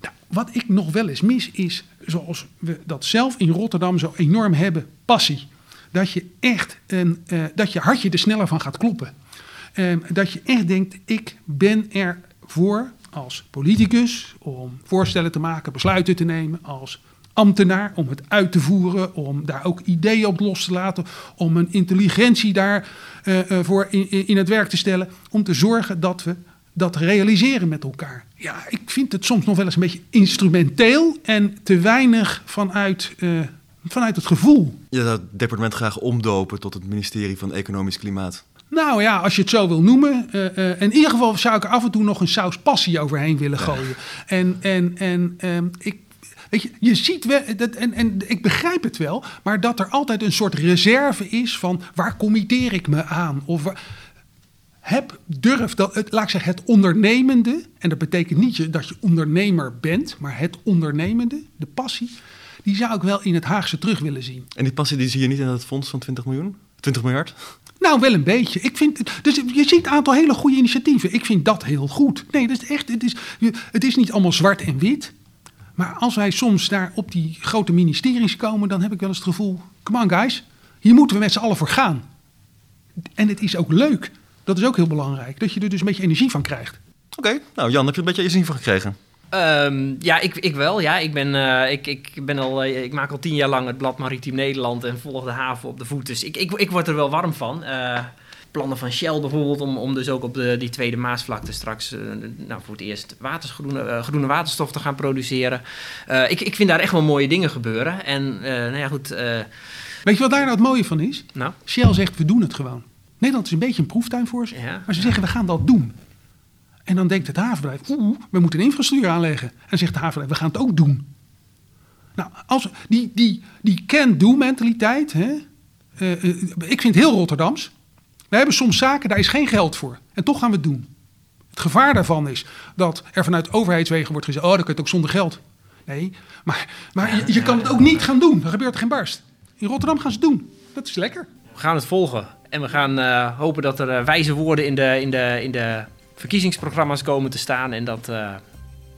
Nou, 0.00 0.14
wat 0.26 0.48
ik 0.52 0.68
nog 0.68 0.92
wel 0.92 1.08
eens 1.08 1.20
mis 1.20 1.50
is, 1.50 1.84
zoals 2.06 2.46
we 2.58 2.80
dat 2.84 3.04
zelf 3.04 3.34
in 3.38 3.50
Rotterdam 3.50 3.98
zo 3.98 4.12
enorm 4.16 4.52
hebben, 4.52 4.86
passie. 5.04 5.46
Dat 5.90 6.10
je 6.10 6.26
echt 6.40 6.78
een, 6.86 7.22
eh, 7.26 7.44
dat 7.54 7.72
je 7.72 7.78
hartje 7.78 8.10
er 8.10 8.18
sneller 8.18 8.46
van 8.46 8.60
gaat 8.60 8.76
kloppen. 8.76 9.14
Ehm, 9.72 9.98
dat 10.08 10.32
je 10.32 10.40
echt 10.44 10.68
denkt, 10.68 10.98
ik 11.04 11.36
ben 11.44 11.92
er 11.92 12.20
voor 12.44 12.92
als 13.18 13.44
politicus 13.50 14.34
om 14.38 14.78
voorstellen 14.84 15.32
te 15.32 15.38
maken, 15.38 15.72
besluiten 15.72 16.16
te 16.16 16.24
nemen, 16.24 16.58
als 16.62 17.00
ambtenaar 17.32 17.92
om 17.94 18.08
het 18.08 18.22
uit 18.28 18.52
te 18.52 18.60
voeren, 18.60 19.14
om 19.14 19.46
daar 19.46 19.64
ook 19.64 19.80
ideeën 19.80 20.26
op 20.26 20.40
los 20.40 20.64
te 20.64 20.72
laten, 20.72 21.04
om 21.36 21.56
een 21.56 21.68
intelligentie 21.70 22.52
daar 22.52 22.88
eh, 23.22 23.50
eh, 23.50 23.64
voor 23.64 23.86
in, 23.90 24.10
in 24.10 24.26
in 24.26 24.36
het 24.36 24.48
werk 24.48 24.68
te 24.68 24.76
stellen, 24.76 25.08
om 25.30 25.42
te 25.42 25.54
zorgen 25.54 26.00
dat 26.00 26.24
we 26.24 26.36
dat 26.72 26.96
realiseren 26.96 27.68
met 27.68 27.84
elkaar. 27.84 28.24
Ja, 28.34 28.64
ik 28.68 28.90
vind 28.90 29.12
het 29.12 29.24
soms 29.24 29.46
nog 29.46 29.56
wel 29.56 29.64
eens 29.64 29.74
een 29.74 29.80
beetje 29.80 30.00
instrumenteel 30.10 31.16
en 31.22 31.58
te 31.62 31.78
weinig 31.78 32.42
vanuit, 32.44 33.12
eh, 33.18 33.40
vanuit 33.84 34.16
het 34.16 34.26
gevoel. 34.26 34.78
Je 34.88 35.00
zou 35.00 35.08
het 35.08 35.22
departement 35.30 35.74
graag 35.74 35.98
omdopen 35.98 36.60
tot 36.60 36.74
het 36.74 36.88
ministerie 36.88 37.38
van 37.38 37.52
Economisch 37.52 37.98
Klimaat. 37.98 38.44
Nou 38.70 39.02
ja, 39.02 39.16
als 39.16 39.34
je 39.36 39.40
het 39.40 39.50
zo 39.50 39.68
wil 39.68 39.82
noemen. 39.82 40.28
eh, 40.32 40.70
eh, 40.70 40.80
in 40.80 40.92
ieder 40.92 41.10
geval 41.10 41.36
zou 41.38 41.56
ik 41.56 41.64
er 41.64 41.70
af 41.70 41.84
en 41.84 41.90
toe 41.90 42.02
nog 42.02 42.20
een 42.20 42.28
saus 42.28 42.58
passie 42.58 43.00
overheen 43.00 43.38
willen 43.38 43.58
gooien. 43.58 43.94
En, 44.26 44.56
en, 44.60 44.92
en 44.98 45.34
ehm, 45.38 45.66
ik. 45.78 45.96
Weet 46.50 46.62
je, 46.62 46.70
je 46.80 46.94
ziet 46.94 47.24
wel, 47.24 47.40
dat, 47.56 47.70
en, 47.74 47.92
en 47.92 48.16
ik 48.26 48.42
begrijp 48.42 48.82
het 48.82 48.96
wel, 48.96 49.24
maar 49.42 49.60
dat 49.60 49.80
er 49.80 49.88
altijd 49.88 50.22
een 50.22 50.32
soort 50.32 50.54
reserve 50.54 51.28
is 51.28 51.58
van 51.58 51.82
waar 51.94 52.16
committeer 52.16 52.72
ik 52.72 52.88
me 52.88 53.04
aan? 53.04 53.42
Of 53.44 53.62
waar- 53.62 53.82
heb, 54.80 55.18
durf, 55.26 55.74
dat, 55.74 55.94
het, 55.94 56.12
laat 56.12 56.22
ik 56.24 56.30
zeggen, 56.30 56.50
het 56.50 56.62
ondernemende, 56.64 57.62
en 57.78 57.88
dat 57.88 57.98
betekent 57.98 58.38
niet 58.38 58.72
dat 58.72 58.88
je 58.88 58.96
ondernemer 59.00 59.78
bent, 59.80 60.16
maar 60.18 60.38
het 60.38 60.56
ondernemende, 60.64 61.42
de 61.56 61.66
passie, 61.66 62.10
die 62.62 62.76
zou 62.76 62.94
ik 62.94 63.02
wel 63.02 63.22
in 63.22 63.34
het 63.34 63.44
Haagse 63.44 63.78
terug 63.78 63.98
willen 63.98 64.22
zien. 64.22 64.44
En 64.56 64.64
die 64.64 64.72
passie 64.72 64.96
die 64.96 65.08
zie 65.08 65.20
je 65.20 65.26
niet 65.28 65.38
in 65.38 65.46
dat 65.46 65.64
fonds 65.64 65.88
van 65.88 65.98
20 65.98 66.24
miljoen? 66.24 66.56
20 66.80 67.02
miljard? 67.02 67.34
Nou, 67.78 68.00
wel 68.00 68.12
een 68.12 68.22
beetje. 68.22 68.60
Ik 68.60 68.76
vind, 68.76 69.22
dus 69.22 69.34
je 69.34 69.64
ziet 69.68 69.86
een 69.86 69.92
aantal 69.92 70.14
hele 70.14 70.34
goede 70.34 70.56
initiatieven. 70.56 71.12
Ik 71.12 71.26
vind 71.26 71.44
dat 71.44 71.64
heel 71.64 71.88
goed. 71.88 72.24
Nee, 72.30 72.48
dat 72.48 72.62
echt, 72.62 72.88
het, 72.88 73.04
is, 73.04 73.16
het 73.70 73.84
is 73.84 73.96
niet 73.96 74.12
allemaal 74.12 74.32
zwart 74.32 74.60
en 74.60 74.78
wit. 74.78 75.12
Maar 75.74 75.94
als 75.98 76.14
wij 76.14 76.30
soms 76.30 76.68
daar 76.68 76.92
op 76.94 77.12
die 77.12 77.36
grote 77.40 77.72
ministeries 77.72 78.36
komen, 78.36 78.68
dan 78.68 78.82
heb 78.82 78.92
ik 78.92 79.00
wel 79.00 79.08
eens 79.08 79.18
het 79.18 79.26
gevoel: 79.26 79.60
come 79.82 80.02
on 80.02 80.08
guys, 80.08 80.44
Hier 80.80 80.94
moeten 80.94 81.16
we 81.16 81.22
met 81.22 81.32
z'n 81.32 81.38
allen 81.38 81.56
voor 81.56 81.68
gaan. 81.68 82.04
En 83.14 83.28
het 83.28 83.40
is 83.40 83.56
ook 83.56 83.72
leuk. 83.72 84.10
Dat 84.44 84.58
is 84.58 84.64
ook 84.64 84.76
heel 84.76 84.86
belangrijk. 84.86 85.40
Dat 85.40 85.52
je 85.52 85.60
er 85.60 85.68
dus 85.68 85.80
een 85.80 85.86
beetje 85.86 86.02
energie 86.02 86.30
van 86.30 86.42
krijgt. 86.42 86.78
Oké, 87.16 87.40
nou 87.54 87.70
Jan, 87.70 87.86
heb 87.86 87.94
je 87.94 88.00
een 88.00 88.06
beetje 88.06 88.22
je 88.22 88.28
zin 88.28 88.44
van 88.44 88.54
gekregen? 88.54 88.96
Ehm, 89.28 89.94
ja, 89.98 90.20
ik, 90.20 90.36
ik 90.36 90.54
wel. 90.54 90.80
Ja, 90.80 90.98
ik, 90.98 91.12
ben, 91.12 91.34
eh, 91.34 91.72
ik, 91.72 91.86
ik, 91.86 92.24
ben 92.24 92.38
al, 92.38 92.62
eh, 92.62 92.82
ik 92.82 92.92
maak 92.92 93.10
al 93.10 93.18
tien 93.18 93.34
jaar 93.34 93.48
lang 93.48 93.66
het 93.66 93.78
blad 93.78 93.98
Maritiem 93.98 94.34
Nederland 94.34 94.84
en 94.84 94.98
volg 94.98 95.24
de 95.24 95.30
haven 95.30 95.68
op 95.68 95.78
de 95.78 95.84
voet. 95.84 96.06
Dus 96.06 96.24
ik, 96.24 96.36
ik, 96.36 96.52
ik 96.52 96.70
word 96.70 96.88
er 96.88 96.94
wel 96.94 97.10
warm 97.10 97.32
van. 97.32 97.64
Eh, 97.64 98.04
plannen 98.50 98.78
van 98.78 98.92
Shell 98.92 99.20
bijvoorbeeld 99.20 99.60
om, 99.60 99.78
om 99.78 99.94
dus 99.94 100.08
ook 100.08 100.22
op 100.22 100.34
de, 100.34 100.56
die 100.56 100.68
tweede 100.68 100.96
Maasvlakte 100.96 101.52
straks 101.52 101.94
nou, 102.36 102.60
voor 102.64 102.74
het 102.74 102.82
eerst 102.82 103.16
waters, 103.18 103.52
groene, 103.52 104.02
groene 104.02 104.26
waterstof 104.26 104.72
te 104.72 104.78
gaan 104.78 104.94
produceren. 104.94 105.62
Ik, 106.28 106.40
ik 106.40 106.54
vind 106.54 106.68
daar 106.68 106.80
echt 106.80 106.92
wel 106.92 107.02
mooie 107.02 107.28
dingen 107.28 107.50
gebeuren. 107.50 108.04
En 108.04 108.40
nou 108.40 108.76
ja, 108.76 108.88
goed. 108.88 109.08
Weet 110.04 110.16
je 110.16 110.18
wat 110.18 110.30
daar 110.30 110.40
nou 110.40 110.50
het 110.50 110.60
mooie 110.60 110.84
van 110.84 111.00
is? 111.00 111.24
nou, 111.32 111.52
Shell 111.64 111.94
zegt, 111.94 112.16
we 112.16 112.24
doen 112.24 112.40
het 112.40 112.54
gewoon. 112.54 112.82
Nederland 113.18 113.46
is 113.46 113.52
een 113.52 113.58
beetje 113.58 113.82
een 113.82 113.88
proeftuin 113.88 114.26
voor 114.26 114.48
ze. 114.48 114.60
Ja. 114.60 114.82
Maar 114.86 114.94
ze 114.94 115.00
zeggen, 115.00 115.22
we 115.22 115.28
gaan 115.28 115.46
dat 115.46 115.66
doen. 115.66 115.92
En 116.88 116.96
dan 116.96 117.06
denkt 117.06 117.26
het 117.26 117.36
havenbedrijf, 117.36 117.88
oeh, 117.88 118.18
we 118.30 118.40
moeten 118.40 118.58
een 118.58 118.64
infrastructuur 118.64 119.10
aanleggen. 119.10 119.52
En 119.68 119.78
zegt 119.78 119.92
de 119.94 119.98
havenbedrijf, 119.98 120.30
we 120.30 120.44
gaan 120.44 120.52
het 120.52 120.70
ook 120.70 120.76
doen. 120.76 121.14
Nou, 122.14 122.30
als, 122.46 122.68
die, 122.88 123.12
die, 123.14 123.42
die 123.62 123.84
can-do 123.86 124.36
mentaliteit, 124.36 125.12
hè, 125.12 125.34
eh, 125.98 126.12
eh, 126.12 126.42
ik 126.58 126.80
vind 126.80 126.94
het 126.94 127.04
heel 127.04 127.12
Rotterdams. 127.12 127.70
We 128.28 128.36
hebben 128.36 128.54
soms 128.54 128.78
zaken, 128.78 129.08
daar 129.08 129.18
is 129.18 129.28
geen 129.28 129.46
geld 129.46 129.76
voor. 129.76 129.98
En 130.14 130.24
toch 130.24 130.38
gaan 130.38 130.50
we 130.50 130.56
het 130.56 130.64
doen. 130.64 130.88
Het 131.50 131.60
gevaar 131.60 131.94
daarvan 131.94 132.28
is 132.28 132.44
dat 132.76 133.02
er 133.12 133.24
vanuit 133.24 133.52
overheidswegen 133.52 134.10
wordt 134.10 134.26
gezegd, 134.26 134.44
oh, 134.44 134.54
dan 134.54 134.64
kun 134.64 134.74
je 134.74 134.80
ook 134.80 134.88
zonder 134.88 135.10
geld. 135.10 135.40
Nee, 135.84 136.12
maar, 136.44 136.68
maar 136.92 137.22
je, 137.26 137.42
kan 137.42 137.58
het 137.58 137.68
ook 137.68 137.80
niet 137.80 138.02
gaan 138.02 138.18
doen. 138.18 138.40
Dan 138.40 138.50
gebeurt 138.50 138.72
er 138.74 138.80
geen 138.80 138.88
barst. 138.88 139.22
In 139.56 139.68
Rotterdam 139.68 139.98
gaan 139.98 140.12
ze 140.12 140.18
het 140.18 140.28
doen. 140.28 140.50
Dat 140.74 140.88
is 140.88 140.94
lekker. 140.94 141.26
we 141.52 141.58
gaan 141.58 141.74
het 141.74 141.84
volgen. 141.84 142.26
En 142.48 142.60
we 142.60 142.68
gaan 142.68 142.98
eh, 142.98 143.38
hopen 143.38 143.62
dat 143.62 143.80
er 143.80 144.04
wijze 144.04 144.32
woorden 144.32 144.66
in 144.66 144.74
de, 144.74 144.98
in, 145.00 145.10
de, 145.10 145.40
in 145.42 145.50
de 145.50 145.84
verkiezingsprogramma's 146.18 147.02
komen 147.02 147.30
te 147.30 147.38
staan. 147.38 147.72
En 147.72 147.84
dat, 147.84 148.08
eh, 148.08 148.34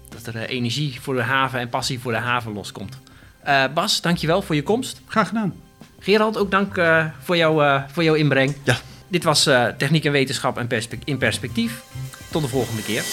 dat 0.09 0.27
er 0.27 0.37
eh, 0.37 0.57
energie 0.57 1.01
voor 1.01 1.15
de 1.15 1.23
haven 1.23 1.61
en 1.61 1.69
passie 1.69 2.01
voor 2.01 2.13
de 2.13 2.19
haven 2.19 2.53
loskomt. 2.53 2.99
Eh 3.43 3.65
Bas, 3.75 4.01
dankjewel 4.01 4.43
voor 4.43 4.55
je 4.55 4.63
komst. 4.63 5.01
Graag 5.07 5.29
gedaan. 5.29 5.55
Gerald, 5.99 6.37
ook 6.37 6.51
dank 6.51 6.81
voor, 7.23 7.37
jou, 7.37 7.81
voor 7.93 8.05
jouw 8.05 8.15
inbreng. 8.15 8.57
Ja. 8.65 8.77
Dit 9.09 9.25
was 9.25 9.43
Techniek 9.79 10.05
en 10.05 10.13
Wetenschap 10.13 10.59
en 10.59 10.67
Perspe- 10.67 10.99
in 11.05 11.19
Perspectief. 11.19 11.83
Tot 12.31 12.43
de 12.43 12.49
volgende 12.49 12.83
keer. 12.83 13.05